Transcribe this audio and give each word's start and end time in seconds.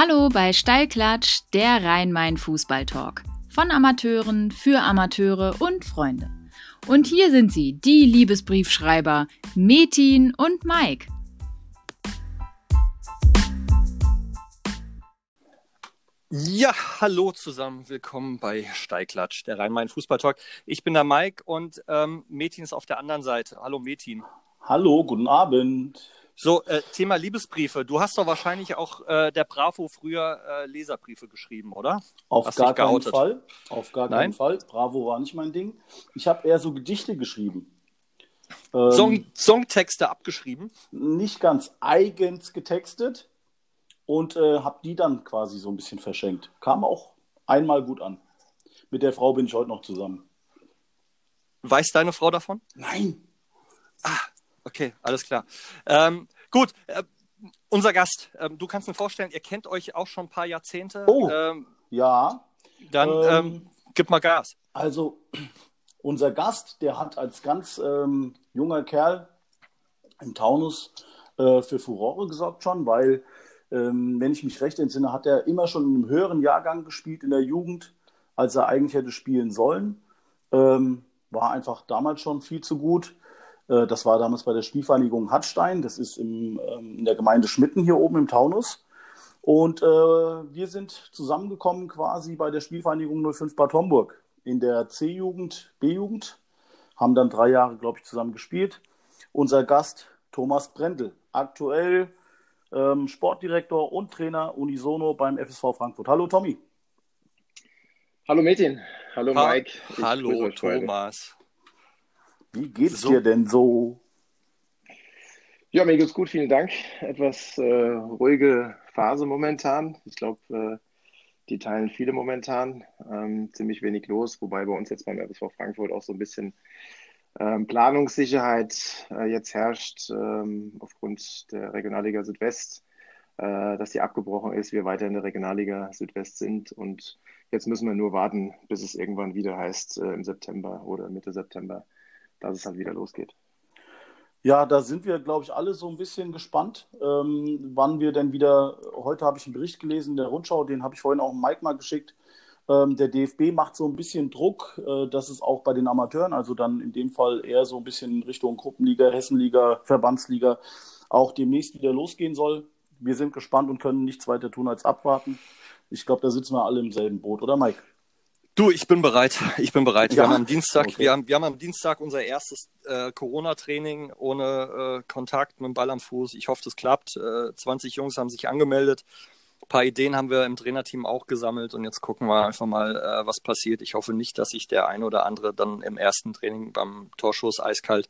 Hallo 0.00 0.28
bei 0.28 0.52
Steilklatsch, 0.52 1.40
der 1.52 1.82
Rhein-Main-Fußball-Talk. 1.82 3.24
Von 3.48 3.72
Amateuren 3.72 4.52
für 4.52 4.80
Amateure 4.80 5.56
und 5.58 5.84
Freunde. 5.84 6.30
Und 6.86 7.08
hier 7.08 7.32
sind 7.32 7.52
sie, 7.52 7.72
die 7.72 8.04
Liebesbriefschreiber 8.04 9.26
Metin 9.56 10.34
und 10.36 10.64
Mike. 10.64 11.08
Ja, 16.30 16.72
hallo 17.00 17.32
zusammen, 17.32 17.88
willkommen 17.88 18.38
bei 18.38 18.70
Steilklatsch, 18.72 19.42
der 19.46 19.58
Rhein-Main-Fußball-Talk. 19.58 20.36
Ich 20.64 20.84
bin 20.84 20.94
der 20.94 21.02
Mike 21.02 21.42
und 21.44 21.82
ähm, 21.88 22.24
Metin 22.28 22.62
ist 22.62 22.72
auf 22.72 22.86
der 22.86 23.00
anderen 23.00 23.24
Seite. 23.24 23.58
Hallo 23.60 23.80
Metin. 23.80 24.22
Hallo, 24.60 25.02
guten 25.02 25.26
Abend. 25.26 26.12
So, 26.40 26.62
äh, 26.66 26.82
Thema 26.92 27.16
Liebesbriefe. 27.16 27.84
Du 27.84 28.00
hast 28.00 28.16
doch 28.16 28.24
wahrscheinlich 28.24 28.76
auch 28.76 29.04
äh, 29.08 29.32
der 29.32 29.42
Bravo 29.42 29.88
früher 29.88 30.40
äh, 30.48 30.66
Leserbriefe 30.66 31.26
geschrieben, 31.26 31.72
oder? 31.72 32.00
Auf 32.28 32.46
Hast 32.46 32.58
gar 32.58 32.72
keinen. 32.76 33.02
Fall. 33.02 33.42
Auf 33.70 33.90
gar 33.90 34.08
Nein? 34.08 34.20
keinen 34.20 34.32
Fall. 34.34 34.58
Bravo 34.68 35.08
war 35.08 35.18
nicht 35.18 35.34
mein 35.34 35.52
Ding. 35.52 35.80
Ich 36.14 36.28
habe 36.28 36.46
eher 36.46 36.60
so 36.60 36.72
Gedichte 36.72 37.16
geschrieben. 37.16 37.76
Ähm, 38.72 38.92
Song, 38.92 39.26
Songtexte 39.34 40.08
abgeschrieben. 40.08 40.70
Nicht 40.92 41.40
ganz 41.40 41.74
eigens 41.80 42.52
getextet 42.52 43.28
und 44.06 44.36
äh, 44.36 44.60
habe 44.60 44.78
die 44.84 44.94
dann 44.94 45.24
quasi 45.24 45.58
so 45.58 45.72
ein 45.72 45.76
bisschen 45.76 45.98
verschenkt. 45.98 46.52
Kam 46.60 46.84
auch 46.84 47.14
einmal 47.46 47.82
gut 47.82 48.00
an. 48.00 48.20
Mit 48.92 49.02
der 49.02 49.12
Frau 49.12 49.32
bin 49.32 49.46
ich 49.46 49.54
heute 49.54 49.70
noch 49.70 49.82
zusammen. 49.82 50.30
Weiß 51.62 51.88
deine 51.88 52.12
Frau 52.12 52.30
davon? 52.30 52.60
Nein. 52.76 53.24
Okay, 54.68 54.92
alles 55.02 55.24
klar. 55.24 55.46
Ähm, 55.86 56.28
gut, 56.50 56.72
äh, 56.86 57.02
unser 57.68 57.92
Gast. 57.92 58.30
Ähm, 58.38 58.58
du 58.58 58.66
kannst 58.66 58.88
mir 58.88 58.94
vorstellen, 58.94 59.30
ihr 59.30 59.40
kennt 59.40 59.66
euch 59.66 59.94
auch 59.94 60.06
schon 60.06 60.26
ein 60.26 60.30
paar 60.30 60.46
Jahrzehnte. 60.46 61.04
Oh. 61.06 61.28
Ähm, 61.30 61.66
Ja, 61.90 62.44
dann 62.90 63.08
Ähm. 63.08 63.24
ähm, 63.28 63.70
gib 63.94 64.10
mal 64.10 64.20
Gas. 64.20 64.54
Also, 64.72 65.18
unser 66.02 66.30
Gast, 66.30 66.80
der 66.82 66.98
hat 66.98 67.18
als 67.18 67.42
ganz 67.42 67.78
ähm, 67.78 68.34
junger 68.54 68.82
Kerl 68.82 69.28
im 70.20 70.34
Taunus 70.34 70.92
äh, 71.38 71.62
für 71.62 71.78
Furore 71.78 72.26
gesorgt 72.26 72.62
schon, 72.62 72.86
weil, 72.86 73.22
ähm, 73.70 74.20
wenn 74.20 74.32
ich 74.32 74.44
mich 74.44 74.60
recht 74.60 74.78
entsinne, 74.78 75.12
hat 75.12 75.26
er 75.26 75.46
immer 75.46 75.66
schon 75.66 75.84
in 75.84 75.94
einem 75.94 76.08
höheren 76.08 76.42
Jahrgang 76.42 76.84
gespielt 76.84 77.22
in 77.22 77.30
der 77.30 77.42
Jugend, 77.42 77.94
als 78.36 78.54
er 78.56 78.66
eigentlich 78.68 78.94
hätte 78.94 79.10
spielen 79.10 79.50
sollen. 79.50 80.02
Ähm, 80.52 81.04
war 81.30 81.50
einfach 81.50 81.82
damals 81.82 82.20
schon 82.20 82.40
viel 82.40 82.60
zu 82.62 82.78
gut. 82.78 83.14
Äh, 83.68 83.86
das 83.86 84.04
war 84.06 84.18
damals 84.18 84.42
bei 84.44 84.52
der 84.52 84.62
Spielvereinigung 84.62 85.30
Hattstein, 85.30 85.82
das 85.82 85.98
ist 85.98 86.16
im, 86.16 86.60
ähm, 86.66 86.98
in 86.98 87.04
der 87.04 87.14
Gemeinde 87.14 87.48
Schmitten 87.48 87.84
hier 87.84 87.96
oben 87.96 88.16
im 88.16 88.28
Taunus. 88.28 88.84
Und 89.42 89.82
äh, 89.82 89.86
wir 89.86 90.66
sind 90.66 90.90
zusammengekommen 91.12 91.88
quasi 91.88 92.36
bei 92.36 92.50
der 92.50 92.60
Spielvereinigung 92.60 93.32
05 93.32 93.56
Bad 93.56 93.72
Homburg 93.72 94.22
in 94.44 94.60
der 94.60 94.88
C-Jugend, 94.88 95.72
B-Jugend, 95.80 96.38
haben 96.96 97.14
dann 97.14 97.30
drei 97.30 97.48
Jahre, 97.48 97.76
glaube 97.76 97.98
ich, 97.98 98.04
zusammen 98.04 98.32
gespielt. 98.32 98.80
Unser 99.32 99.64
Gast 99.64 100.08
Thomas 100.32 100.68
Brendel, 100.68 101.14
aktuell 101.32 102.08
ähm, 102.72 103.08
Sportdirektor 103.08 103.92
und 103.92 104.10
Trainer 104.12 104.56
unisono 104.58 105.14
beim 105.14 105.38
FSV 105.38 105.76
Frankfurt. 105.76 106.08
Hallo 106.08 106.26
Tommy. 106.26 106.58
Hallo 108.26 108.42
Metin, 108.42 108.80
hallo 109.16 109.34
Ha- 109.34 109.54
Mike. 109.54 109.72
Ich 109.96 110.02
Hallo. 110.02 110.50
Thomas. 110.50 111.37
Wie 112.52 112.68
geht's 112.68 113.00
So. 113.00 113.10
dir 113.10 113.20
denn 113.20 113.46
so? 113.46 114.00
Ja, 115.70 115.84
mir 115.84 115.98
geht's 115.98 116.14
gut, 116.14 116.30
vielen 116.30 116.48
Dank. 116.48 116.70
Etwas 117.00 117.58
äh, 117.58 117.62
ruhige 117.62 118.76
Phase 118.94 119.26
momentan. 119.26 119.98
Ich 120.06 120.16
glaube, 120.16 120.40
äh, 120.48 120.78
die 121.48 121.58
teilen 121.58 121.90
viele 121.90 122.12
momentan. 122.12 122.84
Ähm, 123.10 123.50
ziemlich 123.52 123.82
wenig 123.82 124.06
los, 124.06 124.40
wobei 124.40 124.64
bei 124.64 124.72
uns 124.72 124.90
jetzt 124.90 125.04
beim 125.04 125.18
FSV 125.18 125.52
Frankfurt 125.56 125.92
auch 125.92 126.02
so 126.02 126.12
ein 126.12 126.18
bisschen 126.18 126.54
ähm, 127.38 127.66
Planungssicherheit 127.66 129.06
äh, 129.10 129.26
jetzt 129.26 129.54
herrscht 129.54 130.10
ähm, 130.10 130.72
aufgrund 130.80 131.50
der 131.52 131.72
Regionalliga 131.72 132.24
Südwest, 132.24 132.84
äh, 133.36 133.76
dass 133.76 133.90
die 133.90 134.00
abgebrochen 134.00 134.54
ist, 134.54 134.72
wir 134.72 134.84
weiter 134.84 135.06
in 135.06 135.14
der 135.14 135.22
Regionalliga 135.22 135.92
Südwest 135.92 136.38
sind 136.38 136.72
und 136.72 137.18
jetzt 137.52 137.66
müssen 137.66 137.86
wir 137.86 137.94
nur 137.94 138.12
warten, 138.12 138.54
bis 138.68 138.82
es 138.82 138.94
irgendwann 138.94 139.34
wieder 139.34 139.56
heißt 139.56 139.98
äh, 139.98 140.12
im 140.12 140.24
September 140.24 140.82
oder 140.84 141.08
Mitte 141.10 141.32
September, 141.32 141.84
dass 142.40 142.56
es 142.56 142.66
halt 142.66 142.78
wieder 142.78 142.92
losgeht. 142.92 143.34
Ja, 144.42 144.66
da 144.66 144.82
sind 144.82 145.04
wir, 145.04 145.18
glaube 145.18 145.44
ich, 145.44 145.52
alle 145.52 145.74
so 145.74 145.88
ein 145.88 145.96
bisschen 145.96 146.32
gespannt, 146.32 146.88
ähm, 147.02 147.72
wann 147.74 147.98
wir 147.98 148.12
denn 148.12 148.32
wieder. 148.32 148.78
Heute 148.94 149.24
habe 149.24 149.38
ich 149.38 149.46
einen 149.46 149.54
Bericht 149.54 149.80
gelesen 149.80 150.12
in 150.12 150.16
der 150.16 150.26
Rundschau, 150.26 150.64
den 150.64 150.82
habe 150.82 150.94
ich 150.94 151.00
vorhin 151.00 151.20
auch 151.20 151.32
Mike 151.32 151.58
mal 151.62 151.76
geschickt. 151.76 152.14
Ähm, 152.68 152.96
der 152.96 153.08
DFB 153.08 153.52
macht 153.52 153.74
so 153.76 153.86
ein 153.86 153.96
bisschen 153.96 154.30
Druck, 154.30 154.80
äh, 154.86 155.06
dass 155.08 155.28
es 155.28 155.42
auch 155.42 155.62
bei 155.62 155.72
den 155.72 155.88
Amateuren, 155.88 156.32
also 156.32 156.54
dann 156.54 156.80
in 156.80 156.92
dem 156.92 157.10
Fall 157.10 157.44
eher 157.44 157.64
so 157.64 157.78
ein 157.78 157.84
bisschen 157.84 158.22
Richtung 158.22 158.56
Gruppenliga, 158.56 159.10
Hessenliga, 159.10 159.80
Verbandsliga, 159.84 160.58
auch 161.08 161.32
demnächst 161.32 161.74
wieder 161.74 161.92
losgehen 161.92 162.34
soll. 162.34 162.66
Wir 163.00 163.14
sind 163.14 163.32
gespannt 163.32 163.70
und 163.70 163.80
können 163.80 164.04
nichts 164.04 164.28
weiter 164.28 164.50
tun 164.50 164.68
als 164.68 164.84
abwarten. 164.84 165.38
Ich 165.90 166.04
glaube, 166.06 166.22
da 166.22 166.30
sitzen 166.30 166.54
wir 166.54 166.64
alle 166.64 166.80
im 166.80 166.92
selben 166.92 167.20
Boot, 167.20 167.42
oder 167.42 167.56
Mike? 167.56 167.82
Du, 168.58 168.72
ich 168.72 168.88
bin 168.88 169.02
bereit. 169.02 169.38
Ich 169.58 169.72
bin 169.72 169.84
bereit. 169.84 170.10
Wir 170.10 170.18
Ja? 170.18 170.24
haben 170.24 170.34
am 170.34 170.46
Dienstag, 170.46 170.86
Okay. 170.88 170.98
wir 170.98 171.12
haben, 171.12 171.28
wir 171.28 171.36
haben 171.36 171.44
am 171.44 171.58
Dienstag 171.58 172.00
unser 172.00 172.24
erstes 172.24 172.68
äh, 172.86 173.12
Corona-Training 173.12 174.12
ohne 174.18 174.98
äh, 174.98 175.02
Kontakt 175.06 175.60
mit 175.60 175.68
dem 175.68 175.74
Ball 175.74 175.90
am 175.90 176.00
Fuß. 176.00 176.34
Ich 176.34 176.48
hoffe, 176.48 176.62
das 176.64 176.74
klappt. 176.74 177.16
Äh, 177.16 177.54
20 177.54 177.94
Jungs 177.94 178.16
haben 178.16 178.28
sich 178.28 178.48
angemeldet. 178.48 179.04
Ein 179.62 179.68
paar 179.68 179.84
Ideen 179.84 180.16
haben 180.16 180.28
wir 180.28 180.44
im 180.44 180.56
Trainerteam 180.56 181.06
auch 181.06 181.28
gesammelt 181.28 181.72
und 181.72 181.84
jetzt 181.84 182.00
gucken 182.00 182.26
wir 182.26 182.46
einfach 182.46 182.66
mal, 182.66 182.96
äh, 182.96 183.26
was 183.26 183.38
passiert. 183.40 183.80
Ich 183.80 183.94
hoffe 183.94 184.12
nicht, 184.12 184.38
dass 184.38 184.48
sich 184.48 184.66
der 184.66 184.88
ein 184.88 185.04
oder 185.04 185.24
andere 185.24 185.54
dann 185.54 185.80
im 185.82 185.96
ersten 185.96 186.32
Training 186.32 186.72
beim 186.72 187.10
Torschuss 187.16 187.60
eiskalt 187.60 188.08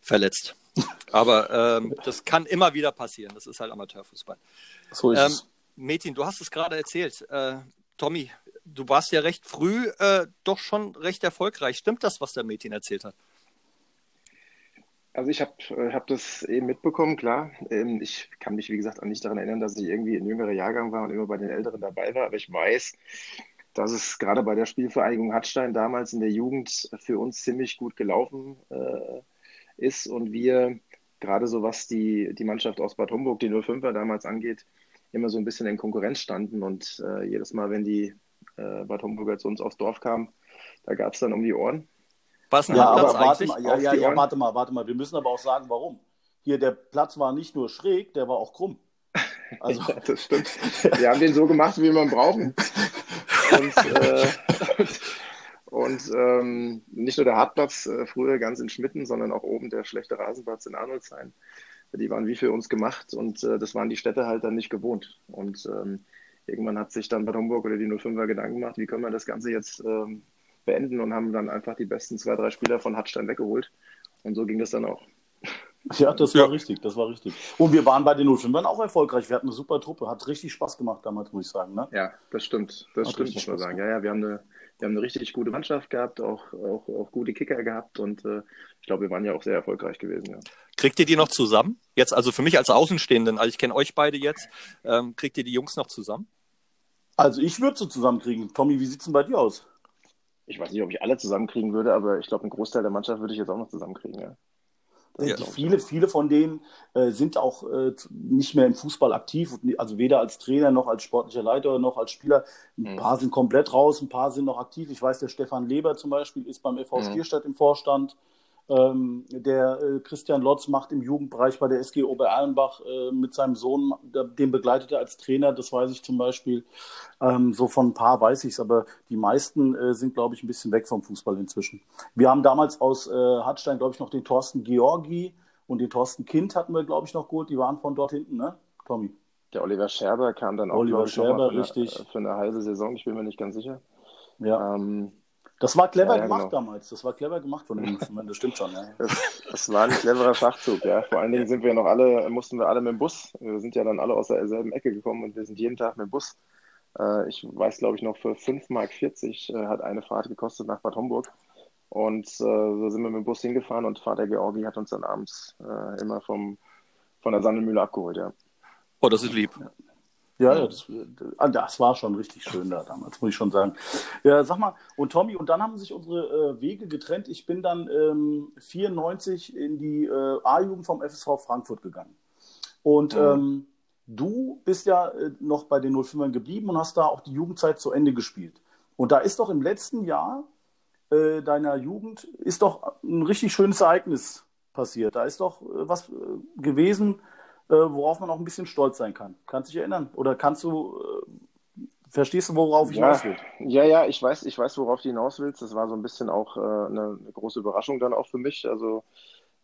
verletzt. 0.00 0.54
Aber 1.12 1.50
ähm, 1.76 1.94
das 2.04 2.24
kann 2.24 2.46
immer 2.46 2.72
wieder 2.72 2.90
passieren. 2.92 3.32
Das 3.34 3.46
ist 3.46 3.60
halt 3.60 3.70
Amateurfußball. 3.70 4.38
So 4.92 5.10
ist 5.10 5.18
Ähm, 5.18 5.26
es. 5.26 5.46
Metin, 5.76 6.14
du 6.14 6.24
hast 6.24 6.40
es 6.40 6.50
gerade 6.50 6.76
erzählt. 6.78 7.20
Äh, 7.28 7.56
Tommy, 7.98 8.30
du 8.64 8.88
warst 8.88 9.12
ja 9.12 9.20
recht 9.20 9.46
früh 9.46 9.88
äh, 9.98 10.26
doch 10.44 10.58
schon 10.58 10.94
recht 10.96 11.24
erfolgreich. 11.24 11.78
Stimmt 11.78 12.04
das, 12.04 12.20
was 12.20 12.32
der 12.32 12.44
Metin 12.44 12.72
erzählt 12.72 13.04
hat? 13.04 13.14
Also 15.12 15.30
ich 15.30 15.40
habe 15.40 15.52
äh, 15.70 15.92
hab 15.92 16.06
das 16.06 16.42
eben 16.44 16.66
mitbekommen, 16.66 17.16
klar. 17.16 17.50
Ähm, 17.70 18.00
ich 18.00 18.30
kann 18.38 18.54
mich, 18.54 18.70
wie 18.70 18.76
gesagt, 18.76 19.00
auch 19.00 19.06
nicht 19.06 19.24
daran 19.24 19.38
erinnern, 19.38 19.60
dass 19.60 19.76
ich 19.76 19.88
irgendwie 19.88 20.16
ein 20.16 20.26
jüngerer 20.26 20.52
Jahrgang 20.52 20.92
war 20.92 21.04
und 21.04 21.10
immer 21.10 21.26
bei 21.26 21.36
den 21.36 21.50
Älteren 21.50 21.80
dabei 21.80 22.14
war, 22.14 22.26
aber 22.26 22.36
ich 22.36 22.52
weiß, 22.52 22.96
dass 23.74 23.92
es 23.92 24.18
gerade 24.18 24.42
bei 24.42 24.54
der 24.54 24.66
Spielvereinigung 24.66 25.32
Hattstein 25.32 25.74
damals 25.74 26.12
in 26.12 26.20
der 26.20 26.30
Jugend 26.30 26.88
für 27.00 27.18
uns 27.18 27.42
ziemlich 27.42 27.76
gut 27.76 27.96
gelaufen 27.96 28.56
äh, 28.70 29.20
ist 29.76 30.06
und 30.06 30.32
wir 30.32 30.78
gerade 31.18 31.46
so 31.46 31.62
was 31.62 31.86
die, 31.86 32.34
die 32.34 32.44
Mannschaft 32.44 32.80
aus 32.80 32.94
Bad 32.94 33.10
Homburg, 33.10 33.40
die 33.40 33.50
05er 33.50 33.92
damals 33.92 34.24
angeht, 34.24 34.64
immer 35.12 35.28
so 35.28 35.38
ein 35.38 35.44
bisschen 35.44 35.66
in 35.66 35.76
Konkurrenz 35.76 36.20
standen 36.20 36.62
und 36.62 37.02
äh, 37.04 37.24
jedes 37.24 37.52
Mal, 37.52 37.70
wenn 37.70 37.84
die 37.84 38.14
äh, 38.60 38.84
Bad 38.84 39.02
Homburger 39.02 39.38
zu 39.38 39.48
uns 39.48 39.60
aufs 39.60 39.76
Dorf 39.78 40.00
kamen, 40.00 40.32
da 40.84 40.94
gab 40.94 41.14
es 41.14 41.20
dann 41.20 41.32
um 41.32 41.42
die 41.42 41.54
Ohren. 41.54 41.88
War 42.50 42.60
es 42.60 42.70
ein 42.70 42.76
Ja, 42.76 42.78
Hartplatz 42.78 43.14
aber 43.14 43.18
warte 43.18 43.44
eigentlich? 43.44 43.46
mal, 43.46 43.62
ja, 43.62 43.76
ja, 43.76 43.94
ja, 43.94 44.14
warte 44.16 44.36
mal, 44.36 44.54
warte 44.54 44.72
mal. 44.72 44.86
Wir 44.86 44.94
müssen 44.94 45.16
aber 45.16 45.30
auch 45.30 45.38
sagen, 45.38 45.68
warum. 45.68 46.00
Hier, 46.42 46.58
der 46.58 46.72
Platz 46.72 47.18
war 47.18 47.32
nicht 47.32 47.54
nur 47.56 47.68
schräg, 47.68 48.14
der 48.14 48.28
war 48.28 48.36
auch 48.36 48.52
krumm. 48.52 48.78
Also, 49.58 49.82
Ja, 49.88 50.00
das 50.00 50.24
stimmt. 50.24 50.48
Wir 50.96 51.10
haben 51.10 51.20
den 51.20 51.34
so 51.34 51.46
gemacht, 51.46 51.78
wie 51.78 51.92
wir 51.92 52.02
ihn 52.02 52.10
brauchen. 52.10 52.54
Und, 53.48 53.84
äh, 53.86 54.28
und 55.66 56.10
ähm, 56.14 56.82
nicht 56.88 57.18
nur 57.18 57.24
der 57.24 57.36
Hartplatz 57.36 57.86
äh, 57.86 58.06
früher 58.06 58.38
ganz 58.38 58.60
in 58.60 58.68
Schmitten, 58.68 59.06
sondern 59.06 59.32
auch 59.32 59.42
oben 59.42 59.70
der 59.70 59.84
schlechte 59.84 60.18
Rasenplatz 60.18 60.66
in 60.66 60.74
Arnoldsheim. 60.74 61.32
Die 61.92 62.10
waren 62.10 62.26
wie 62.26 62.36
für 62.36 62.52
uns 62.52 62.68
gemacht 62.68 63.14
und 63.14 63.42
äh, 63.42 63.58
das 63.58 63.74
waren 63.74 63.88
die 63.90 63.96
Städte 63.96 64.26
halt 64.26 64.44
dann 64.44 64.54
nicht 64.54 64.70
gewohnt. 64.70 65.20
Und 65.28 65.66
ähm, 65.66 66.04
irgendwann 66.50 66.78
hat 66.78 66.92
sich 66.92 67.08
dann 67.08 67.24
Bad 67.24 67.36
Homburg 67.36 67.64
oder 67.64 67.76
die 67.76 67.86
05er 67.86 68.26
Gedanken 68.26 68.60
gemacht, 68.60 68.76
wie 68.78 68.86
können 68.86 69.02
wir 69.02 69.10
das 69.10 69.26
Ganze 69.26 69.50
jetzt 69.50 69.82
ähm, 69.84 70.22
beenden 70.66 71.00
und 71.00 71.14
haben 71.14 71.32
dann 71.32 71.48
einfach 71.48 71.74
die 71.76 71.86
besten 71.86 72.18
zwei, 72.18 72.36
drei 72.36 72.50
Spieler 72.50 72.80
von 72.80 72.96
Hattstein 72.96 73.28
weggeholt. 73.28 73.70
Und 74.22 74.34
so 74.34 74.44
ging 74.44 74.58
das 74.58 74.70
dann 74.70 74.84
auch. 74.84 75.02
ja, 75.94 76.12
das 76.12 76.34
Ja. 76.34 76.42
war 76.42 76.50
richtig, 76.50 76.80
das 76.80 76.94
war 76.96 77.08
richtig. 77.08 77.34
Und 77.56 77.72
wir 77.72 77.86
waren 77.86 78.04
bei 78.04 78.14
den 78.14 78.28
05ern 78.28 78.64
auch 78.64 78.80
erfolgreich. 78.80 79.28
Wir 79.30 79.36
hatten 79.36 79.46
eine 79.46 79.54
super 79.54 79.80
Truppe. 79.80 80.08
Hat 80.08 80.26
richtig 80.28 80.52
Spaß 80.52 80.76
gemacht 80.76 81.06
damals, 81.06 81.32
muss 81.32 81.46
ich 81.46 81.52
sagen. 81.52 81.74
Ne? 81.74 81.88
Ja, 81.92 82.12
das 82.30 82.44
stimmt. 82.44 82.86
Das 82.94 83.08
Hat 83.08 83.14
stimmt, 83.14 83.34
muss 83.34 83.46
man 83.46 83.58
sagen. 83.58 83.78
Ja, 83.78 83.88
ja, 83.88 84.02
wir 84.02 84.10
haben 84.10 84.22
eine, 84.22 84.42
wir 84.78 84.86
haben 84.86 84.92
eine 84.92 85.02
richtig 85.02 85.32
gute 85.32 85.50
Mannschaft 85.50 85.88
gehabt, 85.90 86.20
auch, 86.20 86.52
auch, 86.52 86.86
auch 86.88 87.10
gute 87.10 87.32
Kicker 87.32 87.62
gehabt 87.62 87.98
und 87.98 88.24
äh, 88.24 88.42
ich 88.80 88.86
glaube, 88.86 89.02
wir 89.02 89.10
waren 89.10 89.24
ja 89.24 89.34
auch 89.34 89.42
sehr 89.42 89.54
erfolgreich 89.54 89.98
gewesen. 89.98 90.26
Ja. 90.30 90.38
Kriegt 90.76 90.98
ihr 90.98 91.04
die 91.06 91.16
noch 91.16 91.28
zusammen? 91.28 91.78
Jetzt, 91.96 92.14
also 92.14 92.32
für 92.32 92.40
mich 92.42 92.56
als 92.56 92.70
Außenstehenden, 92.70 93.38
also 93.38 93.48
ich 93.48 93.58
kenne 93.58 93.74
euch 93.74 93.94
beide 93.94 94.16
jetzt, 94.16 94.48
ähm, 94.84 95.14
kriegt 95.16 95.36
ihr 95.36 95.44
die 95.44 95.52
Jungs 95.52 95.76
noch 95.76 95.86
zusammen? 95.86 96.28
Also, 97.20 97.42
ich 97.42 97.60
würde 97.60 97.78
sie 97.78 97.88
zusammenkriegen. 97.88 98.52
Tommy, 98.54 98.80
wie 98.80 98.86
sieht's 98.86 99.04
denn 99.04 99.12
bei 99.12 99.22
dir 99.22 99.38
aus? 99.38 99.66
Ich 100.46 100.58
weiß 100.58 100.72
nicht, 100.72 100.82
ob 100.82 100.90
ich 100.90 101.02
alle 101.02 101.16
zusammenkriegen 101.16 101.72
würde, 101.72 101.94
aber 101.94 102.18
ich 102.18 102.26
glaube, 102.26 102.42
einen 102.42 102.50
Großteil 102.50 102.82
der 102.82 102.90
Mannschaft 102.90 103.20
würde 103.20 103.32
ich 103.32 103.38
jetzt 103.38 103.50
auch 103.50 103.58
noch 103.58 103.68
zusammenkriegen. 103.68 104.20
Ja. 104.20 104.36
Ja, 105.18 105.36
viele, 105.36 105.78
viele 105.78 106.08
von 106.08 106.28
denen 106.28 106.60
äh, 106.94 107.10
sind 107.10 107.36
auch 107.36 107.64
äh, 107.70 107.92
nicht 108.10 108.54
mehr 108.54 108.66
im 108.66 108.74
Fußball 108.74 109.12
aktiv, 109.12 109.58
also 109.76 109.98
weder 109.98 110.20
als 110.20 110.38
Trainer 110.38 110.70
noch 110.70 110.86
als 110.86 111.02
sportlicher 111.02 111.42
Leiter 111.42 111.78
noch 111.78 111.98
als 111.98 112.12
Spieler. 112.12 112.44
Ein 112.78 112.92
mhm. 112.92 112.96
paar 112.96 113.18
sind 113.18 113.30
komplett 113.30 113.72
raus, 113.72 114.00
ein 114.00 114.08
paar 114.08 114.30
sind 114.30 114.46
noch 114.46 114.58
aktiv. 114.58 114.88
Ich 114.90 115.02
weiß, 115.02 115.18
der 115.18 115.28
Stefan 115.28 115.66
Leber 115.66 115.96
zum 115.96 116.10
Beispiel 116.10 116.46
ist 116.46 116.60
beim 116.60 116.78
FV 116.78 116.98
mhm. 116.98 117.04
Stierstadt 117.04 117.44
im 117.44 117.54
Vorstand. 117.54 118.16
Ähm, 118.70 119.24
der 119.30 119.80
äh, 119.82 119.98
Christian 119.98 120.42
Lotz 120.42 120.68
macht 120.68 120.92
im 120.92 121.02
Jugendbereich 121.02 121.58
bei 121.58 121.66
der 121.66 121.80
SG 121.80 122.04
Obererlenbach 122.04 122.80
äh, 122.86 123.10
mit 123.10 123.34
seinem 123.34 123.56
Sohn, 123.56 123.92
den 124.02 124.52
begleitet 124.52 124.92
er 124.92 125.00
als 125.00 125.16
Trainer, 125.16 125.52
das 125.52 125.72
weiß 125.72 125.90
ich 125.90 126.04
zum 126.04 126.16
Beispiel. 126.18 126.64
Ähm, 127.20 127.52
so 127.52 127.66
von 127.66 127.88
ein 127.88 127.94
paar 127.94 128.20
weiß 128.20 128.44
ich 128.44 128.52
es, 128.52 128.60
aber 128.60 128.86
die 129.08 129.16
meisten 129.16 129.74
äh, 129.74 129.92
sind, 129.92 130.14
glaube 130.14 130.36
ich, 130.36 130.44
ein 130.44 130.46
bisschen 130.46 130.70
weg 130.70 130.86
vom 130.86 131.02
Fußball 131.02 131.36
inzwischen. 131.38 131.80
Wir 132.14 132.30
haben 132.30 132.44
damals 132.44 132.80
aus 132.80 133.08
äh, 133.08 133.12
Hartstein, 133.12 133.78
glaube 133.78 133.94
ich, 133.94 133.98
noch 134.00 134.10
den 134.10 134.22
Thorsten 134.22 134.62
Georgi 134.62 135.34
und 135.66 135.78
den 135.78 135.90
Thorsten 135.90 136.24
Kind 136.24 136.54
hatten 136.54 136.72
wir, 136.72 136.84
glaube 136.84 137.08
ich, 137.08 137.14
noch 137.14 137.26
gut. 137.26 137.50
Die 137.50 137.58
waren 137.58 137.78
von 137.78 137.96
dort 137.96 138.12
hinten, 138.12 138.36
ne, 138.36 138.54
Tommy? 138.86 139.10
Der 139.52 139.64
Oliver 139.64 139.88
Scherber 139.88 140.32
kam 140.32 140.56
dann 140.56 140.70
auch, 140.70 140.76
Oliver 140.78 141.08
Scherber, 141.08 141.50
für 141.50 141.58
richtig. 141.58 141.96
Eine, 141.96 142.06
für 142.06 142.18
eine 142.18 142.36
halbe 142.36 142.62
Saison, 142.62 142.94
ich 142.94 143.04
bin 143.04 143.14
mir 143.14 143.24
nicht 143.24 143.38
ganz 143.38 143.56
sicher. 143.56 143.80
Ja. 144.38 144.76
Ähm, 144.76 145.10
das 145.60 145.76
war 145.76 145.88
clever 145.88 146.16
ja, 146.16 146.22
gemacht 146.22 146.50
genau. 146.50 146.62
damals. 146.62 146.88
Das 146.88 147.04
war 147.04 147.12
clever 147.12 147.38
gemacht 147.38 147.66
von 147.66 147.76
den 147.76 147.98
das 148.26 148.36
stimmt 148.36 148.56
schon, 148.56 148.72
ja. 148.72 148.88
Das, 148.98 149.42
das, 149.50 149.68
war 149.72 149.84
ein 149.84 149.90
cleverer 149.90 150.34
Schachzug, 150.34 150.82
ja. 150.84 151.02
Vor 151.02 151.20
allen 151.20 151.32
Dingen 151.32 151.46
sind 151.46 151.62
wir 151.62 151.74
noch 151.74 151.84
alle, 151.84 152.28
mussten 152.30 152.58
wir 152.58 152.66
alle 152.66 152.80
mit 152.80 152.92
dem 152.92 152.98
Bus. 152.98 153.32
Wir 153.40 153.60
sind 153.60 153.76
ja 153.76 153.84
dann 153.84 154.00
alle 154.00 154.14
aus 154.14 154.28
derselben 154.28 154.72
Ecke 154.72 154.92
gekommen 154.92 155.22
und 155.22 155.36
wir 155.36 155.44
sind 155.44 155.60
jeden 155.60 155.76
Tag 155.76 155.98
mit 155.98 156.06
dem 156.06 156.10
Bus. 156.10 156.38
Äh, 156.98 157.28
ich 157.28 157.46
weiß, 157.46 157.76
glaube 157.76 157.96
ich, 157.96 158.02
noch 158.02 158.16
für 158.16 158.32
5,40 158.32 158.72
Mark 158.72 158.90
äh, 159.02 159.66
hat 159.66 159.82
eine 159.82 160.00
Fahrt 160.00 160.28
gekostet 160.28 160.66
nach 160.66 160.80
Bad 160.80 160.96
Homburg. 160.96 161.30
Und 161.90 162.26
äh, 162.26 162.32
so 162.38 162.88
sind 162.88 163.02
wir 163.02 163.10
mit 163.10 163.18
dem 163.18 163.24
Bus 163.24 163.42
hingefahren 163.42 163.84
und 163.84 163.98
Vater 163.98 164.26
Georgi 164.26 164.62
hat 164.62 164.78
uns 164.78 164.90
dann 164.90 165.04
abends 165.04 165.56
immer 166.00 166.20
vom, 166.22 166.56
von 167.20 167.32
der 167.32 167.42
Sandelmühle 167.42 167.82
abgeholt, 167.82 168.16
ja. 168.16 168.32
Oh, 169.00 169.08
das 169.08 169.22
ist 169.22 169.32
lieb. 169.34 169.50
Ja. 169.60 169.70
Ja, 170.40 170.54
ja 170.54 170.66
das, 170.66 170.86
das, 171.52 171.80
war 171.80 171.94
schon 171.94 172.14
richtig 172.14 172.44
schön 172.44 172.70
da 172.70 172.82
damals, 172.82 173.20
muss 173.20 173.28
ich 173.28 173.34
schon 173.34 173.50
sagen. 173.50 173.74
Ja, 174.24 174.42
sag 174.42 174.58
mal, 174.58 174.74
und 174.96 175.12
Tommy, 175.12 175.36
und 175.36 175.50
dann 175.50 175.62
haben 175.62 175.76
sich 175.76 175.92
unsere 175.92 176.56
äh, 176.56 176.60
Wege 176.62 176.88
getrennt. 176.88 177.28
Ich 177.28 177.44
bin 177.44 177.62
dann 177.62 177.90
ähm, 177.90 178.52
94 178.58 179.54
in 179.54 179.76
die 179.76 180.06
äh, 180.06 180.38
A-Jugend 180.42 180.86
vom 180.86 181.02
FSV 181.02 181.44
Frankfurt 181.44 181.82
gegangen. 181.82 182.16
Und 182.82 183.14
mhm. 183.14 183.20
ähm, 183.20 183.66
du 184.06 184.62
bist 184.64 184.86
ja 184.86 185.08
äh, 185.08 185.30
noch 185.40 185.64
bei 185.64 185.78
den 185.78 185.94
05ern 185.94 186.30
geblieben 186.30 186.70
und 186.70 186.78
hast 186.78 186.96
da 186.96 187.04
auch 187.04 187.20
die 187.20 187.32
Jugendzeit 187.32 187.78
zu 187.78 187.92
Ende 187.92 188.14
gespielt. 188.14 188.62
Und 188.96 189.12
da 189.12 189.18
ist 189.18 189.40
doch 189.40 189.50
im 189.50 189.60
letzten 189.60 190.04
Jahr 190.04 190.44
äh, 191.10 191.42
deiner 191.42 191.76
Jugend 191.76 192.24
ist 192.24 192.62
doch 192.62 192.94
ein 193.02 193.22
richtig 193.24 193.52
schönes 193.52 193.82
Ereignis 193.82 194.46
passiert. 194.72 195.16
Da 195.16 195.24
ist 195.24 195.40
doch 195.40 195.60
äh, 195.60 195.86
was 195.86 196.08
äh, 196.08 196.12
gewesen, 196.56 197.16
äh, 197.16 197.29
worauf 197.76 198.20
man 198.20 198.30
auch 198.30 198.38
ein 198.38 198.44
bisschen 198.44 198.66
stolz 198.66 198.98
sein 198.98 199.14
kann. 199.14 199.34
Kannst 199.46 199.70
du 199.70 199.72
dich 199.72 199.80
erinnern? 199.80 200.10
Oder 200.14 200.34
kannst 200.34 200.64
du, 200.64 200.98
äh, 200.98 201.82
verstehst 202.08 202.48
du, 202.48 202.56
worauf 202.56 202.90
ich 202.90 202.96
ja, 202.96 203.06
hinaus 203.06 203.24
will? 203.24 203.36
Ja, 203.60 203.84
ja, 203.84 204.06
ich 204.06 204.22
weiß, 204.22 204.44
ich 204.44 204.58
weiß, 204.58 204.78
worauf 204.78 205.02
du 205.02 205.08
hinaus 205.08 205.40
willst. 205.40 205.62
Das 205.62 205.74
war 205.74 205.88
so 205.88 205.94
ein 205.94 206.02
bisschen 206.02 206.28
auch 206.28 206.56
äh, 206.56 206.60
eine, 206.60 207.18
eine, 207.20 207.32
große 207.32 207.60
Überraschung 207.60 208.00
dann 208.00 208.12
auch 208.12 208.28
für 208.28 208.38
mich. 208.38 208.68
Also, 208.68 209.04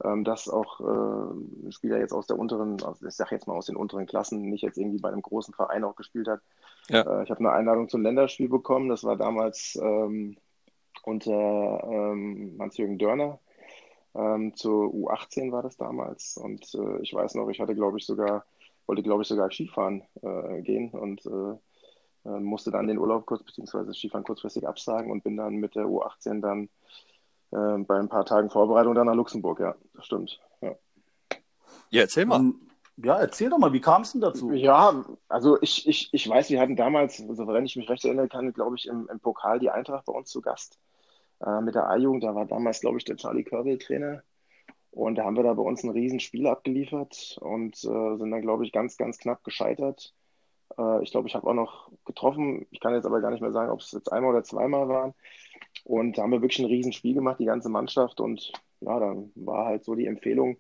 ähm, 0.05 0.25
dass 0.25 0.49
auch 0.49 0.81
äh, 0.81 1.67
ein 1.67 1.73
Spieler 1.73 1.99
jetzt 1.99 2.13
aus 2.13 2.27
der 2.27 2.39
unteren, 2.39 2.83
also 2.83 3.07
ich 3.07 3.15
sag 3.15 3.33
jetzt 3.33 3.47
mal 3.47 3.55
aus 3.55 3.67
den 3.67 3.77
unteren 3.77 4.07
Klassen, 4.07 4.43
nicht 4.43 4.63
jetzt 4.63 4.79
irgendwie 4.79 5.01
bei 5.01 5.09
einem 5.09 5.23
großen 5.23 5.55
Verein 5.55 5.85
auch 5.85 5.97
gespielt 5.97 6.29
hat. 6.29 6.41
Ja. 6.89 7.01
Äh, 7.01 7.25
ich 7.25 7.31
habe 7.31 7.41
eine 7.41 7.53
Einladung 7.53 7.89
zum 7.89 8.03
Länderspiel 8.03 8.49
bekommen. 8.49 8.89
Das 8.89 9.05
war 9.05 9.17
damals 9.17 9.79
ähm, 9.83 10.37
unter 11.03 11.83
ähm, 11.85 12.57
Hans-Jürgen 12.61 12.99
Dörner 12.99 13.39
ähm, 14.17 14.55
zur 14.57 14.87
U18 14.87 15.53
war 15.53 15.63
das 15.63 15.77
damals. 15.77 16.37
Und 16.37 16.75
äh, 16.75 17.01
ich 17.03 17.13
weiß 17.13 17.35
noch, 17.35 17.49
ich 17.49 17.61
hatte, 17.61 17.75
glaube 17.75 17.99
ich, 17.99 18.07
sogar, 18.07 18.45
wollte, 18.87 19.03
glaube 19.03 19.23
ich, 19.23 19.29
sogar 19.29 19.51
Skifahren 19.51 20.03
äh, 20.23 20.63
gehen 20.63 20.91
und 20.91 21.25
äh, 21.27 22.29
äh, 22.29 22.41
musste 22.41 22.71
dann 22.71 22.87
den 22.87 22.99
Urlaub 22.99 23.27
kurz, 23.27 23.43
beziehungsweise 23.43 23.93
Skifahren 23.93 24.25
kurzfristig 24.25 24.67
absagen 24.67 25.11
und 25.11 25.25
bin 25.25 25.37
dann 25.37 25.57
mit 25.57 25.75
der 25.75 25.87
U18 25.87 26.41
dann 26.41 26.69
äh, 27.53 27.85
bei 27.85 27.99
ein 27.99 28.09
paar 28.09 28.25
Tagen 28.25 28.51
Vorbereitung 28.51 28.95
dann 28.95 29.07
nach 29.07 29.15
Luxemburg. 29.15 29.61
Ja, 29.61 29.75
das 29.95 30.07
stimmt. 30.07 30.41
Ja, 30.61 30.75
ja 31.91 32.01
erzähl 32.03 32.27
mal. 32.27 32.41
Um, 32.41 32.61
ja, 32.99 33.19
erzähl 33.19 33.51
doch 33.51 33.59
mal, 33.59 33.75
wie 33.75 33.81
kam 33.83 34.03
es 34.03 34.13
denn 34.13 34.23
dazu? 34.23 34.53
Ja, 34.53 35.05
also 35.29 35.61
ich, 35.61 35.87
ich, 35.87 36.09
ich 36.13 36.27
weiß, 36.27 36.49
wir 36.49 36.59
hatten 36.59 36.77
damals, 36.77 37.19
soweit 37.19 37.63
ich 37.65 37.77
mich 37.77 37.91
recht 37.91 38.07
erinnern 38.07 38.31
kann, 38.31 38.55
glaube 38.55 38.77
ich, 38.77 38.87
im, 38.87 39.07
im 39.13 39.21
Pokal 39.21 39.59
die 39.59 39.69
Eintracht 39.69 40.07
bei 40.07 40.15
uns 40.15 40.31
zu 40.31 40.41
Gast 40.41 40.79
äh, 41.45 41.61
mit 41.61 41.75
der 41.75 41.89
A-Jugend. 41.89 42.25
Da 42.25 42.35
war 42.35 42.47
damals, 42.47 42.81
glaube 42.81 42.99
ich, 42.99 43.05
der 43.05 43.17
Charlie 43.17 43.45
Körbel 43.45 43.79
Trainer. 43.79 44.23
Und 44.91 45.17
da 45.17 45.25
haben 45.25 45.37
wir 45.37 45.43
da 45.43 45.53
bei 45.53 45.63
uns 45.63 45.83
ein 45.83 45.91
Riesenspiel 45.91 46.47
abgeliefert 46.47 47.39
und 47.43 47.77
äh, 47.77 48.17
sind 48.17 48.31
dann, 48.31 48.41
glaube 48.41 48.65
ich, 48.65 48.73
ganz, 48.73 48.97
ganz 48.97 49.19
knapp 49.19 49.45
gescheitert. 49.45 50.15
Äh, 50.79 51.03
ich 51.03 51.11
glaube, 51.11 51.29
ich 51.29 51.35
habe 51.35 51.47
auch 51.47 51.55
noch 51.55 51.91
getroffen. 52.07 52.67
Ich 52.71 52.81
kann 52.81 52.95
jetzt 52.95 53.05
aber 53.07 53.21
gar 53.21 53.31
nicht 53.31 53.43
mehr 53.43 53.53
sagen, 53.53 53.71
ob 53.71 53.81
es 53.81 53.93
jetzt 53.93 54.11
einmal 54.13 54.31
oder 54.31 54.45
zweimal 54.45 54.89
waren. 54.89 55.15
Und 55.85 56.17
da 56.17 56.23
haben 56.23 56.33
wir 56.33 56.43
wirklich 56.43 56.61
ein 56.61 56.67
Riesenspiel 56.67 57.15
gemacht, 57.15 57.39
die 57.41 57.45
ganze 57.45 57.69
Mannschaft. 57.69 58.21
Und 58.21 58.53
ja, 58.81 58.99
dann 58.99 59.33
war 59.35 59.67
halt 59.67 59.85
so 59.85 59.95
die 59.95 60.07
Empfehlung, 60.07 60.57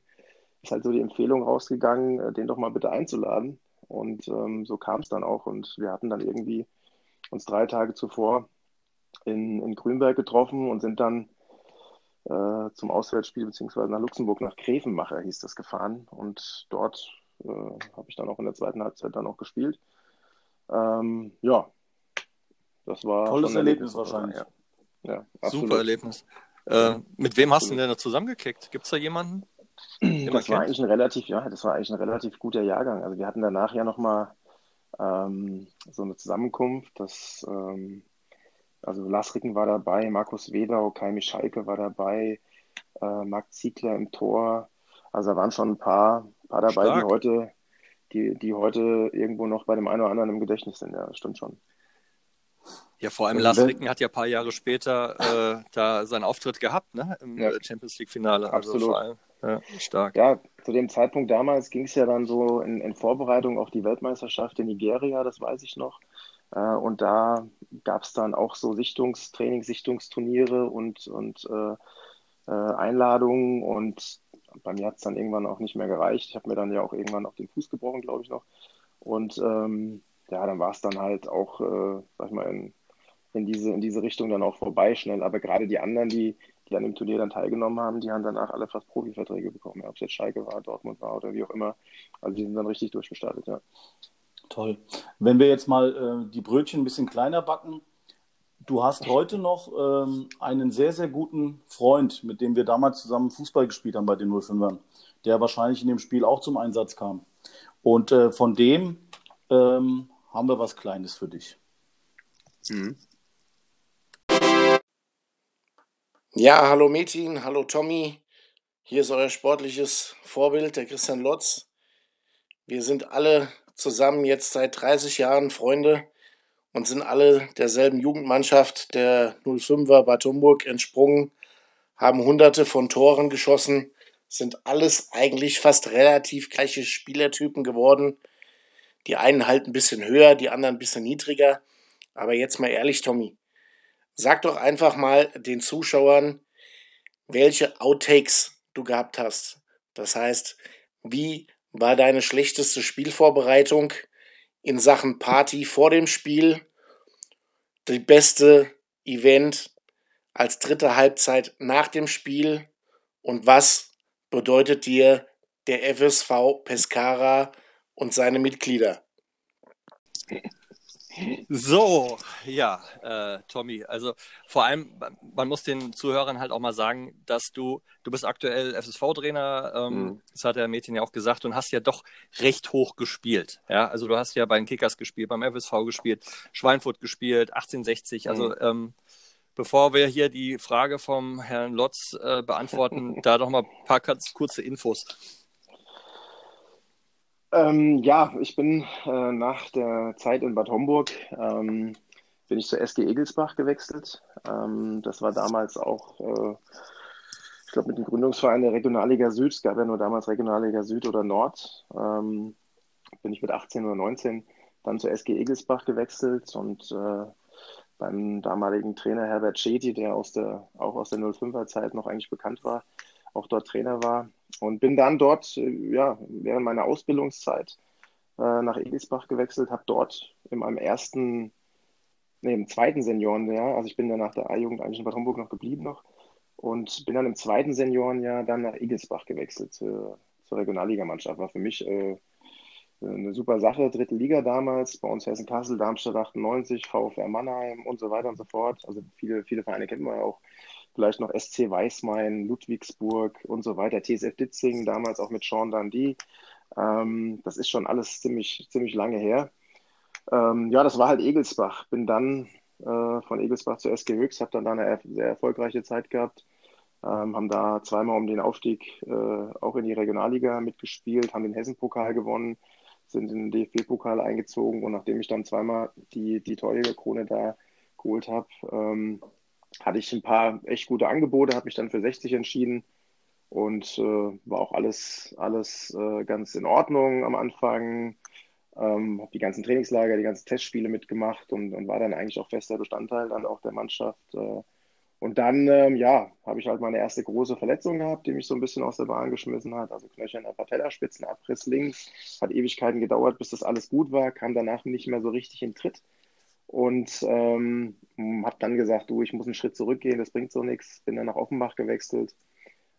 ist 0.62 0.72
halt 0.72 0.84
so 0.84 0.92
die 0.92 1.00
Empfehlung 1.00 1.42
rausgegangen, 1.42 2.20
äh, 2.20 2.32
den 2.32 2.46
doch 2.46 2.58
mal 2.58 2.70
bitte 2.70 2.90
einzuladen. 2.90 3.58
Und 3.88 4.28
ähm, 4.28 4.66
so 4.66 4.76
kam 4.76 5.00
es 5.00 5.08
dann 5.08 5.24
auch. 5.24 5.46
Und 5.46 5.74
wir 5.78 5.92
hatten 5.92 6.10
dann 6.10 6.20
irgendwie 6.20 6.66
uns 7.30 7.44
drei 7.46 7.66
Tage 7.66 7.94
zuvor 7.94 8.48
in, 9.24 9.62
in 9.62 9.74
Grünberg 9.74 10.16
getroffen 10.16 10.70
und 10.70 10.80
sind 10.80 11.00
dann 11.00 11.28
äh, 12.24 12.70
zum 12.74 12.90
Auswärtsspiel 12.90 13.46
beziehungsweise 13.46 13.90
nach 13.90 14.00
Luxemburg, 14.00 14.40
nach 14.40 14.56
Grevenmacher 14.56 15.20
hieß 15.20 15.38
das, 15.38 15.54
gefahren. 15.54 16.06
Und 16.10 16.66
dort 16.70 17.08
äh, 17.44 17.48
habe 17.48 18.06
ich 18.08 18.16
dann 18.16 18.28
auch 18.28 18.38
in 18.38 18.44
der 18.46 18.54
zweiten 18.54 18.82
Halbzeit 18.82 19.14
dann 19.14 19.26
auch 19.26 19.36
gespielt. 19.36 19.78
Ähm, 20.68 21.32
ja, 21.42 21.70
das 22.84 23.04
war. 23.04 23.26
Tolles 23.26 23.54
Erlebnis, 23.54 23.94
Erlebnis 23.94 23.94
wahrscheinlich. 23.94 24.36
Ja, 25.02 25.26
ja 25.42 25.50
Super 25.50 25.78
Erlebnis. 25.78 26.24
Äh, 26.66 26.98
mit 27.16 27.36
wem 27.36 27.54
hast 27.54 27.70
du 27.70 27.76
denn 27.76 27.88
da 27.88 27.96
zusammengekickt? 27.96 28.70
Gibt 28.72 28.84
es 28.84 28.90
da 28.90 28.96
jemanden? 28.96 29.46
Das 30.00 30.48
war 30.48 30.60
eigentlich 30.60 30.78
ein 30.78 30.86
relativ, 30.86 31.26
ja, 31.26 31.48
das 31.48 31.62
war 31.64 31.74
eigentlich 31.74 31.90
ein 31.90 31.98
relativ 31.98 32.38
guter 32.38 32.62
Jahrgang. 32.62 33.04
Also 33.04 33.18
wir 33.18 33.26
hatten 33.26 33.42
danach 33.42 33.74
ja 33.74 33.84
nochmal 33.84 34.34
ähm, 34.98 35.68
so 35.90 36.02
eine 36.02 36.16
Zusammenkunft, 36.16 36.98
dass 36.98 37.46
ähm, 37.48 38.02
also 38.86 39.08
Lars 39.08 39.34
Ricken 39.34 39.54
war 39.54 39.66
dabei, 39.66 40.08
Markus 40.10 40.52
Wedau, 40.52 40.90
Kai 40.90 41.12
Michalke 41.12 41.66
war 41.66 41.76
dabei, 41.76 42.40
äh, 43.00 43.24
Marc 43.24 43.52
Ziegler 43.52 43.94
im 43.94 44.10
Tor. 44.10 44.68
Also 45.12 45.30
da 45.30 45.36
waren 45.36 45.50
schon 45.50 45.70
ein 45.72 45.78
paar, 45.78 46.28
paar 46.48 46.62
dabei, 46.62 47.00
die 47.00 47.04
heute, 47.04 47.52
die, 48.12 48.34
die 48.34 48.54
heute 48.54 49.10
irgendwo 49.12 49.46
noch 49.46 49.64
bei 49.64 49.74
dem 49.74 49.88
einen 49.88 50.02
oder 50.02 50.10
anderen 50.10 50.30
im 50.30 50.40
Gedächtnis 50.40 50.78
sind. 50.78 50.92
Ja, 50.92 51.06
das 51.06 51.16
stimmt 51.16 51.38
schon. 51.38 51.58
Ja, 52.98 53.10
vor 53.10 53.28
allem 53.28 53.38
Lars 53.38 53.58
Ricken 53.58 53.88
hat 53.88 54.00
ja 54.00 54.08
ein 54.08 54.12
paar 54.12 54.26
Jahre 54.26 54.52
später 54.52 55.60
äh, 55.60 55.64
da 55.72 56.06
seinen 56.06 56.24
Auftritt 56.24 56.60
gehabt, 56.60 56.94
ne? 56.94 57.16
Im 57.20 57.38
ja. 57.38 57.50
Champions 57.62 57.98
League-Finale. 57.98 58.52
Also 58.52 58.72
Absolut. 58.72 58.96
Allem, 58.96 59.18
ja, 59.42 59.60
stark. 59.78 60.16
Ja, 60.16 60.40
zu 60.64 60.72
dem 60.72 60.88
Zeitpunkt 60.88 61.30
damals 61.30 61.70
ging 61.70 61.84
es 61.84 61.94
ja 61.94 62.06
dann 62.06 62.24
so 62.24 62.60
in, 62.60 62.80
in 62.80 62.94
Vorbereitung 62.94 63.58
auf 63.58 63.70
die 63.70 63.84
Weltmeisterschaft 63.84 64.58
in 64.58 64.66
Nigeria, 64.66 65.22
das 65.24 65.40
weiß 65.40 65.62
ich 65.62 65.76
noch. 65.76 66.00
Äh, 66.52 66.60
und 66.60 67.00
da 67.00 67.46
gab 67.84 68.02
es 68.02 68.12
dann 68.12 68.34
auch 68.34 68.54
so 68.54 68.74
Sichtungstraining, 68.74 69.62
Sichtungsturniere 69.62 70.68
und, 70.70 71.06
und 71.08 71.46
äh, 71.50 71.76
äh, 72.50 72.74
Einladungen. 72.74 73.62
Und 73.62 74.20
bei 74.62 74.72
mir 74.72 74.86
hat 74.86 74.96
es 74.96 75.02
dann 75.02 75.16
irgendwann 75.16 75.46
auch 75.46 75.58
nicht 75.58 75.76
mehr 75.76 75.88
gereicht. 75.88 76.28
Ich 76.28 76.36
habe 76.36 76.48
mir 76.48 76.56
dann 76.56 76.72
ja 76.72 76.82
auch 76.82 76.92
irgendwann 76.92 77.26
auf 77.26 77.34
den 77.34 77.48
Fuß 77.48 77.68
gebrochen, 77.68 78.02
glaube 78.02 78.22
ich 78.22 78.30
noch. 78.30 78.44
Und 79.00 79.38
ähm, 79.38 80.02
ja, 80.28 80.46
dann 80.46 80.58
war 80.58 80.70
es 80.70 80.80
dann 80.80 80.98
halt 80.98 81.28
auch, 81.28 81.60
äh, 81.60 82.02
sag 82.18 82.28
ich 82.28 82.32
mal, 82.32 82.48
in, 82.50 82.74
in, 83.32 83.46
diese, 83.46 83.70
in 83.72 83.80
diese 83.80 84.02
Richtung 84.02 84.30
dann 84.30 84.42
auch 84.42 84.56
vorbei 84.56 84.94
schnell. 84.94 85.22
Aber 85.22 85.40
gerade 85.40 85.66
die 85.68 85.78
anderen, 85.78 86.08
die, 86.08 86.36
die 86.68 86.76
an 86.76 86.82
dem 86.82 86.94
Turnier 86.94 87.18
dann 87.18 87.30
teilgenommen 87.30 87.80
haben, 87.80 88.00
die 88.00 88.10
haben 88.10 88.22
danach 88.24 88.50
alle 88.50 88.66
fast 88.68 88.88
Profiverträge 88.88 89.50
bekommen. 89.52 89.84
Ob 89.84 89.94
es 89.94 90.00
jetzt 90.00 90.14
Schalke 90.14 90.46
war, 90.46 90.60
Dortmund 90.62 91.00
war 91.00 91.16
oder 91.16 91.32
wie 91.34 91.44
auch 91.44 91.50
immer. 91.50 91.76
Also 92.20 92.36
die 92.36 92.44
sind 92.44 92.54
dann 92.54 92.66
richtig 92.66 92.90
durchgestartet, 92.92 93.46
ja. 93.46 93.60
Toll. 94.48 94.78
Wenn 95.18 95.38
wir 95.38 95.48
jetzt 95.48 95.68
mal 95.68 96.24
äh, 96.26 96.30
die 96.32 96.40
Brötchen 96.40 96.80
ein 96.80 96.84
bisschen 96.84 97.08
kleiner 97.08 97.42
backen, 97.42 97.82
du 98.60 98.82
hast 98.82 99.06
heute 99.06 99.38
noch 99.38 99.70
ähm, 99.76 100.28
einen 100.40 100.70
sehr, 100.70 100.92
sehr 100.92 101.08
guten 101.08 101.60
Freund, 101.66 102.24
mit 102.24 102.40
dem 102.40 102.56
wir 102.56 102.64
damals 102.64 103.02
zusammen 103.02 103.30
Fußball 103.30 103.66
gespielt 103.66 103.96
haben 103.96 104.06
bei 104.06 104.16
den 104.16 104.30
05ern, 104.30 104.78
der 105.24 105.40
wahrscheinlich 105.40 105.82
in 105.82 105.88
dem 105.88 105.98
Spiel 105.98 106.24
auch 106.24 106.40
zum 106.40 106.56
Einsatz 106.56 106.96
kam. 106.96 107.24
Und 107.82 108.12
äh, 108.12 108.32
von 108.32 108.54
dem 108.54 108.98
ähm, 109.50 110.10
haben 110.32 110.48
wir 110.48 110.58
was 110.58 110.76
Kleines 110.76 111.14
für 111.14 111.28
dich. 111.28 111.56
Mhm. 112.68 112.96
Ja, 116.34 116.68
hallo 116.68 116.88
Metin, 116.88 117.44
hallo 117.44 117.64
Tommy. 117.64 118.20
Hier 118.82 119.00
ist 119.00 119.10
euer 119.10 119.30
sportliches 119.30 120.14
Vorbild, 120.22 120.76
der 120.76 120.86
Christian 120.86 121.20
Lotz. 121.20 121.68
Wir 122.66 122.82
sind 122.82 123.10
alle 123.10 123.48
zusammen 123.76 124.24
jetzt 124.24 124.52
seit 124.52 124.80
30 124.80 125.18
Jahren 125.18 125.50
Freunde 125.50 126.04
und 126.72 126.88
sind 126.88 127.02
alle 127.02 127.48
derselben 127.56 128.00
Jugendmannschaft 128.00 128.94
der 128.94 129.36
05er 129.44 130.02
Bad 130.02 130.24
Homburg 130.24 130.66
entsprungen, 130.66 131.30
haben 131.96 132.24
hunderte 132.24 132.66
von 132.66 132.88
Toren 132.88 133.30
geschossen, 133.30 133.90
sind 134.28 134.66
alles 134.66 135.08
eigentlich 135.12 135.60
fast 135.60 135.90
relativ 135.90 136.50
gleiche 136.50 136.84
Spielertypen 136.84 137.64
geworden. 137.64 138.18
Die 139.06 139.16
einen 139.16 139.46
halt 139.46 139.66
ein 139.66 139.72
bisschen 139.72 140.04
höher, 140.04 140.34
die 140.34 140.50
anderen 140.50 140.74
ein 140.76 140.78
bisschen 140.78 141.04
niedriger. 141.04 141.62
Aber 142.14 142.34
jetzt 142.34 142.58
mal 142.58 142.68
ehrlich, 142.68 143.02
Tommy, 143.02 143.36
sag 144.14 144.42
doch 144.42 144.56
einfach 144.56 144.96
mal 144.96 145.30
den 145.36 145.60
Zuschauern, 145.60 146.40
welche 147.28 147.80
Outtakes 147.80 148.60
du 148.74 148.84
gehabt 148.84 149.18
hast. 149.18 149.60
Das 149.94 150.16
heißt, 150.16 150.56
wie 151.02 151.46
war 151.80 151.96
deine 151.96 152.22
schlechteste 152.22 152.82
Spielvorbereitung 152.82 153.92
in 154.62 154.78
Sachen 154.78 155.18
Party 155.18 155.64
vor 155.64 155.90
dem 155.90 156.06
Spiel? 156.06 156.66
Die 157.88 157.98
beste 157.98 158.72
Event 159.04 159.70
als 160.32 160.58
dritte 160.58 160.96
Halbzeit 160.96 161.54
nach 161.58 161.88
dem 161.88 162.06
Spiel? 162.06 162.68
Und 163.22 163.46
was 163.46 163.92
bedeutet 164.30 164.86
dir 164.86 165.26
der 165.66 165.94
FSV 165.94 166.64
Pescara 166.64 167.52
und 167.94 168.12
seine 168.14 168.38
Mitglieder? 168.38 169.04
So, 171.48 172.18
ja, 172.44 172.82
äh, 173.02 173.40
Tommy, 173.48 173.84
also 173.84 174.14
vor 174.46 174.64
allem, 174.64 175.00
man 175.34 175.48
muss 175.48 175.62
den 175.62 175.92
Zuhörern 175.92 176.38
halt 176.38 176.50
auch 176.50 176.58
mal 176.58 176.72
sagen, 176.72 177.14
dass 177.26 177.52
du, 177.52 177.82
du 178.02 178.10
bist 178.10 178.24
aktuell 178.24 178.74
FSV-Trainer, 178.74 179.72
ähm, 179.74 179.94
mhm. 179.94 180.22
das 180.32 180.44
hat 180.44 180.56
der 180.56 180.68
Mädchen 180.68 180.94
ja 180.94 181.02
auch 181.02 181.12
gesagt, 181.12 181.44
und 181.44 181.54
hast 181.54 181.70
ja 181.72 181.80
doch 181.80 182.04
recht 182.38 182.72
hoch 182.72 182.96
gespielt. 182.96 183.60
Ja, 183.68 183.88
also 183.88 184.06
du 184.08 184.16
hast 184.16 184.34
ja 184.34 184.46
bei 184.46 184.56
den 184.56 184.66
Kickers 184.66 184.96
gespielt, 184.96 185.28
beim 185.28 185.42
FSV 185.42 185.84
gespielt, 185.84 186.24
Schweinfurt 186.52 187.00
gespielt, 187.00 187.52
1860, 187.54 188.28
also 188.28 188.48
mhm. 188.48 188.54
ähm, 188.60 188.94
bevor 189.54 189.94
wir 189.94 190.06
hier 190.06 190.28
die 190.28 190.58
Frage 190.58 190.98
vom 190.98 191.40
Herrn 191.40 191.72
Lotz 191.72 192.16
äh, 192.22 192.42
beantworten, 192.42 193.16
da 193.22 193.38
doch 193.38 193.48
mal 193.48 193.62
ein 193.62 193.84
paar 193.86 194.00
kurze 194.00 194.62
Infos. 194.62 195.45
Ähm, 197.52 197.98
ja, 197.98 198.34
ich 198.40 198.56
bin 198.56 198.84
äh, 199.04 199.32
nach 199.32 199.70
der 199.70 200.14
Zeit 200.16 200.42
in 200.42 200.54
Bad 200.54 200.68
Homburg 200.68 201.10
ähm, 201.30 201.94
bin 202.48 202.58
ich 202.58 202.66
zur 202.66 202.80
SG 202.80 203.04
Egelsbach 203.04 203.56
gewechselt. 203.56 204.22
Ähm, 204.48 205.02
das 205.02 205.22
war 205.22 205.32
damals 205.32 205.76
auch, 205.76 206.18
äh, 206.20 206.56
ich 207.66 207.72
glaube, 207.72 207.88
mit 207.88 207.98
dem 207.98 208.04
Gründungsverein 208.04 208.62
der 208.62 208.72
Regionalliga 208.72 209.30
Süd. 209.30 209.52
Es 209.52 209.62
gab 209.62 209.76
ja 209.76 209.84
nur 209.84 209.98
damals 209.98 210.28
Regionalliga 210.28 210.82
Süd 210.82 211.06
oder 211.06 211.22
Nord. 211.22 211.86
Ähm, 211.94 212.56
bin 213.22 213.32
ich 213.32 213.42
mit 213.42 213.50
18 213.50 213.84
oder 213.84 213.94
19 213.94 214.44
dann 214.82 214.98
zur 214.98 215.10
SG 215.10 215.38
Egelsbach 215.38 215.84
gewechselt 215.84 216.54
und 216.54 216.90
äh, 216.92 217.26
beim 217.98 218.42
damaligen 218.42 218.94
Trainer 218.94 219.26
Herbert 219.26 219.58
Scheti, 219.58 219.94
der 219.94 220.14
aus 220.14 220.32
der, 220.32 220.68
auch 220.76 220.96
aus 220.96 221.10
der 221.10 221.18
05er 221.18 221.66
Zeit 221.66 221.94
noch 221.94 222.06
eigentlich 222.06 222.30
bekannt 222.30 222.62
war, 222.62 222.84
auch 223.36 223.46
dort 223.46 223.66
Trainer 223.66 224.02
war. 224.02 224.28
Und 224.60 224.80
bin 224.80 224.96
dann 224.96 225.18
dort, 225.18 225.56
äh, 225.56 225.68
ja, 225.92 226.18
während 226.28 226.64
meiner 226.64 226.84
Ausbildungszeit 226.84 227.78
äh, 228.38 228.62
nach 228.62 228.78
Egelsbach 228.78 229.28
gewechselt, 229.28 229.70
habe 229.70 229.82
dort 229.86 230.34
in 230.50 230.58
meinem 230.58 230.78
ersten, 230.78 231.52
nee, 232.40 232.54
im 232.54 232.68
zweiten 232.68 233.02
Seniorenjahr, 233.02 233.76
also 233.76 233.86
ich 233.86 233.96
bin 233.96 234.08
dann 234.08 234.20
nach 234.20 234.34
der 234.34 234.50
A-Jugend 234.50 234.80
eigentlich 234.80 234.98
in 234.98 235.04
Bad 235.04 235.14
Homburg 235.14 235.38
noch 235.38 235.48
geblieben 235.48 235.82
noch 235.82 236.04
und 236.56 237.04
bin 237.06 237.14
dann 237.14 237.26
im 237.26 237.36
zweiten 237.36 237.74
Seniorenjahr 237.74 238.44
dann 238.44 238.62
nach 238.62 238.74
Egelsbach 238.74 239.26
gewechselt 239.26 239.72
zur, 239.74 240.18
zur 240.46 240.58
Regionalligamannschaft. 240.58 241.38
War 241.38 241.50
für 241.50 241.58
mich 241.58 241.86
äh, 241.86 242.16
eine 243.02 243.34
super 243.34 243.60
Sache, 243.60 243.90
dritte 243.90 244.14
Liga 244.14 244.40
damals, 244.40 244.96
bei 244.96 245.08
uns 245.08 245.26
Hessen-Kassel, 245.26 245.76
Darmstadt 245.76 246.16
98, 246.16 246.86
VfR 246.86 247.28
Mannheim 247.28 247.84
und 247.84 248.00
so 248.00 248.10
weiter 248.10 248.28
und 248.28 248.36
so 248.36 248.44
fort. 248.44 248.82
Also 248.86 249.02
viele, 249.16 249.44
viele 249.44 249.62
Vereine 249.62 249.86
kennt 249.86 250.00
man 250.00 250.16
ja 250.16 250.22
auch 250.22 250.40
vielleicht 250.96 251.20
noch 251.20 251.30
SC 251.32 251.70
Weißmain, 251.70 252.46
Ludwigsburg 252.46 253.38
und 253.44 253.62
so 253.62 253.76
weiter, 253.76 254.02
TSF 254.02 254.34
Ditzing, 254.34 254.84
damals 254.84 255.20
auch 255.20 255.30
mit 255.30 255.44
Sean 255.44 255.70
Dundee. 255.70 256.16
Ähm, 256.76 257.40
das 257.44 257.56
ist 257.58 257.68
schon 257.68 257.86
alles 257.86 258.20
ziemlich, 258.20 258.66
ziemlich 258.70 258.94
lange 258.94 259.18
her. 259.18 259.50
Ähm, 260.32 260.70
ja, 260.72 260.82
das 260.82 260.98
war 260.98 261.08
halt 261.08 261.20
Egelsbach. 261.20 261.86
Bin 261.88 262.06
dann 262.06 262.48
äh, 262.80 263.20
von 263.22 263.40
Egelsbach 263.40 263.78
zur 263.78 263.92
SG 263.92 264.14
Höchst, 264.14 264.40
habe 264.40 264.50
dann 264.50 264.64
da 264.64 264.72
eine 264.72 265.00
sehr 265.04 265.28
erfolgreiche 265.28 265.82
Zeit 265.82 266.10
gehabt. 266.10 266.44
Ähm, 267.04 267.36
haben 267.36 267.48
da 267.48 267.82
zweimal 267.82 268.16
um 268.16 268.26
den 268.26 268.40
Aufstieg 268.40 269.02
äh, 269.02 269.12
auch 269.12 269.76
in 269.76 269.84
die 269.84 269.92
Regionalliga 269.92 270.60
mitgespielt, 270.60 271.34
haben 271.34 271.44
den 271.44 271.54
Hessen-Pokal 271.54 272.14
gewonnen, 272.14 272.56
sind 273.06 273.30
in 273.30 273.50
den 273.50 273.52
DFB-Pokal 273.52 274.20
eingezogen 274.20 274.82
und 274.82 274.92
nachdem 274.92 275.20
ich 275.20 275.28
dann 275.28 275.44
zweimal 275.44 275.92
die, 276.14 276.40
die 276.42 276.56
Torjägerkrone 276.56 277.26
da 277.26 277.56
geholt 277.98 278.28
habe, 278.28 278.48
ähm, 278.72 279.20
hatte 279.80 279.98
ich 279.98 280.12
ein 280.12 280.22
paar 280.22 280.60
echt 280.64 280.86
gute 280.86 281.08
Angebote, 281.08 281.56
habe 281.56 281.66
mich 281.66 281.74
dann 281.74 281.90
für 281.90 282.00
60 282.00 282.32
entschieden 282.32 282.84
und 283.48 283.98
äh, 283.98 284.02
war 284.44 284.60
auch 284.60 284.72
alles, 284.72 285.34
alles 285.38 285.94
äh, 285.98 286.24
ganz 286.24 286.54
in 286.54 286.66
Ordnung 286.66 287.24
am 287.24 287.34
Anfang. 287.34 288.16
Ähm, 288.76 289.20
habe 289.22 289.30
die 289.32 289.38
ganzen 289.38 289.62
Trainingslager, 289.62 290.16
die 290.16 290.22
ganzen 290.22 290.46
Testspiele 290.46 290.88
mitgemacht 290.88 291.52
und, 291.52 291.72
und, 291.72 291.88
war 291.88 291.98
dann 291.98 292.12
eigentlich 292.12 292.38
auch 292.38 292.50
fester 292.50 292.76
Bestandteil 292.76 293.30
dann 293.30 293.46
auch 293.46 293.60
der 293.62 293.72
Mannschaft. 293.72 294.34
Äh, 294.34 294.62
und 295.18 295.38
dann, 295.38 295.66
ähm, 295.68 295.96
ja, 295.96 296.30
habe 296.44 296.60
ich 296.60 296.66
halt 296.66 296.80
meine 296.80 296.98
erste 296.98 297.22
große 297.22 297.56
Verletzung 297.56 297.98
gehabt, 297.98 298.26
die 298.26 298.32
mich 298.32 298.46
so 298.46 298.54
ein 298.54 298.60
bisschen 298.60 298.82
aus 298.82 298.98
der 298.98 299.06
Bahn 299.06 299.30
geschmissen 299.30 299.74
hat. 299.74 299.90
Also 299.90 300.08
knöcherner 300.08 300.52
Patellaspitzenabriss 300.52 301.66
links. 301.66 302.10
Hat 302.42 302.50
Ewigkeiten 302.50 303.00
gedauert, 303.00 303.38
bis 303.38 303.50
das 303.50 303.62
alles 303.62 303.88
gut 303.88 304.12
war. 304.12 304.30
Kam 304.30 304.54
danach 304.54 304.84
nicht 304.84 305.06
mehr 305.08 305.22
so 305.22 305.30
richtig 305.30 305.62
in 305.62 305.74
Tritt. 305.74 306.02
Und 306.66 307.22
ähm, 307.22 307.96
habe 308.44 308.56
dann 308.58 308.76
gesagt, 308.76 309.10
du, 309.10 309.22
ich 309.22 309.32
muss 309.32 309.46
einen 309.46 309.54
Schritt 309.54 309.76
zurückgehen, 309.76 310.18
das 310.18 310.30
bringt 310.30 310.52
so 310.52 310.62
nichts. 310.62 311.00
Bin 311.04 311.16
dann 311.16 311.26
nach 311.26 311.36
Offenbach 311.36 311.76
gewechselt. 311.76 312.34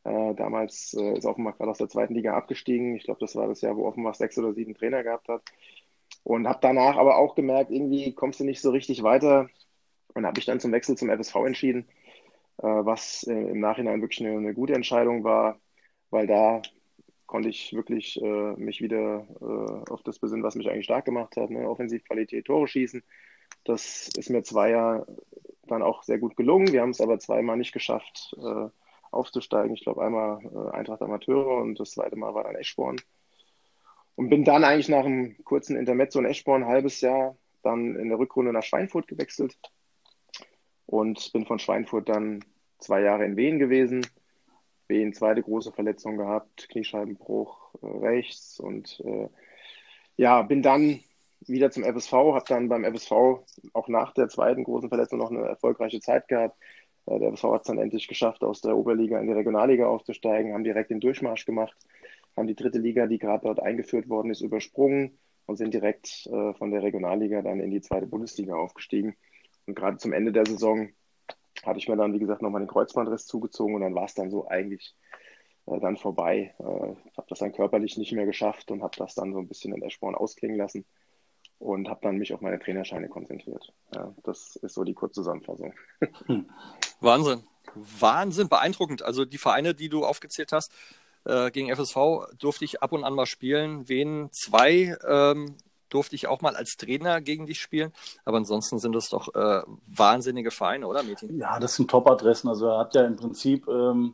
Äh, 0.04 0.36
damals 0.36 0.94
äh, 0.94 1.18
ist 1.18 1.26
Offenbach 1.26 1.58
gerade 1.58 1.72
aus 1.72 1.78
der 1.80 1.90
zweiten 1.90 2.16
Liga 2.16 2.34
abgestiegen. 2.36 2.96
Ich 2.96 3.04
glaube, 3.04 3.20
das 3.20 3.36
war 3.36 3.48
das 3.48 3.62
Jahr, 3.62 3.76
wo 3.76 3.86
Offenbach 3.86 4.16
sechs 4.16 4.38
oder 4.38 4.54
sieben 4.54 4.74
Trainer 4.74 5.04
gehabt 5.04 5.28
hat. 5.28 5.44
Und 6.24 6.48
habe 6.48 6.60
danach 6.62 6.98
aber 6.98 7.18
auch 7.18 7.36
gemerkt, 7.36 7.72
irgendwie 7.72 8.14
kommst 8.14 8.40
du 8.40 8.46
nicht 8.46 8.62
so 8.62 8.72
richtig 8.72 9.04
weiter. 9.04 9.50
Und 10.14 10.26
habe 10.26 10.38
mich 10.38 10.46
dann 10.46 10.60
zum 10.60 10.72
Wechsel 10.72 10.98
zum 10.98 11.10
FSV 11.10 11.36
entschieden, 11.46 11.88
äh, 12.60 12.68
was 12.68 13.24
äh, 13.24 13.34
im 13.34 13.60
Nachhinein 13.60 14.02
wirklich 14.02 14.26
eine, 14.26 14.38
eine, 14.38 14.54
gute 14.54 14.74
Entscheidung 14.74 15.24
war, 15.24 15.60
weil 16.10 16.26
da 16.28 16.62
konnte 17.28 17.50
ich 17.50 17.74
wirklich 17.74 18.20
äh, 18.22 18.54
mich 18.56 18.82
wieder 18.82 19.28
äh, 19.42 19.92
auf 19.92 20.02
das 20.04 20.20
besinnen, 20.20 20.44
was 20.44 20.56
mich 20.56 20.70
eigentlich 20.70 20.86
stark 20.86 21.06
gemacht 21.06 21.36
hat. 21.36 21.50
Ne? 21.50 21.70
Offensivqualität, 21.70 22.46
Tore 22.46 22.68
schießen 22.68 23.04
das 23.64 24.10
ist 24.16 24.30
mir 24.30 24.44
zwei 24.44 24.72
Jahre 24.72 25.08
dann 25.68 25.82
auch 25.82 26.04
sehr 26.04 26.18
gut 26.18 26.36
gelungen. 26.36 26.72
Wir 26.72 26.82
haben 26.82 26.92
es 26.92 27.02
aber 27.02 27.20
zweimal 27.20 27.58
nicht 27.58 27.74
geschafft, 27.74 28.36
äh, 28.42 28.70
aufzusteigen. 29.12 29.74
Ich 29.74 29.84
glaube, 29.84 30.04
einmal 30.04 30.40
äh, 30.44 30.76
Eintracht 30.76 31.02
Amateure 31.02 31.62
und 31.62 31.80
das 31.80 31.92
zweite 31.92 32.16
Mal 32.16 32.34
war 32.34 32.44
dann 32.44 32.56
Eschborn. 32.56 32.98
Und 34.16 34.30
bin 34.30 34.44
dann 34.44 34.64
eigentlich 34.64 34.90
nach 34.90 35.06
einem 35.06 35.44
kurzen 35.44 35.76
Intermezzo 35.76 36.20
in 36.20 36.26
Eschborn, 36.26 36.64
ein 36.64 36.70
halbes 36.70 37.02
Jahr, 37.02 37.38
dann 37.62 37.96
in 37.96 38.10
der 38.10 38.18
Rückrunde 38.18 38.54
nach 38.54 38.64
Schweinfurt 38.64 39.08
gewechselt 39.08 39.58
und 40.86 41.32
bin 41.34 41.46
von 41.46 41.60
Schweinfurt 41.60 42.10
dann 42.10 42.44
zwei 42.80 43.02
Jahre 43.02 43.26
in 43.26 43.38
Wien 43.38 43.60
gewesen. 43.60 44.08
Wien 44.88 45.14
zweite 45.14 45.44
große 45.44 45.74
Verletzung 45.74 46.18
gehabt, 46.18 46.70
Kniescheibenbruch 46.70 47.76
äh, 47.82 47.86
rechts 47.86 48.60
und 48.60 49.02
äh, 49.06 49.28
ja, 50.16 50.42
bin 50.42 50.64
dann 50.64 51.02
wieder 51.46 51.72
zum 51.72 51.84
FSV, 51.84 52.12
habe 52.12 52.44
dann 52.48 52.70
beim 52.70 52.84
FSV 52.84 53.12
auch 53.74 53.88
nach 53.88 54.14
der 54.14 54.30
zweiten 54.30 54.64
großen 54.64 54.90
Verletzung 54.90 55.20
noch 55.20 55.32
eine 55.32 55.46
erfolgreiche 55.46 56.00
Zeit 56.00 56.28
gehabt. 56.28 56.58
Äh, 57.06 57.20
der 57.20 57.32
FSV 57.34 57.44
hat 57.44 57.62
es 57.62 57.68
dann 57.68 57.78
endlich 57.78 58.08
geschafft, 58.08 58.44
aus 58.44 58.62
der 58.62 58.76
Oberliga 58.76 59.20
in 59.20 59.28
die 59.28 59.34
Regionalliga 59.34 59.88
aufzusteigen, 59.88 60.54
haben 60.54 60.64
direkt 60.64 60.90
den 60.90 61.00
Durchmarsch 61.00 61.46
gemacht, 61.46 61.76
haben 62.36 62.48
die 62.48 62.56
dritte 62.56 62.80
Liga, 62.80 63.08
die 63.08 63.20
gerade 63.20 63.46
dort 63.46 63.62
eingeführt 63.62 64.10
worden 64.10 64.32
ist, 64.32 64.42
übersprungen 64.42 65.18
und 65.46 65.58
sind 65.58 65.74
direkt 65.74 66.28
äh, 66.28 66.54
von 66.54 66.72
der 66.72 66.84
Regionalliga 66.84 67.42
dann 67.42 67.60
in 67.60 67.72
die 67.72 67.82
zweite 67.82 68.08
Bundesliga 68.08 68.56
aufgestiegen. 68.56 69.16
Und 69.66 69.76
gerade 69.76 69.98
zum 69.98 70.14
Ende 70.14 70.32
der 70.32 70.46
Saison 70.46 70.90
hatte 71.66 71.80
ich 71.80 71.88
mir 71.88 71.98
dann, 71.98 72.14
wie 72.14 72.20
gesagt, 72.20 72.42
nochmal 72.42 72.62
den 72.62 72.70
Kreuzbandriss 72.70 73.26
zugezogen 73.26 73.76
und 73.76 73.82
dann 73.82 73.96
war 73.96 74.06
es 74.06 74.14
dann 74.14 74.30
so 74.30 74.48
eigentlich 74.48 74.96
äh, 75.66 75.80
dann 75.80 75.98
vorbei. 75.98 76.54
Äh, 76.60 76.64
habe 76.64 77.28
das 77.30 77.40
dann 77.40 77.54
körperlich 77.54 77.98
nicht 77.98 78.14
mehr 78.14 78.26
geschafft 78.26 78.72
und 78.72 78.84
habe 78.84 78.96
das 78.98 79.16
dann 79.16 79.34
so 79.34 79.40
ein 79.40 79.48
bisschen 79.48 79.74
in 79.74 79.90
Sporn 79.90 80.16
ausklingen 80.16 80.58
lassen 80.58 80.86
und 81.60 81.90
habe 81.90 82.00
dann 82.04 82.18
mich 82.18 82.34
auf 82.34 82.42
meine 82.42 82.60
Trainerscheine 82.60 83.10
konzentriert. 83.10 83.74
Ja, 83.96 84.14
das 84.24 84.56
ist 84.58 84.76
so 84.76 84.84
die 84.84 84.94
Kurzzusammenfassung. 84.94 85.74
Wahnsinn. 87.02 87.44
Wahnsinn, 88.00 88.50
beeindruckend. 88.50 89.04
Also 89.04 89.26
die 89.26 89.38
Vereine, 89.38 89.74
die 89.74 89.90
du 89.90 90.06
aufgezählt 90.06 90.52
hast, 90.52 90.72
äh, 91.26 91.52
gegen 91.52 91.70
FSV 91.70 91.98
durfte 92.40 92.66
ich 92.66 92.82
ab 92.82 92.92
und 92.94 93.04
an 93.04 93.14
mal 93.14 93.26
spielen. 93.26 93.90
Wen 93.90 94.30
zwei 94.32 94.96
ähm, 95.08 95.56
durfte 95.90 96.16
ich 96.16 96.28
auch 96.28 96.42
mal 96.42 96.56
als 96.56 96.78
Trainer 96.78 97.22
gegen 97.22 97.46
dich 97.46 97.60
spielen. 97.60 97.92
Aber 98.26 98.38
ansonsten 98.38 98.80
sind 98.80 98.94
das 98.94 99.10
doch 99.10 99.34
äh, 99.36 99.64
wahnsinnige 99.88 100.52
Vereine, 100.52 100.88
oder 100.88 101.04
Mädchen? 101.04 101.38
Ja, 101.38 101.60
das 101.60 101.76
sind 101.76 101.90
Top-Adressen. 101.90 102.50
Also 102.50 102.68
er 102.68 102.80
hat 102.80 102.96
ja 102.96 103.06
im 103.06 103.16
Prinzip 103.16 103.68
ähm, 103.68 104.14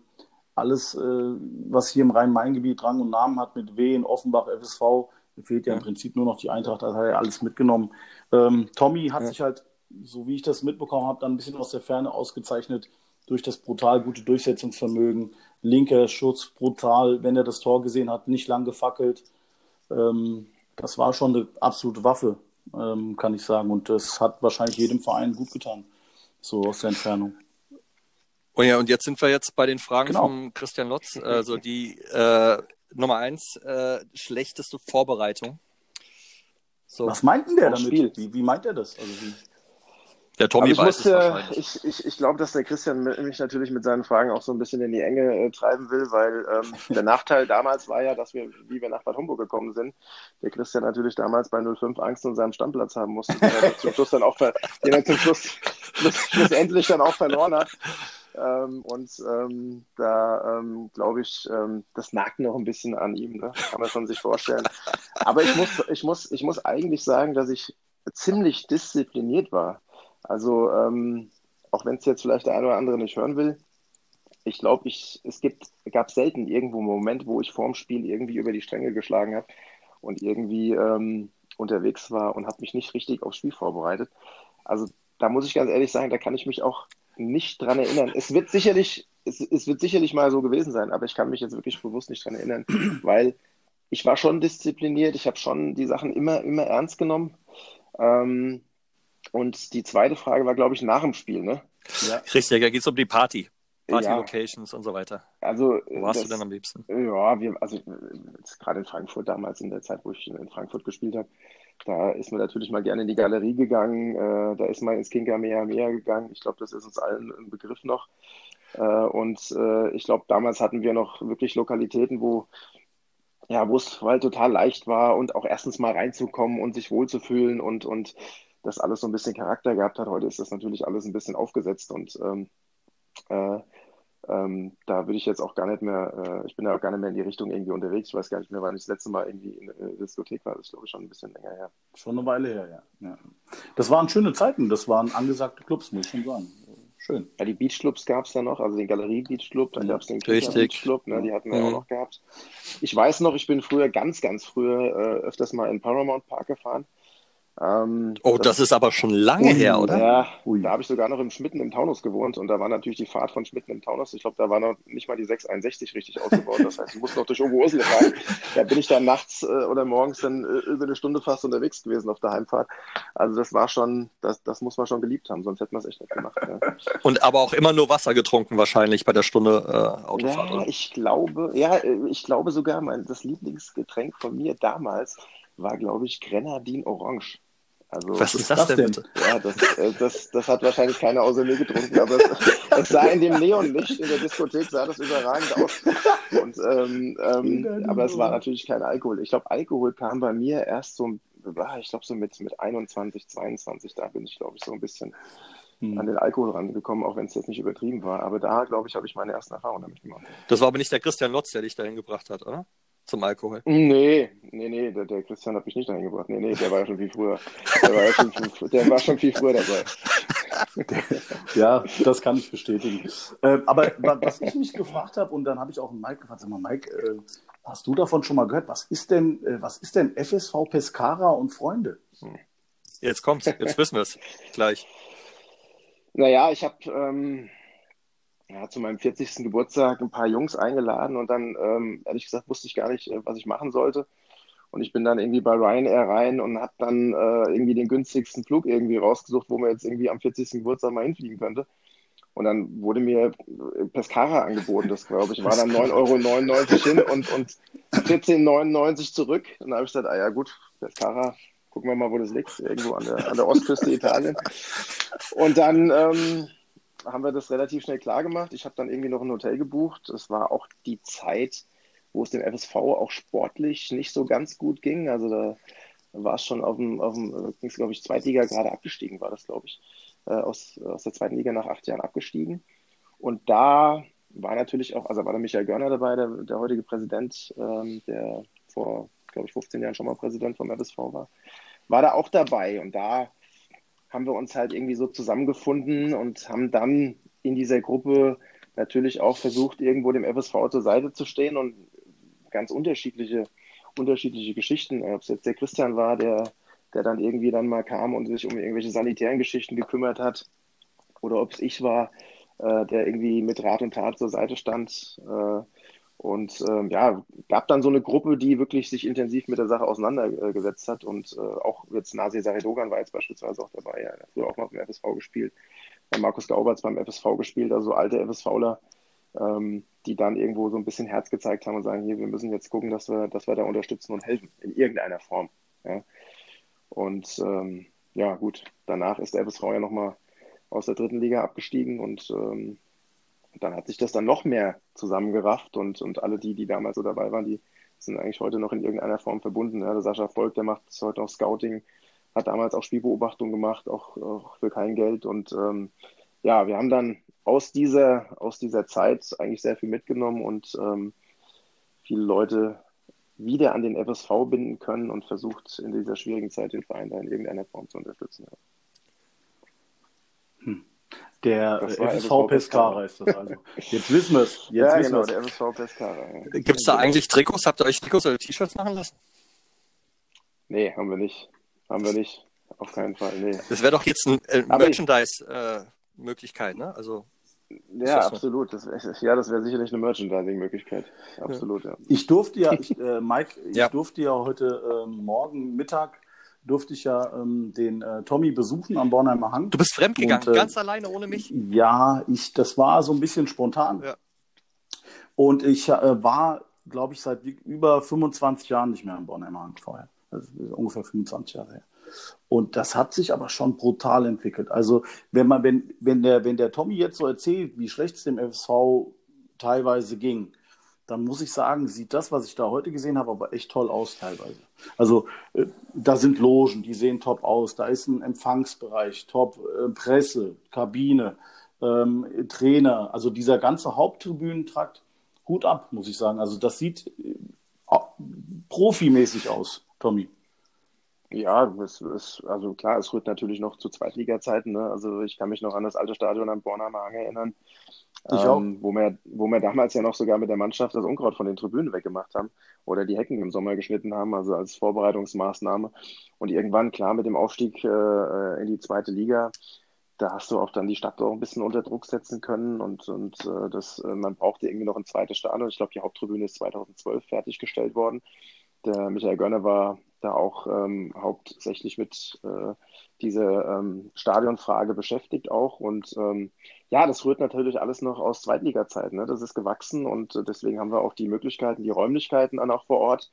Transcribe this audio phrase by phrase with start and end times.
[0.55, 5.09] alles, äh, was hier im Rhein-Main-Gebiet Rang und Namen hat, mit Wien, Offenbach, FSV,
[5.43, 7.91] fehlt ja, ja, im Prinzip nur noch die Eintracht, das hat er alles mitgenommen.
[8.31, 9.27] Ähm, Tommy hat ja.
[9.27, 9.63] sich halt,
[10.03, 12.89] so wie ich das mitbekommen habe, dann ein bisschen aus der Ferne ausgezeichnet
[13.25, 18.47] durch das brutal gute Durchsetzungsvermögen, linker Schutz, brutal, wenn er das Tor gesehen hat, nicht
[18.47, 19.23] lang gefackelt.
[19.89, 22.37] Ähm, das war schon eine absolute Waffe,
[22.73, 23.71] ähm, kann ich sagen.
[23.71, 25.85] Und das hat wahrscheinlich jedem Verein gut getan,
[26.41, 27.35] so aus der Entfernung.
[28.55, 30.21] Oh ja, und jetzt sind wir jetzt bei den Fragen Genau.
[30.21, 31.17] von Christian Lotz.
[31.17, 32.61] Also die äh,
[32.95, 35.59] Nummer eins, äh, schlechteste Vorbereitung.
[36.87, 37.87] So, Was meint denn der damit?
[37.87, 38.11] Spiel.
[38.15, 38.97] Wie, wie meint er das?
[38.97, 39.33] Also wie,
[40.39, 41.57] der Tommy ich weiß muss, es äh, wahrscheinlich.
[41.57, 44.57] ich, ich, ich glaube, dass der Christian mich natürlich mit seinen Fragen auch so ein
[44.57, 48.33] bisschen in die Enge äh, treiben will, weil ähm, der Nachteil damals war ja, dass
[48.33, 49.93] wir, wie wir nach Bad Homburg gekommen sind,
[50.41, 53.93] der Christian natürlich damals bei 05 Angst um seinen Stammplatz haben musste, den er zum
[53.93, 55.43] Schluss dann auch, ver den er zum Schluss,
[55.93, 57.69] schluss, schlussendlich dann auch verloren hat.
[58.35, 63.33] Ähm, und ähm, da ähm, glaube ich, ähm, das nagt noch ein bisschen an ihm,
[63.33, 63.51] ne?
[63.69, 64.63] kann man schon sich vorstellen.
[65.15, 67.75] Aber ich muss, ich muss, ich muss eigentlich sagen, dass ich
[68.13, 69.81] ziemlich diszipliniert war.
[70.23, 71.31] Also ähm,
[71.71, 73.57] auch wenn es jetzt vielleicht der eine oder andere nicht hören will,
[74.45, 78.35] ich glaube, ich, es gibt, gab selten irgendwo einen Moment, wo ich vorm Spiel irgendwie
[78.35, 79.47] über die Stränge geschlagen habe
[80.01, 84.09] und irgendwie ähm, unterwegs war und habe mich nicht richtig aufs Spiel vorbereitet.
[84.65, 84.87] Also
[85.19, 88.11] da muss ich ganz ehrlich sagen, da kann ich mich auch nicht dran erinnern.
[88.15, 91.39] Es wird sicherlich, es, es wird sicherlich mal so gewesen sein, aber ich kann mich
[91.39, 92.65] jetzt wirklich bewusst nicht dran erinnern,
[93.03, 93.35] weil
[93.89, 97.35] ich war schon diszipliniert, ich habe schon die Sachen immer, immer ernst genommen.
[97.99, 98.61] Ähm,
[99.31, 101.61] und die zweite Frage war, glaube ich, nach dem Spiel, ne?
[102.07, 103.49] ja, Richtig, da geht es um die Party.
[103.89, 103.95] Ja.
[103.95, 105.23] Party-Locations und so weiter.
[105.41, 106.85] Also, Wo warst das, du denn am liebsten?
[106.87, 107.81] Ja, wir, also äh,
[108.59, 111.27] gerade in Frankfurt damals, in der Zeit, wo ich in Frankfurt gespielt habe,
[111.85, 115.09] da ist man natürlich mal gerne in die Galerie gegangen, äh, da ist man ins
[115.09, 116.29] Kinkermeer gegangen.
[116.31, 118.07] Ich glaube, das ist uns allen ein Begriff noch.
[118.73, 122.47] Äh, und äh, ich glaube, damals hatten wir noch wirklich Lokalitäten, wo
[123.49, 127.59] ja, wo es halt total leicht war und auch erstens mal reinzukommen und sich wohlzufühlen
[127.59, 128.15] und, und
[128.63, 130.07] das alles so ein bisschen Charakter gehabt hat.
[130.07, 132.49] Heute ist das natürlich alles ein bisschen aufgesetzt und ähm,
[133.29, 133.59] äh,
[134.27, 136.91] ähm, da würde ich jetzt auch gar nicht mehr, äh, ich bin ja auch gar
[136.91, 138.09] nicht mehr in die Richtung irgendwie unterwegs.
[138.09, 140.55] Ich weiß gar nicht mehr, wann ich das letzte Mal irgendwie in der Diskothek war.
[140.55, 141.71] Das ist, glaube ich, schon ein bisschen länger her.
[141.95, 143.09] schon eine Weile her, ja.
[143.09, 143.17] ja.
[143.75, 146.47] Das waren schöne Zeiten, das waren angesagte Clubs, muss ich schon sagen.
[146.97, 147.27] Schön.
[147.37, 150.01] Ja, die Beachclubs gab es da noch, also den Galerie Beach Club, dann Ja, gab
[150.01, 150.45] es den richtig.
[150.45, 151.65] Kicker Beach Club, ne, die hatten wir Mhm.
[151.65, 152.21] auch noch gehabt.
[152.79, 156.47] Ich weiß noch, ich bin früher, ganz, ganz früher, äh, öfters mal in Paramount Park
[156.47, 156.85] gefahren.
[157.61, 159.97] Ähm, Oh, das ist aber schon lange Ui, her, oder?
[159.97, 160.61] Ja, Ui.
[160.61, 163.05] da habe ich sogar noch im Schmitten im Taunus gewohnt und da war natürlich die
[163.05, 164.13] Fahrt von Schmitten im Taunus.
[164.13, 166.61] Ich glaube, da war noch nicht mal die 661 richtig ausgebaut.
[166.63, 168.13] Das heißt, du musst noch durch Oberursel fahren.
[168.55, 171.83] Da bin ich dann nachts äh, oder morgens dann äh, über eine Stunde fast unterwegs
[171.83, 172.67] gewesen auf der Heimfahrt.
[173.13, 175.85] Also das war schon, das, das muss man schon geliebt haben, sonst hätten wir es
[175.85, 176.37] echt nicht gemacht.
[176.41, 176.59] Ja.
[177.03, 180.49] Und aber auch immer nur Wasser getrunken wahrscheinlich bei der Stunde äh, Autofahrt.
[180.49, 180.67] Ja, oder?
[180.67, 185.17] ich glaube, ja, äh, ich glaube sogar, mein, das Lieblingsgetränk von mir damals
[185.57, 187.39] war, glaube ich, Grenadin Orange.
[187.93, 189.09] Also, Was ist das ist denn das bitte?
[189.27, 193.05] Ja, das, äh, das, das hat wahrscheinlich keiner außer mir getrunken, aber es, es sah
[193.07, 195.81] in dem Neonlicht in der Diskothek sah das überragend aus.
[196.41, 199.21] Und, ähm, ähm, aber es war natürlich kein Alkohol.
[199.21, 201.09] Ich glaube, Alkohol kam bei mir erst so,
[201.55, 204.79] ah, ich glaube so mit, mit 21, 22, da bin ich, glaube ich, so ein
[204.79, 205.13] bisschen
[205.83, 205.97] Hm.
[205.97, 208.21] an den Alkohol rangekommen, auch wenn es jetzt nicht übertrieben war.
[208.21, 210.23] Aber da, glaube ich, habe ich meine ersten Erfahrungen damit gemacht.
[210.47, 212.65] Das war aber nicht der Christian Lotz, der dich dahin gebracht hat, oder?
[213.05, 213.61] Zum Alkohol.
[213.65, 216.29] Nee, nee, nee, der, der Christian hat mich nicht dahin gebracht.
[216.29, 217.39] Nee, nee, der war ja schon viel früher.
[217.81, 219.83] Der war, ja schon, viel- der war schon viel früher dabei.
[221.55, 223.07] Ja, das kann ich bestätigen.
[223.41, 226.17] Äh, aber wa- was ich mich gefragt habe, und dann habe ich auch einen Mike
[226.21, 227.17] gefragt, sag mal, Mike, äh,
[227.63, 228.67] hast du davon schon mal gehört?
[228.67, 231.99] Was ist denn, äh, was ist denn FSV Pescara und Freunde?
[233.01, 234.17] Jetzt kommt's, jetzt wissen wir es
[234.53, 234.87] gleich.
[236.13, 237.49] Naja, ich habe ähm,
[238.53, 239.35] ja, zu meinem 40.
[239.43, 243.19] Geburtstag ein paar Jungs eingeladen und dann, ähm, ehrlich gesagt, wusste ich gar nicht, äh,
[243.25, 244.05] was ich machen sollte.
[244.69, 248.43] Und ich bin dann irgendwie bei Ryanair rein und habe dann äh, irgendwie den günstigsten
[248.43, 250.49] Flug irgendwie rausgesucht, wo man jetzt irgendwie am 40.
[250.49, 251.67] Geburtstag mal hinfliegen könnte.
[252.33, 256.99] Und dann wurde mir äh, Pescara angeboten, das glaube ich, war dann 9,99 Euro hin
[257.11, 257.57] und, und
[257.93, 259.45] 14,99 Euro zurück.
[259.59, 261.35] Und dann habe ich gesagt, ah ja gut, Pescara,
[261.69, 264.35] gucken wir mal, wo das liegt, irgendwo an der, an der Ostküste Italien.
[265.35, 266.47] Und dann ähm,
[267.05, 268.53] haben wir das relativ schnell klar gemacht.
[268.53, 270.09] Ich habe dann irgendwie noch ein Hotel gebucht.
[270.09, 271.65] Das war auch die Zeit,
[272.11, 275.09] wo es dem FSV auch sportlich nicht so ganz gut ging.
[275.09, 275.57] Also da
[276.13, 279.45] war es schon auf dem, auf dem es, glaube ich, Zweitliga gerade abgestiegen, war das,
[279.45, 279.81] glaube ich,
[280.25, 282.63] äh, aus, aus der zweiten Liga nach acht Jahren abgestiegen.
[283.17, 287.53] Und da war natürlich auch, also war der Michael Görner dabei, der, der heutige Präsident,
[287.57, 291.29] ähm, der vor, glaube ich, 15 Jahren schon mal Präsident vom FSV war,
[291.87, 292.79] war da auch dabei.
[292.79, 293.31] Und da
[294.13, 298.37] haben wir uns halt irgendwie so zusammengefunden und haben dann in dieser Gruppe
[298.75, 301.75] natürlich auch versucht, irgendwo dem FSV zur Seite zu stehen und
[302.51, 303.45] ganz unterschiedliche,
[303.97, 305.03] unterschiedliche Geschichten.
[305.03, 306.51] Ob es jetzt der Christian war, der,
[306.93, 310.45] der dann irgendwie dann mal kam und sich um irgendwelche sanitären Geschichten gekümmert hat,
[311.21, 312.11] oder ob es ich war,
[312.59, 315.19] äh, der irgendwie mit Rat und Tat zur Seite stand.
[315.21, 315.61] Äh,
[316.23, 319.85] und ähm, ja, gab dann so eine Gruppe, die wirklich sich intensiv mit der Sache
[319.85, 321.03] auseinandergesetzt hat.
[321.03, 323.99] Und äh, auch jetzt Nasir Saridogan war jetzt beispielsweise auch dabei.
[323.99, 325.51] Er hat früher auch mal beim FSV gespielt.
[326.17, 328.79] Markus Gauberts beim FSV gespielt, also alte FSVler,
[329.37, 332.53] ähm, die dann irgendwo so ein bisschen Herz gezeigt haben und sagen, hier, wir müssen
[332.53, 335.49] jetzt gucken, dass wir, dass wir da unterstützen und helfen, in irgendeiner Form.
[335.83, 336.05] Ja.
[336.87, 340.15] Und ähm, ja, gut, danach ist der FSV ja nochmal
[340.69, 342.77] aus der dritten Liga abgestiegen und ähm,
[343.59, 347.03] dann hat sich das dann noch mehr zusammengerafft und, und alle die, die damals so
[347.03, 347.61] dabei waren, die
[347.99, 349.81] sind eigentlich heute noch in irgendeiner Form verbunden.
[349.81, 351.83] Ja, der Sascha Volk, der macht heute auch Scouting,
[352.35, 355.25] hat damals auch Spielbeobachtung gemacht, auch, auch für kein Geld.
[355.25, 355.91] Und ähm,
[356.41, 361.13] ja, wir haben dann aus dieser, aus dieser Zeit eigentlich sehr viel mitgenommen und ähm,
[362.03, 362.79] viele Leute
[363.37, 367.19] wieder an den FSV binden können und versucht in dieser schwierigen Zeit den Verein da
[367.19, 368.45] in irgendeiner Form zu unterstützen.
[368.45, 368.57] Hm.
[371.43, 373.55] Der FSV Pescara ist das also.
[373.75, 374.59] Jetzt wissen wir es.
[374.71, 376.25] ja, wissen genau, der FSV Pescara.
[376.33, 376.39] Ja.
[376.59, 377.65] Gibt es da eigentlich Trikots?
[377.65, 379.17] Habt ihr euch Trikots oder T-Shirts machen lassen?
[380.69, 381.49] Nee, haben wir nicht.
[381.89, 382.47] Haben wir nicht.
[382.77, 383.59] Auf keinen Fall, nee.
[383.69, 386.95] Das wäre doch jetzt eine äh, Merchandise-Möglichkeit, äh, ne?
[386.95, 387.25] Also
[387.93, 388.73] ja, absolut.
[388.73, 388.87] Das
[389.21, 391.05] ja, das wäre sicherlich eine Merchandising-Möglichkeit.
[391.39, 391.91] Absolut, ja.
[391.91, 391.97] ja.
[392.07, 393.89] Ich durfte ja, ich, äh, Mike, ich ja.
[393.89, 396.19] durfte ja heute äh, Morgen Mittag
[396.65, 399.69] durfte ich ja ähm, den äh, Tommy besuchen am Bornheimer Hang.
[399.69, 401.53] Du bist fremdgegangen, und, äh, ganz alleine ohne mich?
[401.69, 404.01] Ja, ich, das war so ein bisschen spontan.
[404.03, 404.15] Ja.
[405.35, 409.75] Und ich äh, war, glaube ich, seit über 25 Jahren nicht mehr am Bornheimer Hang
[409.81, 410.09] vorher.
[410.31, 411.83] Ist ungefähr 25 Jahre her.
[412.49, 414.69] Und das hat sich aber schon brutal entwickelt.
[414.69, 418.23] Also, wenn man, wenn, wenn der, wenn der Tommy jetzt so erzählt, wie schlecht es
[418.23, 419.13] dem FSV
[419.57, 420.53] teilweise ging,
[421.07, 423.89] dann muss ich sagen, sieht das, was ich da heute gesehen habe, aber echt toll
[423.89, 424.59] aus teilweise.
[424.97, 429.89] Also äh, da sind Logen, die sehen top aus, da ist ein Empfangsbereich, top, äh,
[429.89, 431.35] Presse, Kabine,
[431.81, 435.01] ähm, Trainer, also dieser ganze Haupttribünentrakt,
[435.47, 436.39] Hut ab, muss ich sagen.
[436.39, 437.35] Also das sieht äh,
[438.69, 440.29] profimäßig aus, Tommy.
[441.29, 444.71] Ja, es ist, also klar, es rührt natürlich noch zu Zweitliga-Zeiten.
[444.71, 444.91] Ne?
[444.91, 447.55] Also ich kann mich noch an das alte Stadion am Bornheimer Hang erinnern,
[448.31, 451.45] ähm, wo, wir, wo wir damals ja noch sogar mit der Mannschaft das Unkraut von
[451.45, 452.51] den Tribünen weggemacht haben
[452.85, 455.91] oder die Hecken im Sommer geschnitten haben, also als Vorbereitungsmaßnahme.
[456.37, 459.51] Und irgendwann, klar, mit dem Aufstieg äh, in die zweite Liga,
[460.17, 463.09] da hast du auch dann die Stadt auch ein bisschen unter Druck setzen können und,
[463.09, 465.69] und äh, das, äh, man brauchte irgendwie noch ein zweites Stadion.
[465.69, 468.21] Ich glaube, die Haupttribüne ist 2012 fertiggestellt worden.
[468.85, 472.73] Der Michael Gönner war da auch ähm, hauptsächlich mit äh,
[473.21, 475.79] dieser ähm, Stadionfrage beschäftigt auch.
[475.79, 476.51] Und ähm,
[476.89, 479.15] ja, das rührt natürlich alles noch aus Zweitliga-Zeiten.
[479.17, 479.25] Ne?
[479.25, 482.85] Das ist gewachsen und äh, deswegen haben wir auch die Möglichkeiten, die Räumlichkeiten dann auch
[482.85, 483.31] vor Ort.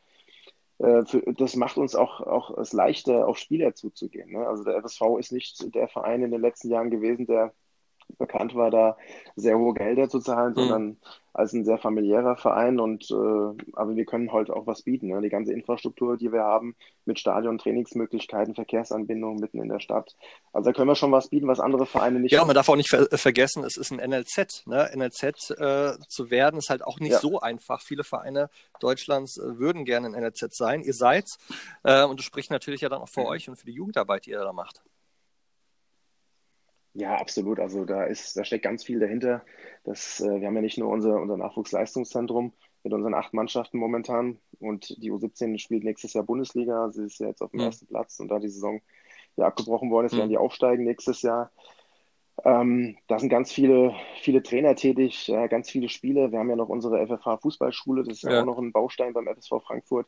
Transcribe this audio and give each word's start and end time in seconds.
Äh, 0.79 1.05
für, 1.05 1.21
das 1.35 1.57
macht 1.57 1.77
uns 1.77 1.95
auch, 1.95 2.21
auch 2.21 2.57
es 2.59 2.73
leichter, 2.73 3.29
auf 3.29 3.39
Spieler 3.39 3.75
zuzugehen. 3.75 4.33
Ne? 4.33 4.47
Also 4.47 4.65
der 4.65 4.77
FSV 4.83 5.19
ist 5.19 5.33
nicht 5.33 5.75
der 5.75 5.89
Verein 5.89 6.23
in 6.23 6.31
den 6.31 6.41
letzten 6.41 6.71
Jahren 6.71 6.91
gewesen, 6.91 7.27
der 7.27 7.53
bekannt 8.19 8.55
war, 8.55 8.71
da 8.71 8.97
sehr 9.37 9.59
hohe 9.59 9.75
Gelder 9.75 10.09
zu 10.09 10.21
zahlen, 10.21 10.53
mhm. 10.53 10.61
sondern 10.61 10.97
als 11.33 11.53
ein 11.53 11.65
sehr 11.65 11.79
familiärer 11.79 12.37
Verein. 12.37 12.81
Und 12.81 13.11
äh, 13.11 13.65
aber 13.75 13.97
wir 13.97 14.05
können 14.05 14.33
heute 14.33 14.55
auch 14.55 14.67
was 14.67 14.83
bieten. 14.83 15.09
Ne? 15.09 15.21
Die 15.21 15.29
ganze 15.29 15.53
Infrastruktur, 15.53 16.17
die 16.17 16.33
wir 16.33 16.43
haben, 16.43 16.75
mit 17.05 17.19
Stadion, 17.19 17.59
Trainingsmöglichkeiten, 17.59 18.55
Verkehrsanbindungen 18.55 19.41
mitten 19.41 19.61
in 19.61 19.69
der 19.69 19.81
Stadt. 19.81 20.17
Also 20.53 20.71
da 20.71 20.73
können 20.73 20.89
wir 20.89 20.97
schon 20.97 21.13
was 21.13 21.29
bieten, 21.29 21.47
was 21.47 21.61
andere 21.61 21.87
Vereine 21.87 22.21
nicht 22.21 22.33
Ja, 22.33 22.41
haben. 22.41 22.49
man 22.49 22.55
darf 22.55 22.69
auch 22.69 22.77
nicht 22.77 22.91
ver 22.91 23.07
vergessen, 23.13 23.65
es 23.65 23.77
ist 23.77 23.93
ein 23.93 23.99
NLZ. 24.11 24.67
Ne? 24.67 24.91
NLZ 24.95 25.51
äh, 25.51 25.93
zu 26.09 26.31
werden 26.31 26.59
ist 26.59 26.71
halt 26.71 26.85
auch 26.85 26.99
nicht 27.01 27.13
ja. 27.13 27.19
so 27.19 27.41
einfach. 27.41 27.81
Viele 27.83 28.05
Vereine 28.05 28.51
Deutschlands 28.81 29.39
äh, 29.39 29.59
würden 29.59 29.85
gerne 29.85 30.09
ein 30.09 30.21
NLZ 30.21 30.55
sein. 30.55 30.83
Ihr 30.83 30.95
seid's. 30.95 31.39
Äh, 31.85 32.05
und 32.05 32.19
das 32.19 32.27
spricht 32.27 32.51
natürlich 32.51 32.81
ja 32.81 32.89
dann 32.89 33.03
auch 33.03 33.09
für 33.09 33.21
mhm. 33.21 33.27
euch 33.27 33.49
und 33.49 33.57
für 33.57 33.67
die 33.67 33.73
Jugendarbeit, 33.73 34.27
die 34.27 34.31
ihr 34.31 34.41
da 34.41 34.53
macht. 34.53 34.83
Ja, 37.01 37.17
absolut. 37.17 37.59
Also 37.61 37.87
da 37.87 38.05
ist, 38.05 38.37
da 38.37 38.45
steckt 38.45 38.65
ganz 38.65 38.85
viel 38.85 39.01
dahinter. 39.01 39.43
Das, 39.85 40.21
äh, 40.21 40.39
wir 40.39 40.47
haben 40.47 40.57
ja 40.57 40.61
nicht 40.61 40.77
nur 40.77 40.91
unser, 40.91 41.19
unser 41.19 41.39
Nachwuchsleistungszentrum 41.39 42.53
mit 42.83 42.93
unseren 42.93 43.15
acht 43.15 43.33
Mannschaften 43.33 43.79
momentan 43.79 44.39
und 44.59 45.03
die 45.03 45.11
U17 45.11 45.59
spielt 45.59 45.83
nächstes 45.83 46.13
Jahr 46.13 46.25
Bundesliga. 46.25 46.91
Sie 46.91 47.05
ist 47.05 47.19
ja 47.19 47.29
jetzt 47.29 47.41
auf 47.41 47.53
dem 47.53 47.61
mhm. 47.61 47.67
ersten 47.67 47.87
Platz 47.87 48.21
und 48.21 48.29
da 48.29 48.39
die 48.39 48.51
Saison 48.51 48.83
ja 49.37 49.47
abgebrochen 49.47 49.91
worden 49.91 50.07
ist, 50.07 50.17
werden 50.17 50.29
die 50.29 50.37
aufsteigen 50.37 50.85
nächstes 50.85 51.23
Jahr. 51.23 51.51
Ähm, 52.45 52.99
da 53.07 53.19
sind 53.19 53.31
ganz 53.31 53.51
viele, 53.51 53.95
viele 54.21 54.43
Trainer 54.43 54.75
tätig, 54.75 55.29
ja, 55.29 55.47
ganz 55.47 55.71
viele 55.71 55.89
Spiele. 55.89 56.33
Wir 56.33 56.39
haben 56.39 56.51
ja 56.51 56.57
noch 56.57 56.69
unsere 56.69 57.07
FFH 57.07 57.39
Fußballschule, 57.39 58.03
das 58.03 58.19
ist 58.19 58.23
ja. 58.25 58.43
auch 58.43 58.47
noch 58.47 58.59
ein 58.59 58.73
Baustein 58.73 59.15
beim 59.15 59.27
FSV 59.27 59.63
Frankfurt 59.63 60.07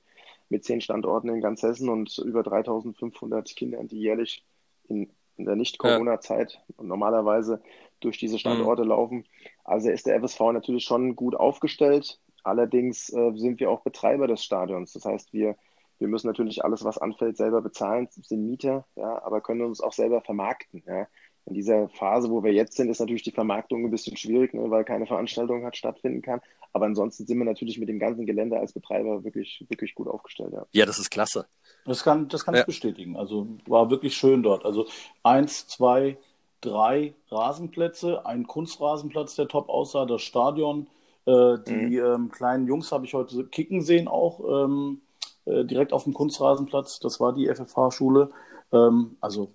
mit 0.50 0.62
zehn 0.62 0.82
Standorten 0.82 1.30
in 1.30 1.40
ganz 1.40 1.62
Hessen 1.62 1.88
und 1.88 2.18
über 2.18 2.42
3500 2.42 3.56
Kindern, 3.56 3.88
die 3.88 4.00
jährlich 4.00 4.44
in 4.88 5.10
in 5.42 5.46
der 5.46 5.56
Nicht-Corona-Zeit 5.56 6.52
ja. 6.52 6.84
normalerweise 6.84 7.60
durch 8.00 8.18
diese 8.18 8.38
Standorte 8.38 8.82
mhm. 8.82 8.88
laufen. 8.88 9.24
Also 9.64 9.90
ist 9.90 10.06
der 10.06 10.20
FSV 10.20 10.40
natürlich 10.52 10.84
schon 10.84 11.16
gut 11.16 11.34
aufgestellt. 11.34 12.18
Allerdings 12.44 13.12
äh, 13.12 13.32
sind 13.34 13.60
wir 13.60 13.70
auch 13.70 13.82
Betreiber 13.82 14.26
des 14.26 14.42
Stadions. 14.42 14.92
Das 14.92 15.04
heißt, 15.04 15.32
wir, 15.32 15.56
wir 15.98 16.08
müssen 16.08 16.26
natürlich 16.26 16.64
alles, 16.64 16.84
was 16.84 16.98
anfällt, 16.98 17.36
selber 17.36 17.60
bezahlen, 17.60 18.08
sind 18.10 18.46
Mieter, 18.46 18.84
ja, 18.96 19.22
aber 19.24 19.40
können 19.40 19.62
uns 19.62 19.80
auch 19.80 19.92
selber 19.92 20.20
vermarkten. 20.20 20.82
Ja 20.86 21.06
in 21.46 21.54
dieser 21.54 21.88
Phase, 21.88 22.30
wo 22.30 22.44
wir 22.44 22.52
jetzt 22.52 22.76
sind, 22.76 22.88
ist 22.88 23.00
natürlich 23.00 23.22
die 23.22 23.32
Vermarktung 23.32 23.84
ein 23.84 23.90
bisschen 23.90 24.16
schwierig, 24.16 24.54
ne, 24.54 24.70
weil 24.70 24.84
keine 24.84 25.06
Veranstaltung 25.06 25.64
hat 25.64 25.76
stattfinden 25.76 26.22
kann. 26.22 26.40
Aber 26.72 26.86
ansonsten 26.86 27.26
sind 27.26 27.38
wir 27.38 27.44
natürlich 27.44 27.78
mit 27.78 27.88
dem 27.88 27.98
ganzen 27.98 28.24
Gelände 28.24 28.58
als 28.58 28.72
Betreiber 28.72 29.24
wirklich, 29.24 29.64
wirklich 29.68 29.94
gut 29.94 30.08
aufgestellt. 30.08 30.52
Ja, 30.52 30.66
ja 30.72 30.86
das 30.86 30.98
ist 30.98 31.10
klasse. 31.10 31.46
Das 31.84 32.02
kann, 32.02 32.28
das 32.28 32.44
kann 32.44 32.54
ja. 32.54 32.60
ich 32.60 32.66
bestätigen. 32.66 33.16
Also 33.16 33.46
war 33.66 33.90
wirklich 33.90 34.16
schön 34.16 34.42
dort. 34.42 34.64
Also 34.64 34.86
eins, 35.22 35.66
zwei, 35.66 36.16
drei 36.60 37.14
Rasenplätze, 37.30 38.24
ein 38.24 38.46
Kunstrasenplatz, 38.46 39.34
der 39.34 39.48
top 39.48 39.68
aussah, 39.68 40.06
das 40.06 40.22
Stadion. 40.22 40.86
Äh, 41.26 41.58
die 41.66 42.00
mhm. 42.00 42.04
ähm, 42.04 42.30
kleinen 42.30 42.66
Jungs 42.66 42.90
habe 42.90 43.04
ich 43.04 43.14
heute 43.14 43.44
kicken 43.46 43.82
sehen 43.82 44.08
auch 44.08 44.64
ähm, 44.64 45.02
äh, 45.44 45.64
direkt 45.64 45.92
auf 45.92 46.04
dem 46.04 46.14
Kunstrasenplatz. 46.14 47.00
Das 47.00 47.20
war 47.20 47.32
die 47.32 47.48
FFH-Schule. 47.48 48.30
Ähm, 48.72 49.16
also 49.20 49.52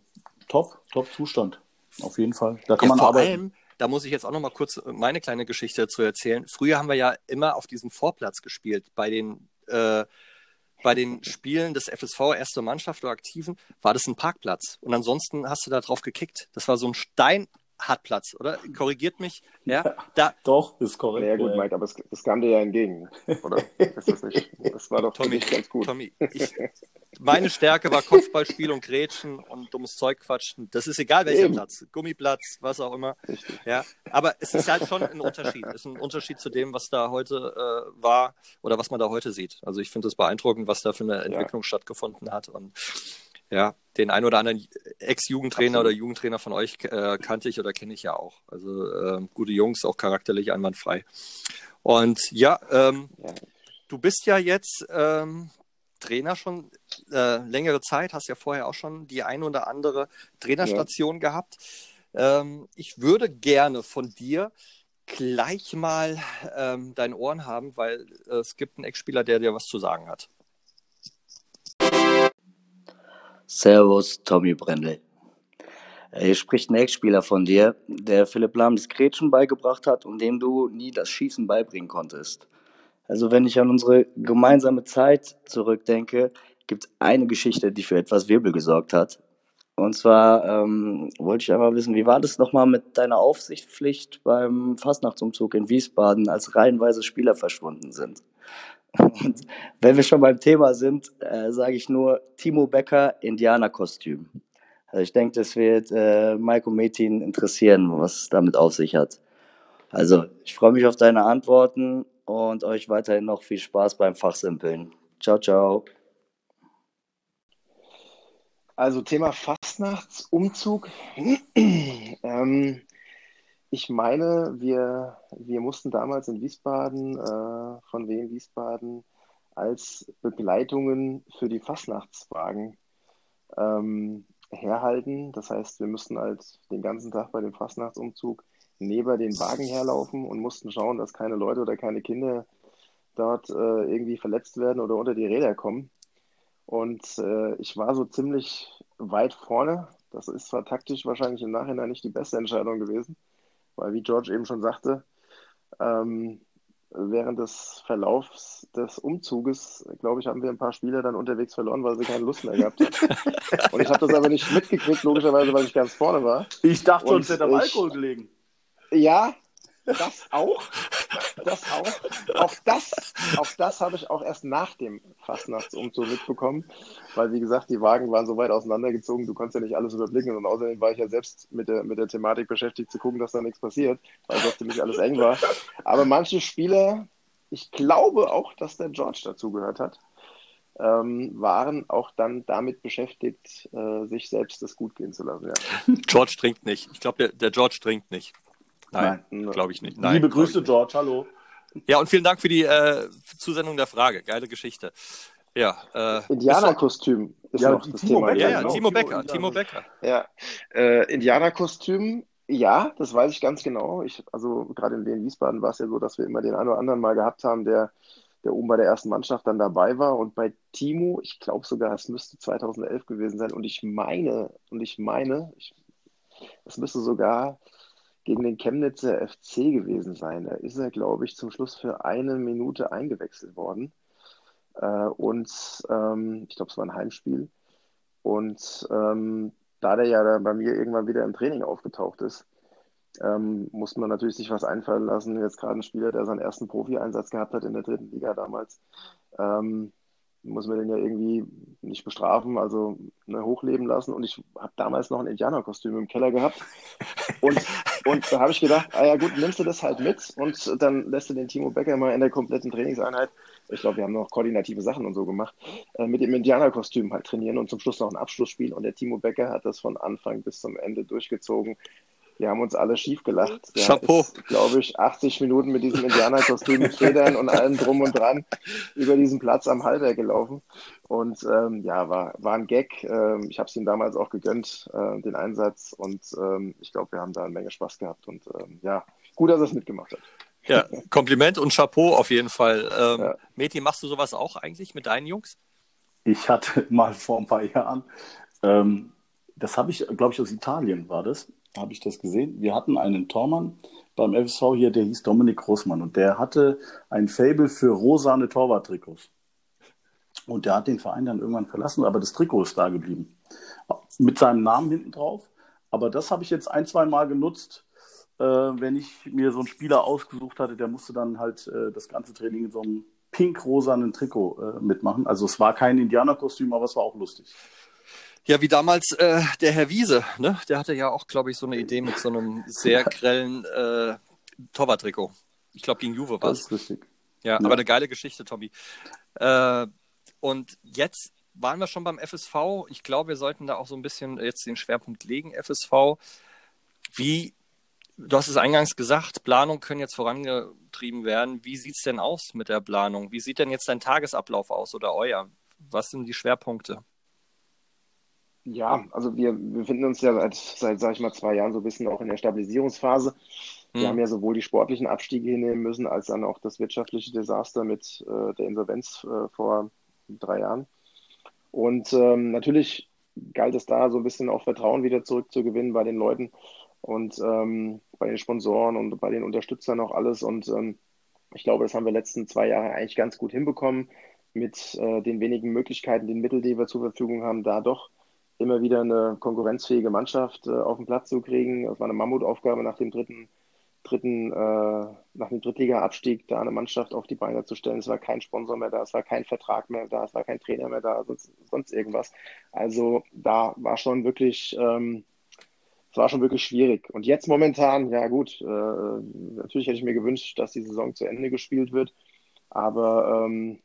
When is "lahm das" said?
78.58-78.90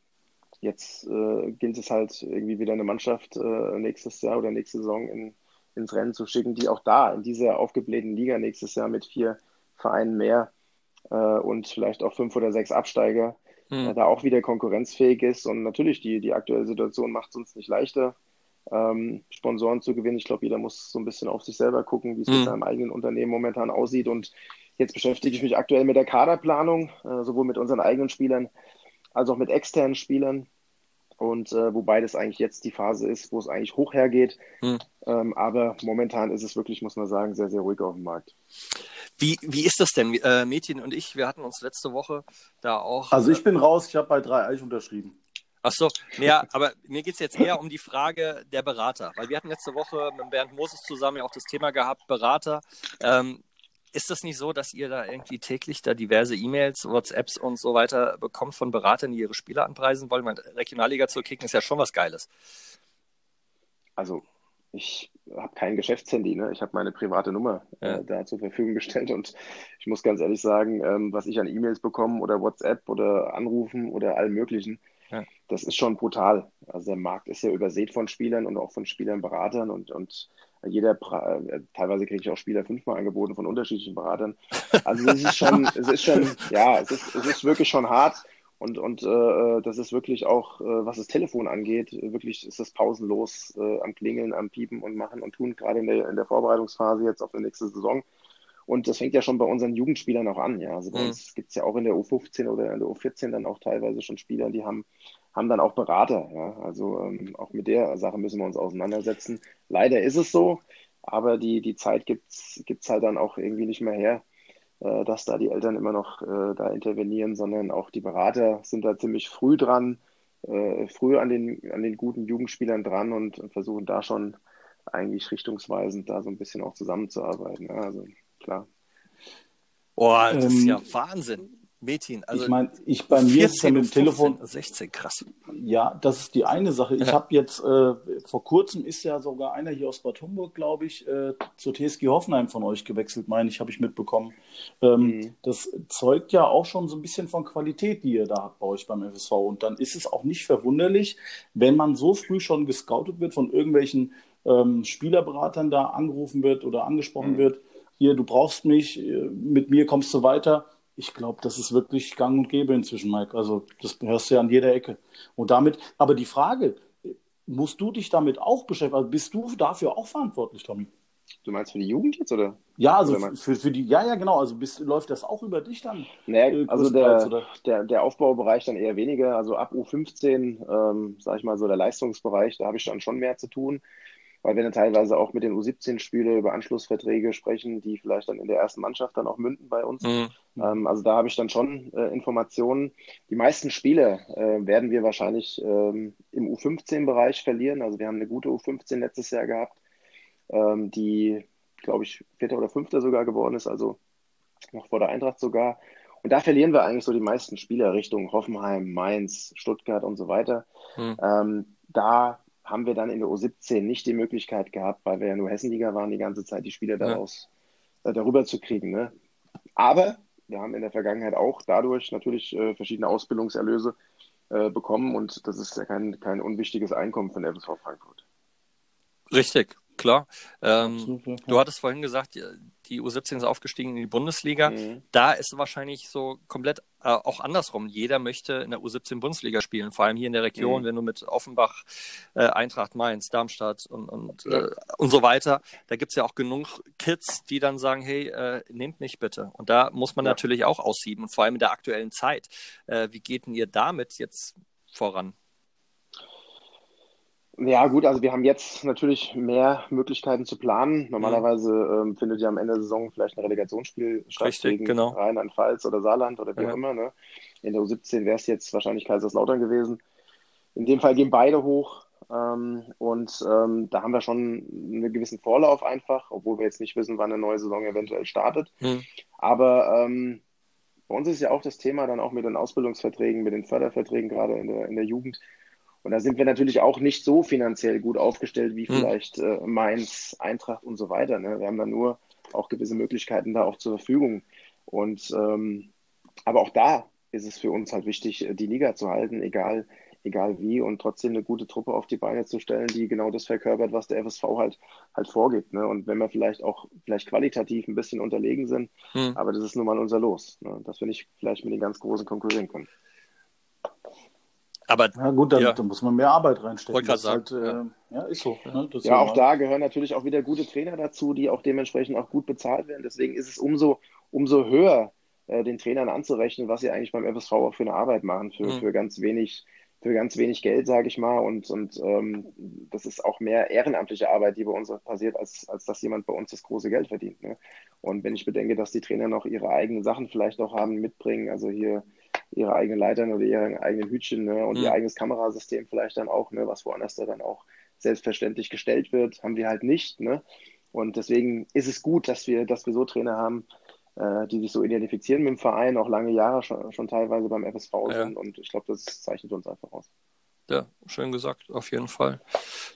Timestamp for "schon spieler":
104.01-104.49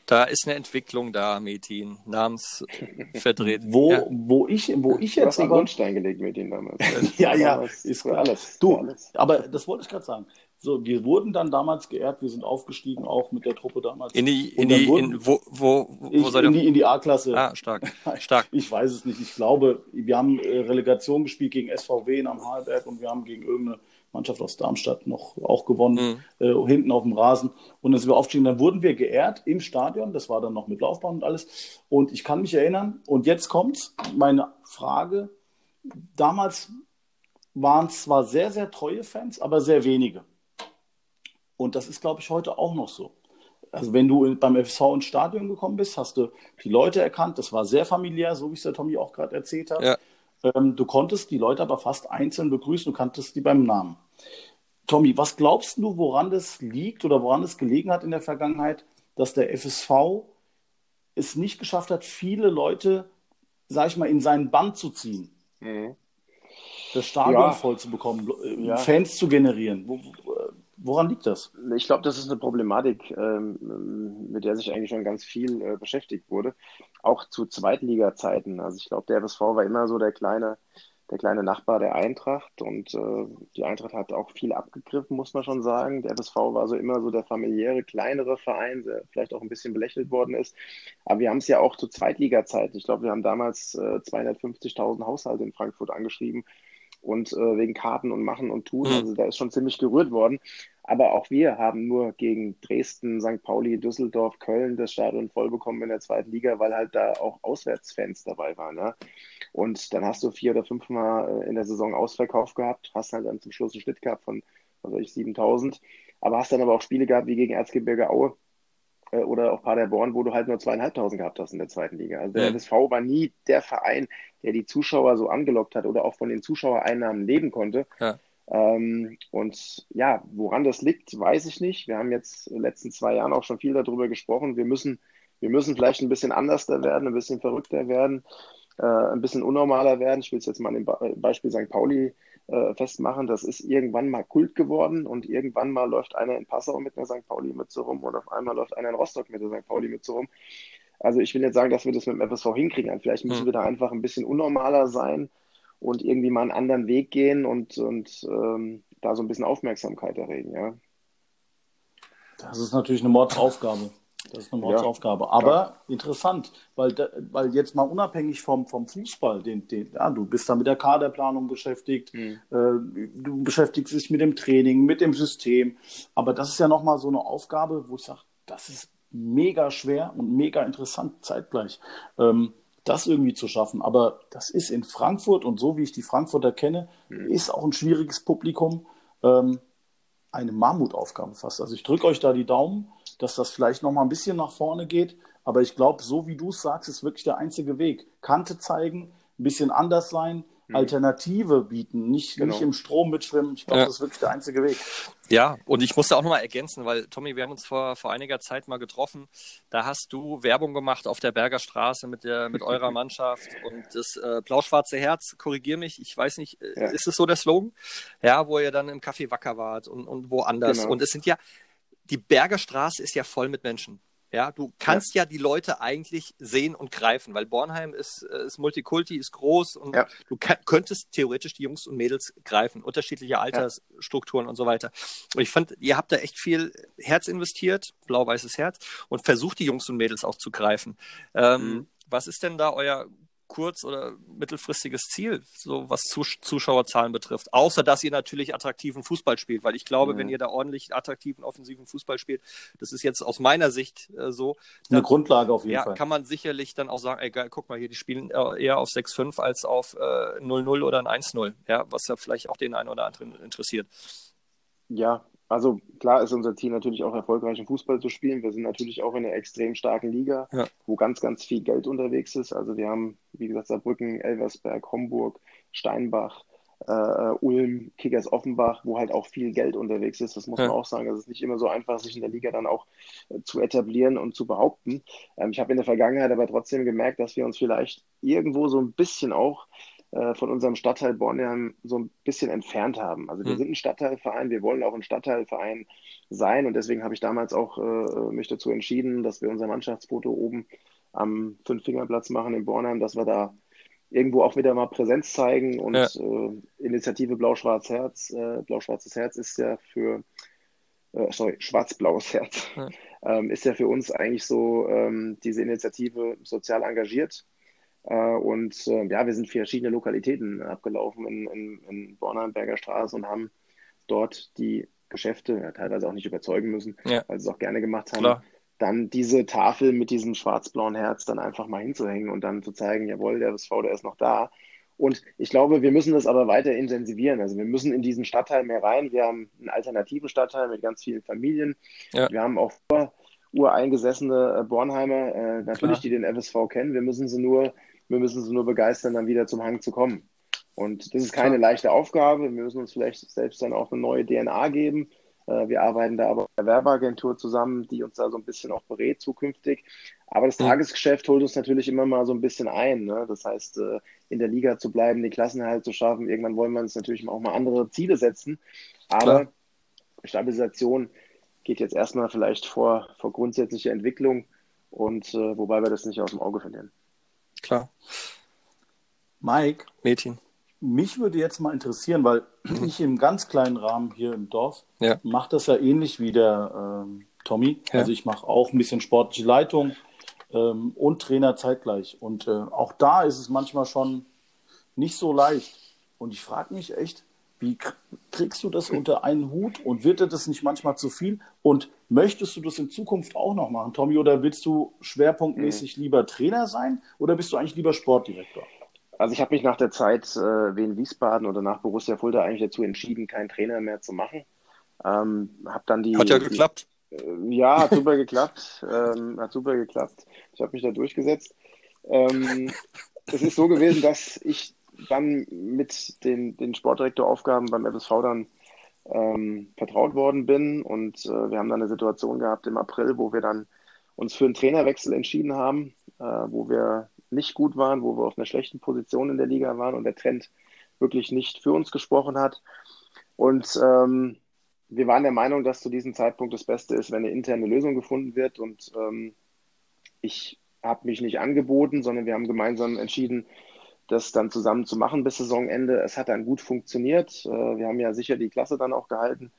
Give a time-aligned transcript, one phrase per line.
[0.07, 3.61] Da ist eine Entwicklung da, Metin, namensverdreht.
[3.65, 4.03] wo, ja.
[4.09, 5.38] wo ich, wo ich jetzt.
[5.38, 6.80] Du hast Grundstein gelegt, Metin, damals.
[7.19, 8.17] ja, ja, ist klar.
[8.17, 9.11] Alles, du, alles.
[9.13, 10.25] aber das wollte ich gerade sagen.
[10.59, 14.13] So, wir wurden dann damals geehrt, wir sind aufgestiegen, auch mit der Truppe damals.
[14.15, 17.38] In die, in die, in, wo, wo, wo ich, soll in die, in die A-Klasse.
[17.38, 17.84] Ah, stark,
[18.17, 18.47] stark.
[18.51, 19.21] Ich weiß es nicht.
[19.21, 23.43] Ich glaube, wir haben äh, Relegation gespielt gegen SVW in Amhalberg und wir haben gegen
[23.43, 23.80] irgendeine
[24.18, 26.45] Mannschaft aus Darmstadt noch auch gewonnen, mhm.
[26.45, 27.51] äh, hinten auf dem Rasen.
[27.82, 30.68] Und dann sind wir aufgestiegen, dann wurden wir geehrt im Stadion, das war dann noch
[30.68, 31.82] mit Laufbahn und alles.
[31.88, 35.30] Und ich kann mich erinnern, und jetzt kommt meine Frage,
[36.15, 36.72] damals
[37.53, 40.24] waren es zwar sehr, sehr treue Fans, aber sehr wenige.
[41.55, 43.11] Und das ist, glaube ich, heute auch noch so.
[43.72, 46.30] Also wenn du beim FSV ins Stadion gekommen bist, hast du
[46.63, 47.38] die Leute erkannt.
[47.38, 49.82] Das war sehr familiär, so wie es der Tommy auch gerade erzählt hat.
[49.82, 49.97] Ja.
[50.43, 53.97] Ähm, du konntest die Leute aber fast einzeln begrüßen, du kanntest die beim Namen.
[54.88, 58.86] Tommy, was glaubst du, woran das liegt oder woran es gelegen hat in der Vergangenheit,
[59.16, 60.24] dass der FSV
[61.16, 63.10] es nicht geschafft hat, viele Leute,
[63.68, 65.30] sag ich mal, in seinen Band zu ziehen?
[65.60, 65.96] Mhm.
[66.94, 67.52] Das Stadion ja.
[67.52, 68.78] voll zu bekommen, äh, ja.
[68.78, 69.88] Fans zu generieren.
[70.78, 71.52] Woran liegt das?
[71.76, 75.76] Ich glaube, das ist eine Problematik, ähm, mit der sich eigentlich schon ganz viel äh,
[75.76, 76.56] beschäftigt wurde.
[77.02, 78.60] Auch zu Zweitliga-Zeiten.
[78.60, 80.58] Also ich glaube, der FSV war immer so der kleine,
[81.10, 85.43] der kleine Nachbar der Eintracht und äh, die Eintracht hat auch viel abgegriffen, muss man
[85.43, 86.01] schon sagen.
[86.01, 89.74] Der FSV war so immer so der familiäre, kleinere Verein, der vielleicht auch ein bisschen
[89.74, 90.55] belächelt worden ist.
[91.05, 92.78] Aber wir haben es ja auch zu Zweitliga-Zeiten.
[92.78, 96.43] Ich glaube, wir haben damals äh, 250.000 Haushalte in Frankfurt angeschrieben
[97.01, 98.89] und äh, wegen Karten und Machen und Tun.
[98.89, 98.95] Mhm.
[98.95, 100.39] Also da ist schon ziemlich gerührt worden.
[100.88, 103.44] Aber auch wir haben nur gegen Dresden, St.
[103.44, 107.40] Pauli, Düsseldorf, Köln das Stadion voll bekommen in der zweiten Liga, weil halt da auch
[107.42, 108.78] Auswärtsfans dabei waren.
[108.78, 108.96] Ja?
[109.52, 113.26] Und dann hast du vier oder fünfmal äh, in der Saison Ausverkauf gehabt, hast halt
[113.26, 114.42] dann zum Schluss einen Schnitt gehabt von,
[114.82, 115.82] was weiß ich, 7000.
[116.22, 118.38] Aber hast dann aber auch Spiele gehabt wie gegen Erzgebirge Aue,
[119.12, 122.20] äh, oder auch Paderborn, wo du halt nur zweieinhalbtausend gehabt hast in der zweiten Liga.
[122.20, 122.58] Also der mhm.
[122.58, 124.08] FSV war nie der Verein,
[124.44, 127.88] der die Zuschauer so angelockt hat oder auch von den Zuschauereinnahmen leben konnte.
[128.00, 128.20] Ja.
[128.50, 131.88] Ähm, und ja, woran das liegt, weiß ich nicht.
[131.88, 134.56] Wir haben jetzt in den letzten zwei Jahren auch schon viel darüber gesprochen.
[134.58, 135.00] Wir müssen,
[135.39, 138.24] wir müssen vielleicht ein bisschen anders da werden, ein bisschen verrückter werden.
[138.80, 140.22] äh, ein bisschen unnormaler werden.
[140.22, 141.70] Ich will es jetzt mal an dem Beispiel St.
[141.70, 142.14] Pauli
[142.48, 143.28] äh, festmachen.
[143.28, 147.06] Das ist irgendwann mal Kult geworden und irgendwann mal läuft einer in Passau mit einer
[147.06, 147.28] St.
[147.28, 149.68] Pauli-Mütze rum und auf einmal läuft einer in Rostock mit der St.
[149.68, 150.28] Pauli-Mütze rum.
[151.00, 153.00] Also ich will jetzt sagen, dass wir das mit dem FSV hinkriegen.
[153.02, 153.48] Vielleicht müssen mhm.
[153.48, 155.30] wir da einfach ein bisschen unnormaler sein
[155.80, 160.17] und irgendwie mal einen anderen Weg gehen und, und ähm, da so ein bisschen Aufmerksamkeit
[160.17, 160.73] erregen, ja.
[162.38, 163.89] Das ist natürlich eine Mordsaufgabe.
[164.34, 165.25] Das ist eine Mordsaufgabe.
[165.25, 165.82] Ja, Aber klar.
[165.88, 166.93] interessant, weil,
[167.32, 170.75] weil jetzt mal unabhängig vom, vom Fußball, den, den, ja, du bist da mit der
[170.75, 172.39] Kaderplanung beschäftigt, mhm.
[172.51, 175.78] äh, du beschäftigst dich mit dem Training, mit dem System.
[176.13, 180.13] Aber das ist ja nochmal so eine Aufgabe, wo ich sage, das ist mega schwer
[180.15, 181.80] und mega interessant zeitgleich.
[182.17, 182.53] Ähm,
[182.88, 183.82] das irgendwie zu schaffen.
[183.82, 187.32] Aber das ist in Frankfurt und so wie ich die Frankfurter kenne, mhm.
[187.32, 188.88] ist auch ein schwieriges Publikum.
[189.24, 189.60] Ähm,
[190.32, 191.62] eine Mammutaufgabe fast.
[191.62, 194.52] Also ich drücke euch da die Daumen, dass das vielleicht noch mal ein bisschen nach
[194.52, 195.18] vorne geht.
[195.44, 198.06] Aber ich glaube, so wie du es sagst, ist wirklich der einzige Weg.
[198.22, 200.44] Kante zeigen, ein bisschen anders sein.
[200.74, 202.53] Alternative bieten, nicht, genau.
[202.53, 203.53] nicht im Strom mitschwimmen.
[203.55, 203.86] Ich glaube, ja.
[203.86, 204.78] das ist wirklich der einzige Weg.
[205.30, 208.39] Ja, und ich musste auch nochmal ergänzen, weil Tommy, wir haben uns vor, vor einiger
[208.39, 209.28] Zeit mal getroffen.
[209.70, 213.84] Da hast du Werbung gemacht auf der Berger Straße mit, der, mit eurer Mannschaft und
[213.93, 216.88] das äh, blau-schwarze Herz, korrigier mich, ich weiß nicht, äh, ja.
[216.89, 217.72] ist es so der Slogan?
[218.22, 220.80] Ja, wo ihr dann im Café Wacker wart und, und woanders.
[220.80, 220.91] Genau.
[220.91, 221.38] Und es sind ja,
[222.05, 223.99] die Berger Straße ist ja voll mit Menschen.
[224.32, 225.23] Ja, du kannst ja.
[225.23, 229.78] ja, die Leute eigentlich sehen und greifen, weil Bornheim ist, äh, ist Multikulti, ist groß
[229.78, 230.05] und ja.
[230.28, 234.49] du könntest theoretisch die Jungs und Mädels greifen, unterschiedliche Altersstrukturen ja.
[234.49, 234.91] und so weiter.
[235.36, 239.65] Und ich fand, ihr habt da echt viel Herz investiert, blau-weißes Herz, und versucht die
[239.65, 240.97] Jungs und Mädels auch zu greifen.
[241.34, 241.88] Ähm, mhm.
[242.07, 243.07] Was ist denn da euer
[243.48, 247.54] kurz- oder mittelfristiges Ziel, so was Zus Zuschauerzahlen betrifft.
[247.54, 250.18] Außer, dass ihr natürlich attraktiven Fußball spielt, weil ich glaube, mhm.
[250.18, 252.41] wenn ihr da ordentlich attraktiven, offensiven Fußball spielt,
[252.80, 254.56] das ist jetzt aus meiner Sicht äh, so.
[254.89, 255.95] Dann, Eine Grundlage auf jeden ja, Fall.
[255.95, 258.89] kann man sicherlich dann auch sagen, ey, geil, guck mal hier, die spielen eher auf
[258.89, 262.89] 6-5 als auf 0-0 äh, oder ein 1-0, ja, was ja vielleicht auch den einen
[262.89, 263.88] oder anderen interessiert.
[264.89, 268.43] Ja, also klar ist unser Ziel natürlich auch erfolgreichen Fußball zu spielen.
[268.43, 270.68] Wir sind natürlich auch in einer extrem starken Liga, ja.
[270.86, 272.54] wo ganz, ganz viel Geld unterwegs ist.
[272.54, 275.39] Also wir haben, wie gesagt, Saarbrücken, Elversberg, Homburg,
[275.72, 276.43] Steinbach,
[276.86, 280.38] äh, Ulm, Kickers Offenbach, wo halt auch viel Geld unterwegs ist.
[280.38, 280.68] Das muss ja.
[280.68, 281.10] man auch sagen.
[281.10, 282.86] Es ist nicht immer so einfach, sich in der Liga dann auch
[283.30, 285.04] äh, zu etablieren und zu behaupten.
[285.38, 288.80] Ähm, ich habe in der Vergangenheit aber trotzdem gemerkt, dass wir uns vielleicht irgendwo so
[288.80, 289.68] ein bisschen auch
[290.12, 293.30] äh, von unserem Stadtteil Bornheim so ein bisschen entfernt haben.
[293.30, 293.58] Also wir mhm.
[293.58, 295.86] sind ein Stadtteilverein, wir wollen auch ein Stadtteilverein
[296.30, 300.32] sein und deswegen habe ich damals auch äh, mich dazu entschieden, dass wir unser Mannschaftsfoto
[300.32, 300.66] oben
[301.12, 303.53] am Fünffingerplatz machen in Bornheim, dass wir da
[304.10, 306.05] irgendwo auch wieder mal Präsenz zeigen und ja.
[306.05, 310.24] äh, Initiative Blau-Schwarz Herz, äh, Blau-Schwarzes Herz ist ja für
[311.12, 312.89] äh, sorry, schwarz-blaues Herz, ja.
[313.24, 317.45] ähm, ist ja für uns eigentlich so ähm, diese Initiative sozial engagiert
[318.16, 323.51] und äh, ja, wir sind verschiedene Lokalitäten abgelaufen in, in, in Bornheimberger Straße und haben
[324.08, 327.24] dort die Geschäfte ja, teilweise auch nicht überzeugen müssen, ja.
[327.28, 328.20] weil sie es auch gerne gemacht haben.
[328.20, 328.43] Klar.
[328.78, 333.08] Dann diese Tafel mit diesem schwarz-blauen Herz dann einfach mal hinzuhängen und dann zu zeigen,
[333.08, 334.51] jawohl, der SV, der ist noch da.
[334.97, 337.41] Und ich glaube, wir müssen das aber weiter intensivieren.
[337.41, 339.12] Also wir müssen in diesen Stadtteil mehr rein.
[339.12, 341.76] Wir haben einen alternativen Stadtteil mit ganz vielen Familien.
[342.14, 342.30] Ja.
[342.30, 342.72] Wir haben auch
[343.51, 346.01] ureingesessene Bornheimer, äh, natürlich, Klar.
[346.01, 346.93] die den FSV kennen.
[346.93, 347.74] Wir müssen sie nur
[348.10, 350.30] wir müssen sie nur begeistern, dann wieder zum Hang zu kommen.
[350.76, 352.43] Und das ist keine leichte Aufgabe.
[352.43, 355.10] Wir müssen uns vielleicht selbst dann auch eine neue DNA geben.
[355.47, 358.72] Äh, wir arbeiten da aber mit der Werbeagentur zusammen, die uns da so ein bisschen
[358.72, 359.84] auch berät zukünftig.
[360.28, 363.05] Aber das Tagesgeschäft holt uns natürlich immer mal so ein bisschen ein.
[363.05, 363.26] Ne?
[363.28, 363.99] Das heißt, äh,
[364.30, 366.30] in der Liga zu bleiben, den Klassenerhalt zu schaffen.
[366.30, 368.60] Irgendwann wollen wir uns natürlich auch mal andere Ziele setzen.
[369.10, 369.53] Aber Klar.
[370.26, 371.10] Stabilisation
[371.64, 374.45] geht jetzt erstmal vielleicht vor, vor grundsätzliche Entwicklung
[374.89, 376.91] und äh, wobei wir das nicht aus dem Auge verlieren.
[377.68, 377.89] Klar.
[379.41, 379.86] Mike.
[380.01, 380.39] Mädchen.
[380.80, 382.43] Mich würde jetzt mal interessieren, weil
[382.86, 385.20] ich im ganz kleinen Rahmen hier im Dorf ja.
[385.24, 387.82] mache das ja ähnlich wie der ähm, Tommy.
[387.91, 387.99] Ja.
[387.99, 389.95] Also ich mache auch ein bisschen sportliche Leitung
[390.51, 392.18] ähm, und Trainer zeitgleich.
[392.22, 394.26] Und äh, auch da ist es manchmal schon
[394.95, 395.76] nicht so leicht.
[396.18, 397.26] Und ich frage mich echt,
[397.60, 397.78] wie
[398.32, 401.39] kriegst du das unter einen Hut und wird dir das nicht manchmal zu viel?
[401.62, 406.03] Und möchtest du das in Zukunft auch noch machen, Tommy, oder willst du schwerpunktmäßig mhm.
[406.03, 408.64] lieber Trainer sein oder bist du eigentlich lieber Sportdirektor?
[409.20, 412.43] Also ich habe mich nach der Zeit äh, wie in Wiesbaden oder nach Borussia Fulda
[412.43, 414.45] eigentlich dazu entschieden, keinen Trainer mehr zu machen.
[415.03, 416.88] Ähm, hab dann die, hat ja geklappt.
[417.12, 418.86] Die, äh, ja, hat super geklappt.
[418.91, 420.26] Ähm, hat super geklappt.
[420.53, 421.55] Ich habe mich da durchgesetzt.
[422.03, 422.72] Ähm,
[423.26, 424.76] es ist so gewesen, dass ich
[425.10, 428.48] dann mit den, den Sportdirektoraufgaben beim FSV dann
[429.06, 430.82] ähm, vertraut worden bin.
[430.82, 433.68] Und äh, wir haben dann eine Situation gehabt im April, wo wir dann
[434.16, 438.38] uns für einen Trainerwechsel entschieden haben, äh, wo wir nicht gut waren, wo wir auf
[438.38, 440.50] einer schlechten Position in der Liga waren und der Trend
[441.00, 442.62] wirklich nicht für uns gesprochen hat.
[443.36, 444.38] Und ähm,
[444.89, 447.95] wir waren der Meinung, dass zu diesem Zeitpunkt das Beste ist, wenn eine interne Lösung
[447.95, 448.58] gefunden wird.
[448.60, 449.36] Und ähm,
[450.22, 453.45] ich habe mich nicht angeboten, sondern wir haben gemeinsam entschieden,
[454.08, 456.01] das dann zusammen zu machen bis Saisonende.
[456.01, 457.45] Es hat dann gut funktioniert.
[457.45, 459.51] Äh, wir haben ja sicher die Klasse dann auch gehalten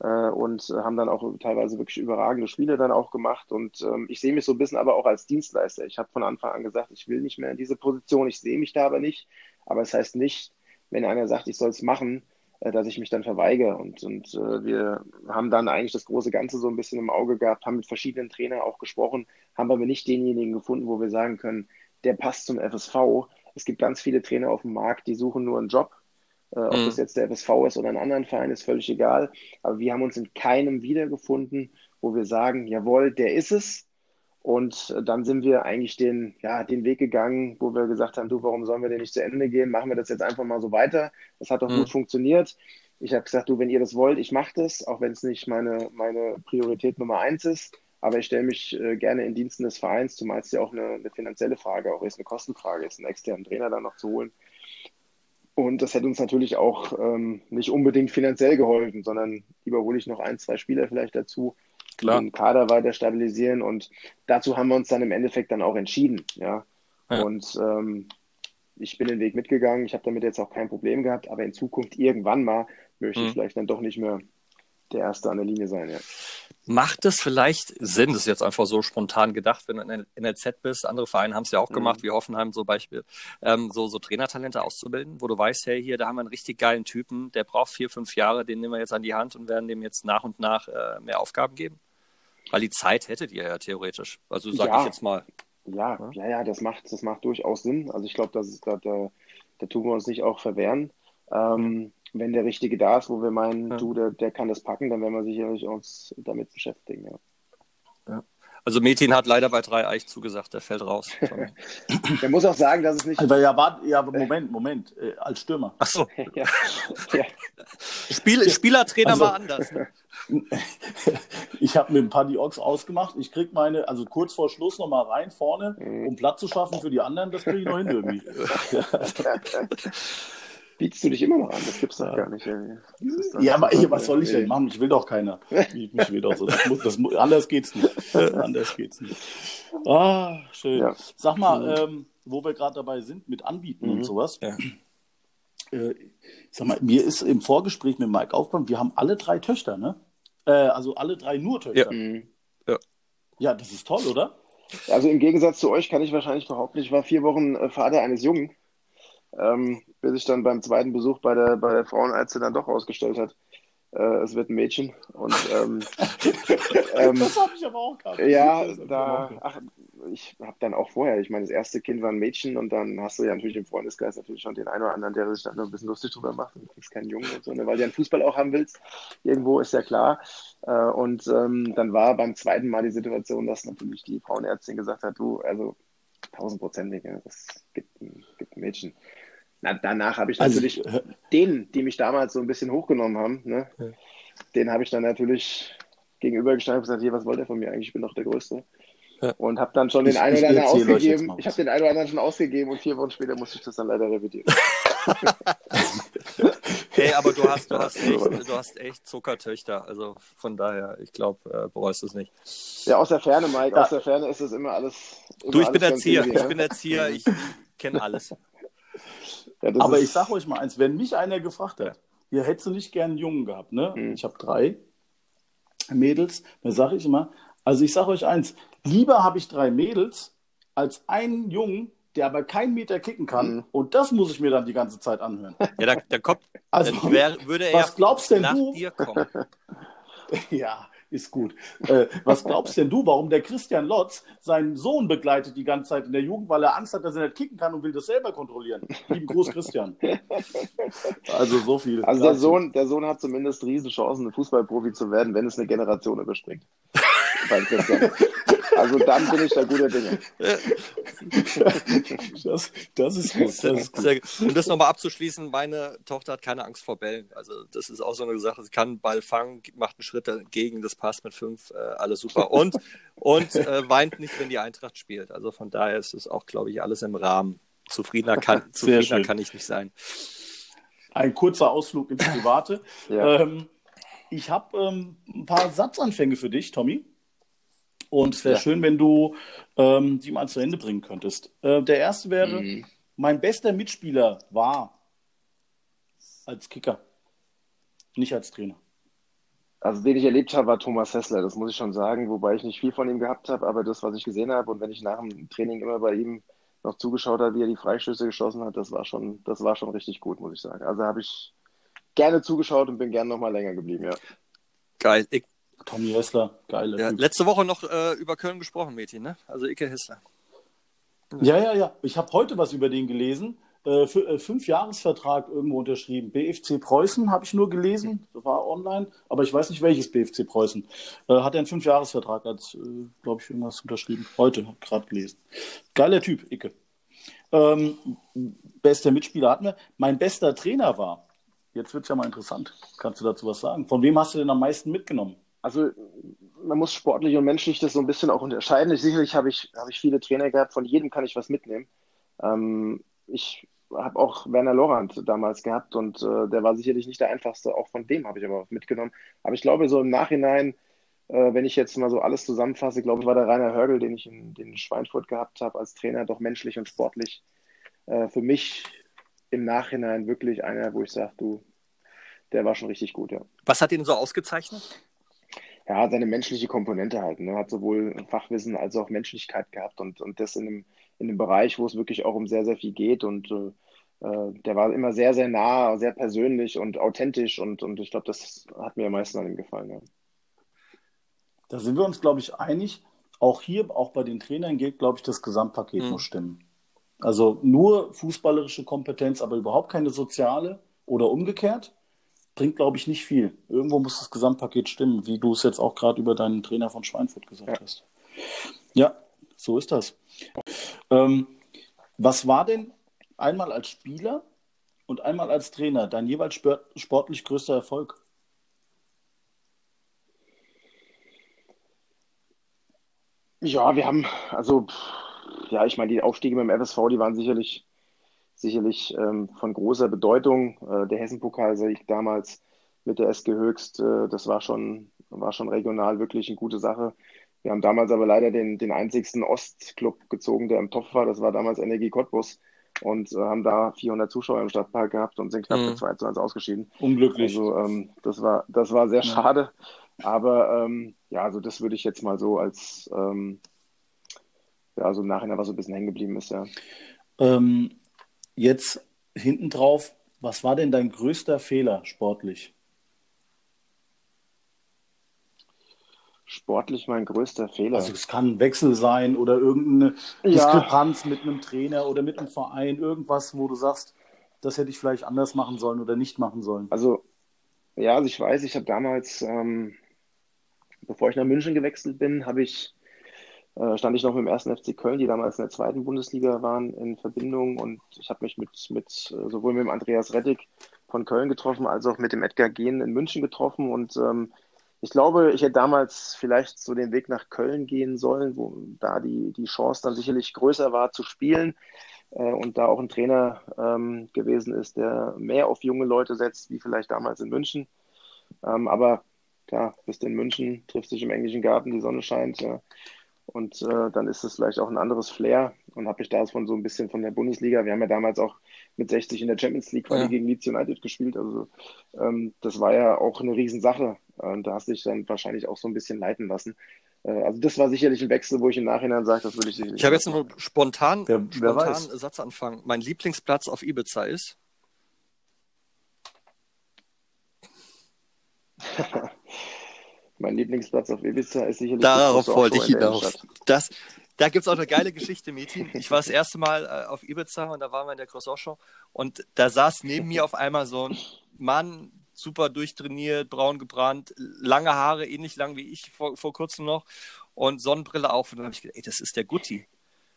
[0.00, 3.52] äh, und haben dann auch teilweise wirklich überragende Spiele dann auch gemacht.
[3.52, 5.86] Und ähm, ich sehe mich so ein bisschen aber auch als Dienstleister.
[5.86, 8.28] Ich habe von Anfang an gesagt, ich will nicht mehr in diese Position.
[8.28, 9.28] Ich sehe mich da aber nicht.
[9.66, 10.52] Aber es das heißt nicht,
[10.90, 12.22] wenn einer sagt, ich soll es machen,
[12.60, 13.76] äh, dass ich mich dann verweigere.
[13.76, 17.38] Und, und äh, wir haben dann eigentlich das große Ganze so ein bisschen im Auge
[17.38, 19.26] gehabt, haben mit verschiedenen Trainern auch gesprochen,
[19.56, 21.68] haben aber nicht denjenigen gefunden, wo wir sagen können,
[22.04, 23.28] der passt zum FSV.
[23.54, 25.92] Es gibt ganz viele Trainer auf dem Markt, die suchen nur einen Job.
[26.50, 26.86] Äh, ob mhm.
[26.86, 29.30] das jetzt der FSV ist oder ein anderen Verein, ist völlig egal.
[29.62, 33.88] Aber wir haben uns in keinem wiedergefunden, wo wir sagen, jawohl, der ist es.
[34.42, 38.42] Und dann sind wir eigentlich den, ja, den Weg gegangen, wo wir gesagt haben, du,
[38.42, 39.70] warum sollen wir denn nicht zu Ende gehen?
[39.70, 41.12] Machen wir das jetzt einfach mal so weiter.
[41.38, 41.78] Das hat doch mhm.
[41.78, 42.56] gut funktioniert.
[42.98, 45.46] Ich habe gesagt, du, wenn ihr das wollt, ich mache das, auch wenn es nicht
[45.46, 47.76] meine, meine Priorität Nummer eins ist.
[48.02, 50.94] Aber ich stelle mich äh, gerne in Diensten des Vereins, zumal es ja auch eine,
[50.94, 54.32] eine, finanzielle Frage auch ist, eine Kostenfrage ist, einen externen Trainer dann noch zu holen.
[55.54, 60.08] Und das hätte uns natürlich auch ähm, nicht unbedingt finanziell geholfen, sondern lieber hole ich
[60.08, 61.54] noch ein, zwei Spieler vielleicht dazu,
[61.96, 62.20] Klar.
[62.20, 63.62] den Kader weiter stabilisieren.
[63.62, 63.88] Und
[64.26, 66.24] dazu haben wir uns dann im Endeffekt dann auch entschieden.
[66.34, 66.66] Ja.
[67.08, 67.22] ja.
[67.22, 68.08] Und ähm,
[68.74, 69.86] ich bin den Weg mitgegangen.
[69.86, 72.66] Ich habe damit jetzt auch kein Problem gehabt, aber in Zukunft irgendwann mal
[72.98, 73.32] möchte ich mhm.
[73.32, 74.18] vielleicht dann doch nicht mehr
[74.92, 75.90] der Erste an der Linie sein.
[75.90, 75.98] Ja.
[76.64, 80.62] Macht es vielleicht Sinn, das ist jetzt einfach so spontan gedacht, wenn du in NLZ
[80.62, 81.74] bist, andere Vereine haben es ja auch mhm.
[81.74, 83.04] gemacht, wie Hoffenheim zum Beispiel,
[83.42, 86.58] ähm, so, so Trainertalente auszubilden, wo du weißt, hey, hier, da haben wir einen richtig
[86.58, 89.48] geilen Typen, der braucht vier, fünf Jahre, den nehmen wir jetzt an die Hand und
[89.48, 91.80] werden dem jetzt nach und nach äh, mehr Aufgaben geben?
[92.50, 94.20] Weil die Zeit hättet ihr ja theoretisch.
[94.28, 94.80] Also sage ja.
[94.80, 95.24] ich jetzt mal.
[95.64, 97.90] Ja, ja, ja, das macht, das macht durchaus Sinn.
[97.90, 99.10] Also ich glaube, da, da,
[99.58, 100.92] da tun wir uns nicht auch verwehren.
[101.30, 103.76] Ähm, wenn der Richtige da ist, wo wir meinen, ja.
[103.76, 107.04] du, der, der kann das packen, dann werden wir sicherlich uns damit beschäftigen.
[107.04, 107.18] Ja.
[108.08, 108.24] ja.
[108.64, 111.10] Also Metin hat leider bei drei Eich zugesagt, der fällt raus.
[112.22, 113.18] der muss auch sagen, dass es nicht.
[113.18, 115.74] Also, ja, warte, ja, Moment, Moment, äh, als Stürmer.
[115.78, 116.06] Ach so.
[116.34, 116.44] ja.
[117.12, 117.24] ja.
[118.10, 119.72] Spiel, Spielertrainer also, war anders.
[119.72, 119.88] Ne?
[121.60, 123.16] ich habe mit dem Paddy Ox ausgemacht.
[123.18, 126.08] Ich krieg meine, also kurz vor Schluss nochmal rein vorne, mhm.
[126.08, 127.32] um Platz zu schaffen für die anderen.
[127.32, 128.22] Das kriege ich noch hin irgendwie.
[130.82, 131.62] Bietest du dich immer noch an.
[131.64, 132.46] Das gibt's doch gar nicht.
[133.40, 134.66] Ja, aber ey, was soll ich denn machen?
[134.66, 135.38] Ich will doch keiner.
[135.74, 136.46] Ich, mich will doch so.
[136.46, 138.16] Das muss, das muss, anders geht's nicht.
[138.16, 139.16] anders geht's nicht.
[139.86, 140.80] Ah, schön.
[140.80, 140.96] Ja.
[141.16, 143.92] Sag mal, ähm, wo wir gerade dabei sind mit Anbieten mhm.
[143.92, 144.40] und sowas.
[144.42, 144.56] Ja.
[145.70, 145.94] Äh,
[146.50, 149.94] sag mal, mir ist im Vorgespräch mit Mike aufgefallen, wir haben alle drei Töchter, ne?
[150.46, 151.92] Äh, also alle drei nur Töchter.
[151.92, 151.92] Ja.
[151.92, 152.28] Mhm.
[152.66, 152.78] ja.
[153.38, 154.36] ja, das ist toll, oder?
[154.88, 158.00] Also im Gegensatz zu euch kann ich wahrscheinlich behaupten, ich war vier Wochen äh, Vater
[158.02, 158.50] eines Jungen
[159.38, 163.18] ähm, bis sich dann beim zweiten Besuch bei der, bei der Frauenärztin dann doch ausgestellt
[163.18, 163.34] hat,
[163.92, 164.92] äh, es wird ein Mädchen.
[165.12, 165.80] Und, ähm,
[166.94, 168.18] ähm, das habe ich aber auch gehabt.
[168.20, 169.60] Ja, da, ach,
[170.10, 173.00] ich habe dann auch vorher, ich meine, das erste Kind war ein Mädchen und dann
[173.00, 175.56] hast du ja natürlich im Freundeskreis natürlich schon den einen oder anderen, der sich dann
[175.56, 177.82] noch ein bisschen lustig drüber macht und kriegst keinen Jungen und so, ne, weil du
[177.82, 178.80] ja einen Fußball auch haben willst.
[179.24, 180.20] Irgendwo ist ja klar.
[180.62, 185.02] Äh, und ähm, dann war beim zweiten Mal die Situation, dass natürlich die Frauenärztin gesagt
[185.02, 185.76] hat, du, also
[186.32, 187.90] tausendprozentig, ja, das gibt,
[188.38, 188.94] gibt ein Mädchen.
[189.62, 191.00] Na, danach habe ich also, natürlich also,
[191.32, 193.86] denen, die mich damals so ein bisschen hochgenommen haben, ne, ja.
[194.56, 195.72] den habe ich dann natürlich
[196.18, 197.88] gegenübergestanden und gesagt, hier, was wollt ihr von mir eigentlich?
[197.88, 198.64] Ich bin doch der Größte.
[199.22, 199.34] Ja.
[199.38, 201.34] Und habe dann schon den einen oder anderen ausgegeben.
[201.38, 203.76] Ich habe den einen oder anderen schon ausgegeben und vier Wochen später musste ich das
[203.76, 204.52] dann leider revidieren.
[206.90, 209.86] hey, aber du hast, du hast, echt, du hast echt Zuckertöchter.
[209.86, 212.32] Also von daher, ich glaube, äh, bereust du es nicht.
[212.84, 213.82] Ja, aus der Ferne, Mike, ja.
[213.82, 215.22] aus der Ferne ist es immer alles.
[215.40, 216.26] Immer du, ich bin Erzieher.
[216.26, 217.24] Ich bin Erzieher, ich
[217.78, 218.34] kenne alles.
[219.62, 221.98] Ja, Aber ich sag euch mal eins, wenn mich einer gefragt hat,
[222.30, 223.92] hier hättest du nicht gern einen Jungen gehabt, ne?
[223.96, 224.14] Mhm.
[224.14, 224.76] Ich habe drei
[225.90, 227.30] Mädels, dann sage ich immer,
[227.64, 230.34] also ich sage euch eins, lieber habe ich drei Mädels
[230.74, 233.56] als einen Jungen, der aber keinen Meter kicken kann.
[233.56, 233.64] Mhm.
[233.72, 235.56] Und das muss ich mir dann die ganze Zeit anhören.
[235.78, 236.40] Ja, da, da kommt,
[236.70, 238.72] also, wär, würde er was glaubst denn nach du?
[238.72, 239.26] dir kommen.
[240.50, 241.54] ja, ist gut.
[241.86, 246.06] Äh, was glaubst denn du, warum der Christian Lotz seinen Sohn begleitet die ganze Zeit
[246.06, 248.06] in der Jugend, weil er Angst hat, dass er nicht kicken kann und will das
[248.06, 248.82] selber kontrollieren?
[249.08, 249.96] Lieben Gruß, Christian.
[251.32, 252.04] Also so viel.
[252.04, 255.66] Also der Sohn, der Sohn hat zumindest Riesenchancen, ein Fußballprofi zu werden, wenn es eine
[255.66, 256.64] Generation überspringt.
[257.48, 258.10] Beim Christian.
[258.76, 260.18] Also dann bin ich da guter Dinge.
[262.44, 263.46] Das, das ist gut.
[263.46, 264.22] Das ist gut.
[264.40, 267.30] Um das nochmal abzuschließen, meine Tochter hat keine Angst vor Bällen.
[267.34, 268.62] Also das ist auch so eine Sache.
[268.62, 272.20] Sie kann einen Ball fangen, macht einen Schritt dagegen, das passt mit fünf, äh, alles
[272.20, 272.50] super.
[272.50, 272.76] Und,
[273.14, 275.30] und äh, weint nicht, wenn die Eintracht spielt.
[275.30, 277.60] Also von daher ist es auch, glaube ich, alles im Rahmen.
[277.88, 279.92] Zufriedener kann, zufriedener kann ich nicht sein.
[281.12, 282.82] Ein kurzer Ausflug ins Private.
[283.08, 283.40] Ja.
[283.40, 283.68] ähm,
[284.30, 287.04] ich habe ähm, ein paar Satzanfänge für dich, Tommy.
[288.12, 288.60] Und es wäre Ja.
[288.60, 289.34] schön, wenn du
[289.78, 291.50] ähm, die mal zu Ende bringen könntest.
[291.62, 292.84] Äh, der erste wäre, Mhm.
[293.16, 294.98] mein bester Mitspieler war
[296.44, 297.00] als Kicker,
[298.14, 298.74] nicht als Trainer.
[299.80, 302.64] Also den ich erlebt habe, war Thomas Hessler, das muss ich schon sagen, wobei ich
[302.64, 305.00] nicht viel von ihm gehabt habe, aber das, was ich gesehen habe und wenn ich
[305.00, 306.42] nach dem Training immer bei ihm
[306.84, 309.88] noch zugeschaut habe, wie er die Freistöße geschossen hat, das war schon, das war schon
[309.88, 310.84] richtig gut, muss ich sagen.
[310.84, 311.54] Also habe ich
[312.14, 314.14] gerne zugeschaut und bin gerne noch mal länger geblieben, ja.
[314.98, 315.26] Geil.
[315.30, 315.44] Ich,
[315.84, 317.20] Tommy Hessler, geiler ja, Typ.
[317.20, 319.36] letzte Woche noch äh, über Köln gesprochen, Mädchen, ne?
[319.46, 320.20] Also Icke Hissler.
[321.40, 321.96] Ja, ja, ja.
[322.02, 323.58] Ich habe heute was über den gelesen.
[323.84, 326.30] Äh, äh, Fünf-Jahres-Vertrag irgendwo unterschrieben.
[326.30, 328.28] BFC Preußen habe ich nur gelesen.
[328.32, 329.08] Das war online.
[329.28, 330.86] Aber ich weiß nicht, welches BFC Preußen.
[331.28, 332.78] Äh, hat er einen Fünf-Jahres-Vertrag als, äh,
[333.22, 334.26] glaube ich, irgendwas unterschrieben.
[334.38, 335.38] Heute, gerade gelesen.
[335.94, 336.72] Geiler Typ, Icke.
[337.50, 337.98] Ähm,
[338.80, 339.76] bester Mitspieler hatten wir.
[339.96, 341.26] Mein bester Trainer war.
[341.74, 342.74] Jetzt wird es ja mal interessant.
[342.98, 343.88] Kannst du dazu was sagen?
[343.88, 345.36] Von wem hast du denn am meisten mitgenommen?
[345.62, 345.90] Also
[346.62, 348.96] man muss sportlich und menschlich das so ein bisschen auch unterscheiden.
[348.96, 351.86] Sicherlich habe ich, habe ich viele Trainer gehabt, von jedem kann ich was mitnehmen.
[352.42, 357.30] Ähm, ich habe auch Werner Lorand damals gehabt und äh, der war sicherlich nicht der
[357.30, 357.74] einfachste.
[357.74, 359.12] Auch von dem habe ich aber mitgenommen.
[359.42, 360.74] Aber ich glaube, so im Nachhinein,
[361.28, 364.14] äh, wenn ich jetzt mal so alles zusammenfasse, glaube ich, war der Rainer Hörgel, den
[364.14, 367.44] ich in, den Schweinfurt gehabt habe als Trainer, doch menschlich und sportlich
[368.06, 368.84] äh, für mich
[369.50, 371.62] im Nachhinein wirklich einer, wo ich sage, du,
[372.52, 373.40] der war schon richtig gut, ja.
[373.64, 374.82] Was hat ihn so ausgezeichnet?
[375.92, 377.54] Ja, seine menschliche Komponente halt, ne?
[377.54, 380.84] Hat sowohl Fachwissen als auch Menschlichkeit gehabt und, und das in einem,
[381.18, 384.52] in einem Bereich, wo es wirklich auch um sehr, sehr viel geht und äh, äh,
[384.64, 388.66] der war immer sehr, sehr nah, sehr persönlich und authentisch und, und ich glaube, das
[388.78, 390.00] hat mir am meisten an ihm gefallen, ja.
[391.68, 393.02] Da sind wir uns, glaube ich, einig.
[393.38, 396.10] Auch hier, auch bei den Trainern gilt, glaube ich, das Gesamtpaket Mhm.
[396.10, 396.64] muss stimmen.
[397.20, 401.94] Also nur fußballerische Kompetenz, aber überhaupt keine soziale oder umgekehrt,
[402.54, 403.56] bringt, glaube ich, nicht viel.
[403.68, 407.04] Irgendwo muss das Gesamtpaket stimmen, wie du es jetzt auch gerade über deinen Trainer von
[407.04, 407.80] Schweinfurt gesagt Ja.
[407.80, 408.04] hast.
[408.94, 409.16] Ja,
[409.56, 410.18] so ist das.
[411.10, 411.46] Ähm,
[412.18, 412.92] was war denn
[413.36, 414.42] einmal als Spieler
[415.06, 416.60] und einmal als Trainer dein jeweils
[416.96, 418.20] sportlich größter Erfolg?
[423.60, 424.86] Ja, wir haben, also,
[425.70, 427.86] ja, ich meine, die Aufstiege dem FSV, die waren sicherlich,
[428.62, 430.78] sicherlich ähm, von großer Bedeutung.
[430.88, 432.62] Äh, der Hessen-Pokalsieg damals
[433.04, 437.12] mit der SG Höchst, äh, das war schon, war schon regional wirklich eine gute Sache.
[437.62, 441.26] Wir haben damals aber leider den, den einzigsten Ostclub gezogen, der im Topf war.
[441.26, 442.58] Das war damals Energie Cottbus
[443.02, 445.86] und äh, haben da 400 Zuschauer im Stadtpark gehabt und sind knapp Mhm.
[445.86, 446.90] mit 2 zu 1 ausgeschieden.
[447.00, 447.56] Unglücklich.
[447.56, 449.30] Also ähm, das war, das war sehr Ja.
[449.32, 449.70] schade.
[450.22, 453.60] Aber ähm, ja, also das würde ich jetzt mal so als ähm,
[454.96, 456.64] ja, so im Nachhinein, was so ein bisschen hängen geblieben ist, ja.
[457.38, 457.90] Ähm,
[458.56, 459.04] jetzt
[459.36, 462.74] hinten drauf, was war denn dein größter Fehler sportlich?
[466.44, 467.96] Sportlich mein größter Fehler.
[467.96, 470.50] Also es kann ein Wechsel sein oder irgendeine Ja.
[470.50, 474.14] Diskrepanz mit einem Trainer oder mit einem Verein, irgendwas, wo du sagst,
[474.60, 476.88] das hätte ich vielleicht anders machen sollen oder nicht machen sollen.
[476.90, 477.24] Also,
[477.96, 479.94] ja, also ich weiß, ich habe damals, ähm,
[481.02, 482.94] bevor ich nach München gewechselt bin, habe ich,
[483.76, 486.62] äh, stand ich noch mit dem ersten FC Köln, die damals in der zweiten Bundesliga
[486.62, 490.68] waren, in Verbindung und ich habe mich mit, mit äh, sowohl mit dem Andreas Rettig
[491.08, 494.52] von Köln getroffen, als auch mit dem Edgar Gehn in München getroffen und ähm,
[495.04, 499.18] ich glaube, ich hätte damals vielleicht so den Weg nach Köln gehen sollen, wo da
[499.18, 501.74] die, die Chance dann sicherlich größer war zu spielen
[502.30, 506.70] äh, und da auch ein Trainer ähm, gewesen ist, der mehr auf junge Leute setzt,
[506.70, 507.88] wie vielleicht damals in München.
[508.64, 509.24] Ähm, aber
[509.66, 512.80] klar, bist in München, triffst dich im englischen Garten, die Sonne scheint, ja.
[513.52, 516.74] Und äh, dann ist es vielleicht auch ein anderes Flair und habe ich davon so
[516.74, 517.84] ein bisschen von der Bundesliga.
[517.84, 518.56] Wir haben ja damals auch
[518.96, 520.28] mit 60 in der Champions League Quali Ja.
[520.28, 521.36] gegen Leeds United gespielt.
[521.36, 521.68] Also
[522.18, 524.16] ähm, das war ja auch eine Riesensache.
[524.36, 526.76] Und da hast du dich dann wahrscheinlich auch so ein bisschen leiten lassen.
[527.24, 529.76] Äh, also das war sicherlich ein Wechsel, wo ich im Nachhinein sage, das würde ich
[529.76, 532.04] sicherlich Ich habe jetzt nur spontan, Wer- wer spontan weiß.
[532.06, 532.80] Satzanfang.
[532.86, 534.56] Mein Lieblingsplatz auf Ibiza ist.
[540.42, 543.38] Mein Lieblingsplatz auf Ibiza ist sicherlich Darauf wollte ich hinaus.
[543.64, 543.90] Das,
[544.36, 545.88] da gibt es auch eine geile Geschichte, Mädchen.
[545.94, 548.58] Ich war das erste Mal äh, auf Ibiza und da waren wir in der Croissant
[548.58, 548.76] Show
[549.12, 551.16] und da saß neben mir auf einmal so ein
[551.58, 557.04] Mann, super durchtrainiert, braun gebrannt, lange Haare, ähnlich lang wie ich vor, vor kurzem noch
[557.54, 558.50] und Sonnenbrille auf.
[558.50, 559.86] Und dann habe ich gedacht, ey, das ist der Gutti.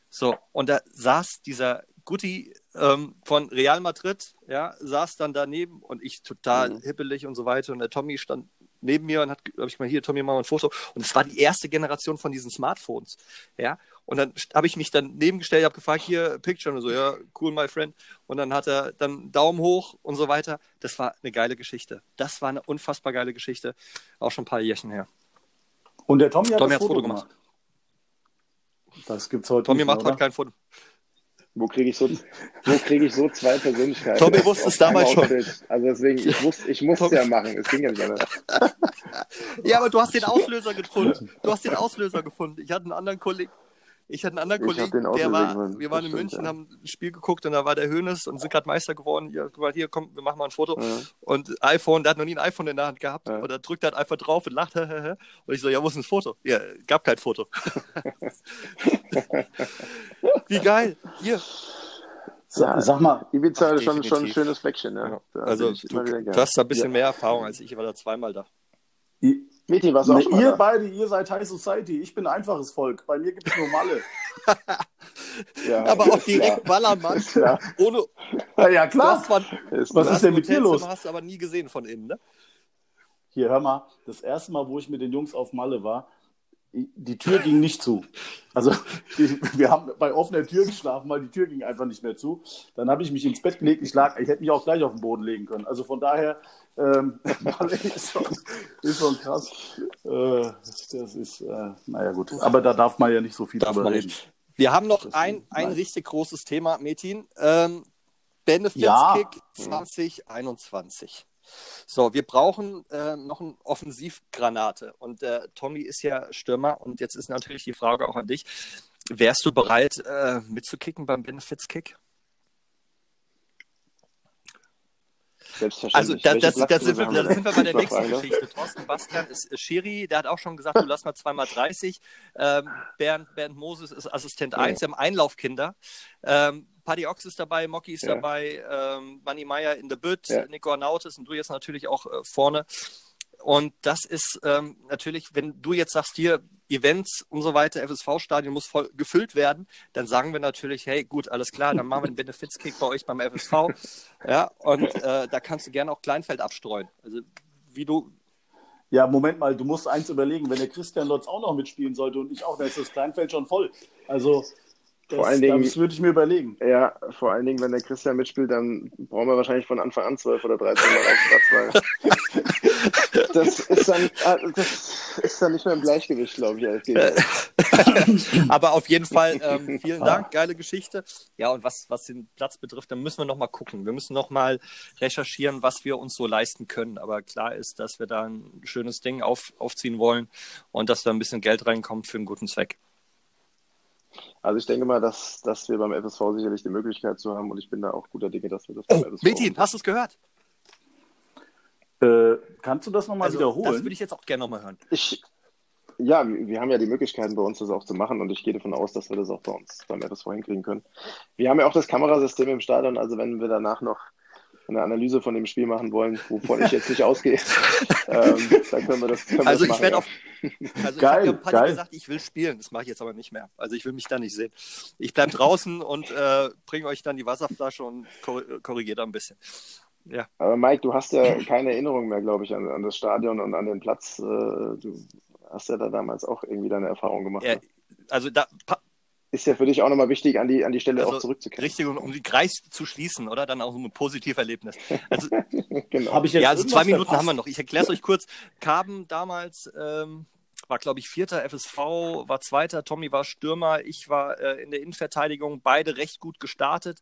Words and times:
So, 0.10 0.38
und 0.52 0.70
da 0.70 0.82
saß 0.92 1.42
dieser 1.42 1.84
Gutti 2.04 2.54
ähm, 2.76 3.16
von 3.26 3.50
Real 3.50 3.80
Madrid, 3.80 4.36
ja, 4.48 4.76
saß 4.80 5.18
dann 5.18 5.34
daneben 5.34 5.82
und 5.82 6.04
ich 6.04 6.22
total 6.22 6.70
mhm. 6.70 6.82
hippelig 6.82 7.26
und 7.26 7.34
so 7.34 7.46
weiter. 7.46 7.74
Und 7.74 7.80
der 7.80 7.90
Tommy 7.90 8.20
stand 8.20 8.48
neben 8.86 9.06
mir 9.06 9.22
und 9.22 9.30
hat, 9.32 9.42
habe 9.58 9.68
ich 9.68 9.80
mal 9.80 9.88
hier, 9.88 10.02
Tommy, 10.02 10.24
mach 10.24 10.34
mal 10.34 10.40
ein 10.40 10.46
Foto. 10.46 10.72
Und 10.94 11.06
es 11.06 11.14
war 11.16 11.24
die 11.24 11.40
erste 11.40 11.68
Generation 11.70 12.18
von 12.18 12.32
diesen 12.32 12.50
Smartphones, 12.52 13.18
ja. 13.58 13.78
Und 14.06 14.18
dann 14.18 14.34
habe 14.54 14.68
ich 14.68 14.78
mich 14.78 14.92
dann 14.92 15.16
nebengestellt, 15.16 15.66
habe 15.66 15.74
gefragt, 15.74 16.04
hier, 16.04 16.38
Picture 16.40 16.76
und 16.76 16.82
so, 16.82 16.92
ja, 16.92 17.16
cool, 17.42 17.52
my 17.52 17.68
friend. 17.68 17.96
Und 18.28 18.38
dann 18.38 18.54
hat 18.54 18.68
er 18.68 18.94
dann 18.94 19.32
Daumen 19.32 19.60
hoch 19.60 19.96
und 20.04 20.16
so 20.16 20.28
weiter. 20.28 20.60
Das 20.80 21.00
war 21.00 21.16
eine 21.24 21.32
geile 21.32 21.56
Geschichte. 21.56 22.04
Das 22.16 22.42
war 22.42 22.50
eine 22.50 22.62
unfassbar 22.62 23.14
geile 23.14 23.34
Geschichte. 23.34 23.74
Auch 24.20 24.32
schon 24.32 24.44
ein 24.44 24.46
paar 24.46 24.62
Jährchen 24.62 24.92
her. 24.92 25.08
Und 26.06 26.20
der 26.20 26.30
Tommy 26.30 26.50
hat 26.50 26.60
Tommy 26.60 26.74
das 26.74 26.84
Foto 26.84 26.94
Foto 26.94 27.08
gemacht. 27.08 27.28
Das 29.08 29.30
gibt's 29.30 29.50
heute 29.50 29.66
Tommy 29.66 29.80
nicht 29.80 29.88
macht 29.88 29.98
mehr, 29.98 30.06
heute 30.06 30.14
oder? 30.14 30.20
kein 30.20 30.32
Foto. 30.32 30.52
Wo 31.58 31.68
kriege 31.68 31.90
ich 31.90 31.98
so, 31.98 32.10
wo 32.10 32.78
kriege 32.80 33.06
ich 33.06 33.16
so 33.16 33.30
zwei 33.30 33.58
Persönlichkeiten? 33.58 34.18
Tommy 34.20 34.44
wusste 34.44 34.68
es 34.68 34.78
damals 34.78 35.12
schon. 35.12 35.24
Also 35.70 35.86
deswegen, 35.86 36.20
ich 36.20 36.42
musste, 36.42 36.70
ich 36.70 36.82
musste 36.82 37.06
Tommy- 37.06 37.16
ja 37.16 37.26
machen. 37.26 37.58
Es 37.58 37.68
ging 37.70 37.84
ja 37.84 37.92
nicht 37.92 38.02
anders. 38.02 38.30
Ja, 39.64 39.78
aber 39.80 39.90
du 39.90 40.00
hast 40.00 40.14
den 40.14 40.26
Auslöser 40.26 40.74
gefunden. 40.74 41.30
Du 41.42 41.52
hast 41.52 41.64
den 41.64 41.74
Auslöser 41.76 42.22
gefunden. 42.22 42.62
Ich 42.62 42.70
hatte 42.72 42.84
einen 42.84 42.92
anderen 42.92 43.20
Kollegen. 43.20 43.52
Ich 44.08 44.24
hatte 44.24 44.34
einen 44.34 44.38
anderen 44.52 44.62
Ich 44.62 44.68
Kollegen, 44.68 44.92
der 45.16 45.32
war, 45.32 45.80
wir 45.80 45.90
waren 45.90 46.06
in 46.06 46.12
stimmt, 46.12 46.22
München, 46.22 46.44
ja. 46.44 46.50
haben 46.50 46.70
ein 46.84 46.88
Spiel 46.88 47.12
geguckt 47.12 47.44
und 47.48 47.54
da 47.54 47.66
war 47.66 47.74
der 47.74 47.90
Hönes 47.90 48.28
und 48.28 48.38
sind 48.40 48.52
gerade 48.52 48.68
Meister 48.68 48.94
geworden. 48.94 49.36
Mal, 49.58 49.74
hier, 49.74 49.88
komm, 49.88 50.16
wir 50.16 50.22
machen 50.22 50.38
mal 50.38 50.46
ein 50.46 50.52
Foto. 50.52 50.80
Ja. 50.80 50.98
Und 51.22 51.56
iPhone, 51.64 52.04
der 52.04 52.12
hat 52.12 52.18
noch 52.20 52.26
nie 52.26 52.38
ein 52.38 52.46
iPhone 52.46 52.68
in 52.68 52.76
der 52.76 52.86
Hand 52.86 53.00
gehabt. 53.00 53.28
Ja. 53.30 53.40
Und 53.40 53.50
er 53.52 53.58
drückt 53.58 53.84
halt 53.84 53.96
einfach 53.96 54.16
drauf 54.18 54.46
und 54.46 54.54
lacht. 54.54 54.76
und 54.76 55.18
ich 55.54 55.60
so, 55.60 55.70
ja, 55.70 55.82
wo 55.82 55.88
ist 55.88 55.98
das 55.98 56.06
Foto? 56.06 56.36
Ja, 56.44 56.60
gab 56.86 57.04
kein 57.04 57.18
Foto. 57.18 57.48
Wie 60.48 60.60
geil. 60.60 60.98
Hier. 61.22 61.40
Sa- 62.48 62.80
Sag 62.80 63.00
mal, 63.02 63.26
Ibiza 63.34 63.72
ist 63.72 63.84
schon, 63.84 64.04
schon 64.04 64.26
ein 64.26 64.32
schönes 64.32 64.60
Fleckchen. 64.60 64.96
Ja. 64.96 65.20
Da 65.34 65.40
Also, 65.42 65.72
du, 65.74 66.04
du 66.04 66.32
hast 66.36 66.56
da 66.56 66.62
ein 66.62 66.68
bisschen 66.68 66.86
Ja. 66.86 66.90
mehr 66.92 67.06
Erfahrung 67.08 67.44
als 67.46 67.60
ich. 67.60 67.72
Ich 67.72 67.78
war 67.78 67.84
da 67.84 67.94
zweimal 67.96 68.34
da. 68.34 68.46
Meti, 69.68 69.94
auch 69.96 70.06
ne, 70.06 70.22
schon 70.22 70.32
mal 70.32 70.42
ihr 70.42 70.52
da? 70.52 70.56
beide, 70.56 70.88
ihr 70.88 71.08
seid 71.08 71.30
High 71.32 71.48
Society. 71.48 72.02
Ich 72.02 72.14
bin 72.14 72.28
einfaches 72.28 72.72
Volk. 72.72 73.06
Bei 73.08 73.18
mir 73.18 73.32
gibt 73.34 73.48
es 73.48 73.58
nur 73.58 73.68
Malle. 73.70 74.02
Ja, 75.68 75.86
Aber 75.86 76.06
auch 76.06 76.20
direkt 76.24 76.64
klar. 76.64 76.82
Ballermann. 76.82 77.20
Klar. 77.20 77.60
Ohne, 77.78 78.04
Ja, 78.58 78.70
ja 78.70 78.88
klar. 78.88 79.18
hast 79.18 79.26
zwar, 79.26 79.42
Ist 79.72 79.94
Was 79.94 80.10
ist 80.12 80.24
denn 80.24 80.34
mit 80.34 80.48
dir 80.48 80.60
los? 80.60 80.88
hast 80.88 81.06
du 81.06 81.10
aber 81.10 81.22
nie 81.22 81.38
gesehen 81.38 81.68
von 81.70 81.86
innen, 81.86 82.08
ne? 82.08 82.20
Hier, 83.30 83.50
hör 83.50 83.60
mal, 83.60 83.86
das 84.06 84.22
erste 84.22 84.52
Mal, 84.52 84.68
wo 84.68 84.80
ich 84.80 84.88
mit 84.90 85.02
den 85.02 85.12
Jungs 85.12 85.34
auf 85.36 85.52
Malle 85.52 85.84
war, 85.84 86.08
die 86.72 87.18
Tür 87.18 87.40
ging 87.40 87.60
nicht 87.60 87.82
zu. 87.82 88.04
Also 88.54 88.72
wir 89.56 89.70
haben 89.72 89.92
bei 90.00 90.14
offener 90.14 90.46
Tür 90.46 90.66
geschlafen, 90.66 91.10
weil 91.10 91.22
die 91.22 91.32
Tür 91.32 91.48
ging 91.48 91.64
einfach 91.64 91.86
nicht 91.86 92.04
mehr 92.04 92.16
zu. 92.16 92.44
Dann 92.76 92.90
habe 92.90 93.04
ich 93.04 93.12
mich 93.12 93.26
ins 93.26 93.42
Bett 93.42 93.60
gelegt, 93.60 93.82
ich 93.84 93.94
lag, 93.94 94.18
ich 94.20 94.28
hätte 94.28 94.42
mich 94.42 94.52
auch 94.52 94.64
gleich 94.64 94.84
auf 94.84 94.94
den 94.94 95.02
Boden 95.02 95.24
legen 95.24 95.46
können. 95.46 95.66
Also 95.66 95.84
von 95.84 96.00
daher, 96.00 96.40
ähm, 96.78 97.20
ist 97.96 98.12
schon, 98.12 98.26
ist 98.82 99.00
schon 99.00 99.18
krass. 99.20 99.50
Äh, 100.04 100.52
das 100.64 101.16
ist, 101.16 101.42
äh, 101.42 101.72
naja 101.86 102.12
gut. 102.12 102.34
Aber 102.42 102.62
da 102.62 102.74
darf 102.74 103.00
man 103.00 103.14
ja 103.14 103.22
nicht 103.22 103.36
so 103.36 103.46
viel 103.46 103.60
Darf 103.60 103.76
drüber 103.76 103.92
reden. 103.92 104.08
nicht. 104.08 104.32
Wir 104.56 104.72
haben 104.72 104.88
noch 104.88 105.04
Das- 105.04 105.14
ein, 105.14 105.46
ein 105.50 105.72
richtig 105.74 106.06
großes 106.06 106.44
Thema, 106.46 106.78
Metin. 106.78 107.28
Ähm, 107.38 107.84
Benefits 108.46 108.82
Ja. 108.84 109.16
Kick 109.18 109.42
2021. 109.54 111.26
So, 111.86 112.14
wir 112.14 112.24
brauchen 112.24 112.86
äh, 112.90 113.16
noch 113.16 113.42
eine 113.42 113.56
Offensivgranate. 113.64 114.94
Und 115.00 115.22
äh, 115.24 115.48
Tommy 115.56 115.82
ist 115.82 116.02
ja 116.04 116.32
Stürmer. 116.32 116.82
Und 116.82 117.00
jetzt 117.00 117.16
ist 117.16 117.30
natürlich 117.30 117.64
die 117.64 117.74
Frage 117.74 118.08
auch 118.08 118.16
an 118.16 118.28
dich. 118.28 118.46
Wärst 119.10 119.46
du 119.46 119.52
bereit, 119.52 119.98
äh, 120.06 120.40
mitzukicken 120.50 121.06
beim 121.06 121.22
Benefits 121.24 121.68
Kick? 121.68 121.98
Selbstverständlich. 125.60 125.96
Also, 125.96 126.16
da, 126.16 126.34
das, 126.36 126.56
das, 126.68 126.84
sind 126.84 126.98
wir, 126.98 127.06
da 127.06 127.34
sind 127.34 127.46
wir 127.46 127.52
bei 127.52 127.64
der 127.64 127.76
nächsten 127.76 128.10
darf? 128.10 128.22
Geschichte. 128.22 128.50
Thorsten 128.50 128.86
Bastian 128.86 129.28
ist 129.28 129.52
äh, 129.52 129.58
Schiri, 129.58 130.08
der 130.08 130.20
hat 130.20 130.28
auch 130.28 130.40
schon 130.40 130.58
gesagt, 130.58 130.78
du 130.78 130.86
lass 130.86 131.06
mal 131.06 131.14
zweimal 131.14 131.48
30. 131.48 132.00
Ähm, 132.38 132.70
Bernd, 132.98 133.34
Bernd 133.36 133.56
Moses 133.56 133.92
ist 133.92 134.08
Assistent 134.14 134.54
Ja. 134.54 134.60
1, 134.60 134.82
wir 134.82 134.88
haben 134.88 134.96
Einlaufkinder. 134.96 135.76
Ähm, 136.24 136.68
Paddy 136.84 137.08
Ochs 137.08 137.26
ist 137.26 137.40
dabei, 137.40 137.68
Mocky 137.68 137.94
ist 137.94 138.04
Ja. 138.04 138.16
dabei, 138.16 138.64
ähm, 138.70 139.22
Manni 139.24 139.46
Meyer 139.46 139.76
in 139.76 139.90
the 139.90 139.96
Bütt, 139.96 140.28
Ja. 140.28 140.46
Nico 140.48 140.72
Arnautis 140.72 141.18
und 141.18 141.26
du 141.26 141.34
jetzt 141.34 141.50
natürlich 141.50 141.88
auch 141.88 142.06
äh, 142.06 142.24
vorne. 142.24 142.66
Und 143.42 143.74
das 143.82 144.06
ist 144.06 144.40
ähm, 144.44 144.78
natürlich, 144.90 145.30
wenn 145.34 145.62
du 145.62 145.74
jetzt 145.74 145.94
sagst, 145.94 146.16
hier 146.16 146.42
Events 146.70 147.26
und 147.30 147.42
so 147.42 147.54
weiter, 147.54 147.88
FSV-Stadion 147.88 148.54
muss 148.54 148.66
voll 148.66 148.90
gefüllt 148.96 149.36
werden, 149.36 149.68
dann 149.94 150.08
sagen 150.08 150.34
wir 150.34 150.40
natürlich, 150.40 150.86
hey, 150.88 151.04
gut, 151.04 151.30
alles 151.30 151.52
klar, 151.52 151.74
dann 151.76 151.86
machen 151.86 152.04
wir 152.04 152.08
den 152.12 152.16
Benefits-Kick 152.16 152.80
bei 152.80 152.88
euch 152.88 153.06
beim 153.06 153.20
FSV. 153.20 153.54
Ja, 154.28 154.50
und 154.60 154.84
äh, 154.96 155.28
da 155.28 155.40
kannst 155.40 155.68
du 155.68 155.72
gerne 155.72 155.92
auch 155.92 156.02
Kleinfeld 156.02 156.42
abstreuen. 156.42 156.88
Also 157.04 157.20
wie 157.74 157.86
du, 157.86 158.12
Ja, 158.90 159.06
Moment 159.06 159.38
mal, 159.38 159.56
du 159.56 159.64
musst 159.64 159.88
eins 159.88 160.10
überlegen, 160.10 160.50
wenn 160.50 160.58
der 160.58 160.70
Christian 160.70 161.08
Lotz 161.08 161.28
auch 161.28 161.42
noch 161.42 161.54
mitspielen 161.54 161.94
sollte 161.94 162.20
und 162.20 162.32
ich 162.32 162.44
auch, 162.44 162.58
dann 162.58 162.68
ist 162.68 162.78
das 162.78 162.92
Kleinfeld 162.92 163.32
schon 163.32 163.46
voll. 163.46 163.72
Also, 164.08 164.44
das, 165.08 165.18
Vor 165.18 165.28
allen 165.28 165.42
Dingen- 165.42 165.62
das 165.62 165.78
würde 165.78 165.94
ich 165.94 166.00
mir 166.00 166.10
überlegen. 166.10 166.58
Ja, 166.66 166.96
vor 167.12 167.32
allen 167.32 167.46
Dingen, 167.46 167.60
wenn 167.60 167.72
der 167.72 167.82
Christian 167.82 168.16
mitspielt, 168.16 168.50
dann 168.50 168.92
brauchen 168.98 169.28
wir 169.28 169.38
wahrscheinlich 169.38 169.68
von 169.68 169.80
Anfang 169.80 170.06
an 170.06 170.18
12 170.18 170.44
oder 170.44 170.58
13 170.58 170.84
Mal 170.92 171.00
auf 171.00 171.72
Platz, 171.72 171.84
weil 172.02 173.24
das 173.34 173.60
ist 173.60 173.88
dann, 173.88 174.02
äh, 174.04 174.52
das 174.56 175.20
ist 175.22 175.42
dann 175.42 175.54
nicht 175.54 175.66
mehr 175.66 175.76
im 175.76 175.82
Gleichgewicht, 175.82 176.36
glaube 176.36 176.58
ich, 176.60 176.66
ehrlich 176.66 176.86
aber 178.50 178.74
auf 178.74 178.90
jeden 178.90 179.06
Fall 179.06 179.40
ähm, 179.42 179.80
vielen 179.80 180.04
Dank, 180.04 180.32
geile 180.32 180.56
Geschichte. 180.56 181.04
Ja, 181.38 181.52
und 181.52 181.64
was, 181.64 181.86
was 181.90 182.06
den 182.06 182.28
Platz 182.36 182.58
betrifft, 182.58 182.92
dann 182.92 183.02
müssen 183.02 183.20
wir 183.20 183.26
noch 183.26 183.38
mal 183.38 183.48
gucken. 183.48 183.86
Wir 183.86 183.94
müssen 183.94 184.14
noch 184.14 184.30
mal 184.30 184.60
recherchieren, 185.00 185.62
was 185.62 185.86
wir 185.86 185.98
uns 186.00 186.16
so 186.16 186.26
leisten 186.28 186.68
können. 186.68 186.98
Aber 186.98 187.22
klar 187.22 187.56
ist, 187.56 187.80
dass 187.80 188.00
wir 188.00 188.08
da 188.08 188.24
ein 188.24 188.62
schönes 188.64 189.02
Ding 189.02 189.22
auf, 189.22 189.54
aufziehen 189.58 190.00
wollen 190.00 190.30
und 190.72 190.90
dass 190.90 191.04
da 191.04 191.12
ein 191.12 191.20
bisschen 191.20 191.42
Geld 191.42 191.66
reinkommt 191.68 192.08
für 192.08 192.18
einen 192.18 192.26
guten 192.26 192.48
Zweck. 192.48 192.78
Also 194.42 194.58
ich 194.58 194.66
denke 194.66 194.86
mal, 194.86 195.02
dass, 195.02 195.42
dass 195.42 195.68
wir 195.70 195.78
beim 195.78 195.92
FSV 195.94 196.22
sicherlich 196.36 196.64
die 196.64 196.70
Möglichkeit 196.70 197.20
zu 197.20 197.36
haben 197.36 197.50
und 197.52 197.58
ich 197.58 197.70
bin 197.70 197.82
da 197.82 197.92
auch 197.92 198.08
guter 198.10 198.30
Dinge, 198.30 198.48
dass 198.50 198.68
wir 198.68 198.76
das 198.76 198.86
beim 198.88 199.00
Oh, 199.00 199.10
FSV 199.16 199.24
Metin, 199.24 199.58
hast 199.58 199.74
du 199.74 199.78
es 199.78 199.84
gehört? 199.84 200.18
Äh, 202.02 202.36
kannst 202.62 202.88
du 202.88 202.92
das 202.92 203.08
nochmal 203.08 203.28
Also, 203.28 203.40
das 203.40 203.48
wiederholen? 203.48 203.84
würde 203.84 203.94
ich 203.94 204.00
jetzt 204.00 204.14
auch 204.14 204.22
gerne 204.22 204.42
noch 204.42 204.50
mal 204.50 204.62
hören. 204.62 204.78
Ich, 204.92 205.22
ja, 205.98 206.28
wir 206.28 206.48
wir 206.48 206.60
haben 206.60 206.70
ja 206.70 206.78
die 206.78 206.86
Möglichkeiten 206.86 207.36
bei 207.36 207.42
uns, 207.42 207.60
das 207.60 207.70
auch 207.70 207.86
zu 207.86 207.94
machen 207.94 208.20
und 208.22 208.30
ich 208.30 208.44
gehe 208.44 208.54
davon 208.54 208.74
aus, 208.74 208.92
dass 208.94 209.10
wir 209.10 209.16
das 209.18 209.30
auch 209.30 209.42
bei 209.42 209.54
uns 209.54 209.80
beim 209.88 210.02
FSV 210.02 210.26
hinkriegen 210.26 210.62
können. 210.64 210.84
Wir 211.38 211.50
haben 211.50 211.60
ja 211.60 211.68
auch 211.68 211.74
das 211.74 211.88
Kamerasystem 211.88 212.50
im 212.50 212.60
Stadion, 212.60 212.98
also 212.98 213.18
wenn 213.18 213.40
wir 213.40 213.48
danach 213.48 213.82
noch 213.82 214.00
eine 214.68 214.82
Analyse 214.84 215.22
von 215.22 215.34
dem 215.36 215.46
Spiel 215.46 215.66
machen 215.66 215.92
wollen, 215.92 216.20
wovon 216.30 216.62
ich 216.64 216.72
jetzt 216.72 216.90
nicht 216.90 217.04
ausgehe, 217.04 217.34
ähm, 218.08 218.38
dann 218.72 218.86
können 218.86 219.02
wir 219.02 219.08
das. 219.08 219.26
Können 219.26 219.40
wir 219.42 219.48
Also 219.48 219.66
das 219.66 219.76
ich 219.78 219.82
werde 219.82 219.98
auf. 219.98 220.06
Also 220.84 221.00
Geil, 221.00 221.24
ich 221.24 221.28
habe 221.28 221.28
ja 221.28 221.34
Paddy 221.34 221.52
geil. 221.58 221.70
gesagt, 221.70 221.94
ich 221.94 222.08
will 222.10 222.20
spielen. 222.20 222.58
Das 222.58 222.72
mache 222.72 222.84
ich 222.84 222.90
jetzt 222.90 223.02
aber 223.02 223.14
nicht 223.14 223.32
mehr. 223.32 223.50
Also 223.58 223.76
ich 223.76 223.84
will 223.86 223.94
mich 223.94 224.06
da 224.06 224.20
nicht 224.20 224.36
sehen. 224.36 224.52
Ich 225.00 225.14
bleibe 225.14 225.32
draußen 225.32 225.82
und 225.82 226.12
äh, 226.12 226.50
bringe 226.66 226.88
euch 226.88 227.02
dann 227.04 227.18
die 227.18 227.26
Wasserflasche 227.26 227.84
und 227.84 228.06
kor 228.22 228.44
korrigiere 228.62 228.98
da 228.98 229.04
ein 229.04 229.12
bisschen. 229.12 229.38
Ja. 230.06 230.28
Aber 230.38 230.56
Mike, 230.56 230.82
du 230.82 230.94
hast 230.94 231.14
ja 231.14 231.36
keine 231.44 231.72
Erinnerung 231.72 232.08
mehr, 232.10 232.22
glaube 232.22 232.44
ich, 232.44 232.54
an, 232.54 232.68
an 232.70 232.84
das 232.84 232.96
Stadion 232.96 233.40
und 233.40 233.56
an 233.56 233.66
den 233.66 233.80
Platz. 233.80 234.20
Äh, 234.20 234.24
Du 234.24 235.00
hast 235.52 235.70
ja 235.70 235.78
da 235.78 235.90
damals 235.90 236.26
auch 236.26 236.44
irgendwie 236.44 236.70
deine 236.70 236.88
Erfahrung 236.88 237.24
gemacht. 237.24 237.44
Ja, 237.46 237.56
ne? 237.56 237.62
also 238.10 238.30
da 238.30 238.46
pa- 238.66 238.80
Ist 239.36 239.48
ja 239.48 239.56
für 239.56 239.66
dich 239.66 239.82
auch 239.82 239.90
nochmal 239.90 240.08
wichtig, 240.08 240.40
an 240.40 240.48
die, 240.48 240.64
an 240.64 240.72
die 240.72 240.80
Stelle 240.80 241.04
Also, 241.04 241.18
auch 241.18 241.20
zurückzukehren. 241.20 241.64
richtig, 241.64 241.86
um, 241.86 241.98
um 241.98 242.12
die 242.14 242.24
Kreis 242.24 242.54
zu 242.70 242.86
schließen, 242.86 243.28
oder? 243.28 243.46
Dann 243.46 243.62
auch 243.62 243.74
so 243.74 243.78
ein 243.78 243.92
Positiverlebnis. 243.92 244.78
Also, 245.10 245.28
genau. 245.90 246.14
Habe 246.14 246.28
ich 246.28 246.34
jetzt 246.34 246.44
ja, 246.44 246.50
also 246.50 246.64
zwei 246.64 246.86
Minuten 246.86 247.04
verpasst? 247.04 247.20
haben 247.20 247.26
wir 247.26 247.34
noch. 247.34 247.48
Ich 247.48 247.58
erkläre 247.58 247.84
es 247.84 247.90
euch 247.90 248.02
kurz. 248.02 248.28
Kaben 248.62 249.08
damals 249.10 249.70
ähm, 249.78 250.26
war, 250.70 250.80
glaube 250.80 251.00
ich, 251.00 251.10
Vierter, 251.10 251.44
FSV 251.50 251.78
war 251.78 252.40
Zweiter, 252.40 252.84
Tommy 252.86 253.12
war 253.12 253.26
Stürmer, 253.26 253.84
ich 253.84 254.08
war 254.08 254.40
äh, 254.40 254.64
in 254.64 254.72
der 254.72 254.82
Innenverteidigung, 254.82 255.62
beide 255.62 255.98
recht 255.98 256.20
gut 256.20 256.40
gestartet. 256.40 257.02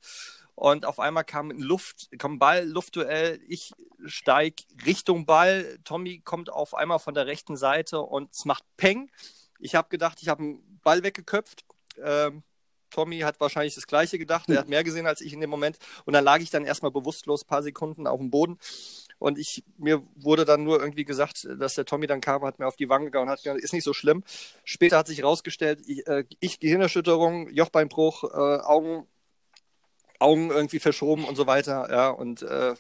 Und 0.56 0.86
auf 0.86 1.00
einmal 1.00 1.24
kam 1.24 1.50
ein 1.50 1.60
Luft, 1.60 2.10
kam 2.18 2.34
ein 2.34 2.40
Ball, 2.40 2.68
Luftduell, 2.68 3.40
ich 3.48 3.74
steig 4.06 4.62
Richtung 4.86 5.26
Ball, 5.26 5.80
Tommy 5.84 6.20
kommt 6.20 6.52
auf 6.52 6.74
einmal 6.74 7.00
von 7.00 7.14
der 7.14 7.26
rechten 7.26 7.58
Seite 7.58 8.02
und 8.02 8.32
es 8.32 8.46
macht 8.46 8.64
Peng. 8.76 9.10
Ich 9.60 9.76
habe 9.76 9.90
gedacht, 9.90 10.20
ich 10.22 10.30
habe 10.30 10.44
einen 10.44 10.80
Ball 10.84 11.04
weggeköpft. 11.04 11.64
Ähm, 12.02 12.44
Tommy 12.90 13.20
hat 13.20 13.40
wahrscheinlich 13.40 13.76
das 13.76 13.88
Gleiche 13.88 14.20
gedacht. 14.20 14.50
Er 14.50 14.60
hat 14.60 14.70
mehr 14.70 14.84
gesehen 14.84 15.08
als 15.08 15.22
ich 15.22 15.34
in 15.34 15.42
dem 15.42 15.50
Moment. 15.50 15.78
Und 16.06 16.14
dann 16.14 16.24
lag 16.24 16.40
ich 16.40 16.52
dann 16.52 16.64
erstmal 16.64 16.92
bewusstlos 16.92 17.44
ein 17.44 17.48
paar 17.48 17.64
Sekunden 17.64 18.06
auf 18.06 18.20
dem 18.20 18.30
Boden. 18.30 18.60
Und 19.18 19.40
ich, 19.40 19.64
mir 19.78 20.04
wurde 20.16 20.46
dann 20.46 20.64
nur 20.64 20.80
irgendwie 20.80 21.06
gesagt, 21.06 21.48
dass 21.58 21.76
der 21.76 21.86
Tommy 21.86 22.08
dann 22.08 22.22
kam, 22.22 22.44
hat 22.44 22.60
mir 22.60 22.68
auf 22.68 22.76
die 22.76 22.90
Wange 22.90 23.10
gehauen 23.10 23.28
und 23.28 23.32
hat 23.32 23.42
gesagt, 23.42 23.62
ist 23.62 23.74
nicht 23.74 23.84
so 23.84 23.94
schlimm. 23.94 24.24
Später 24.64 24.98
hat 24.98 25.08
sich 25.08 25.20
herausgestellt, 25.20 25.82
ich, 25.88 26.06
äh, 26.08 26.26
ich 26.40 26.60
Gehirnerschütterung, 26.60 27.50
Jochbeinbruch, 27.50 28.26
äh, 28.26 28.62
Augen, 28.62 29.08
Augen 30.20 30.52
irgendwie 30.52 30.80
verschoben 30.80 31.26
und 31.26 31.36
so 31.36 31.48
weiter. 31.48 31.88
Ja, 31.90 32.10
und 32.10 32.44
äh, 32.44 32.76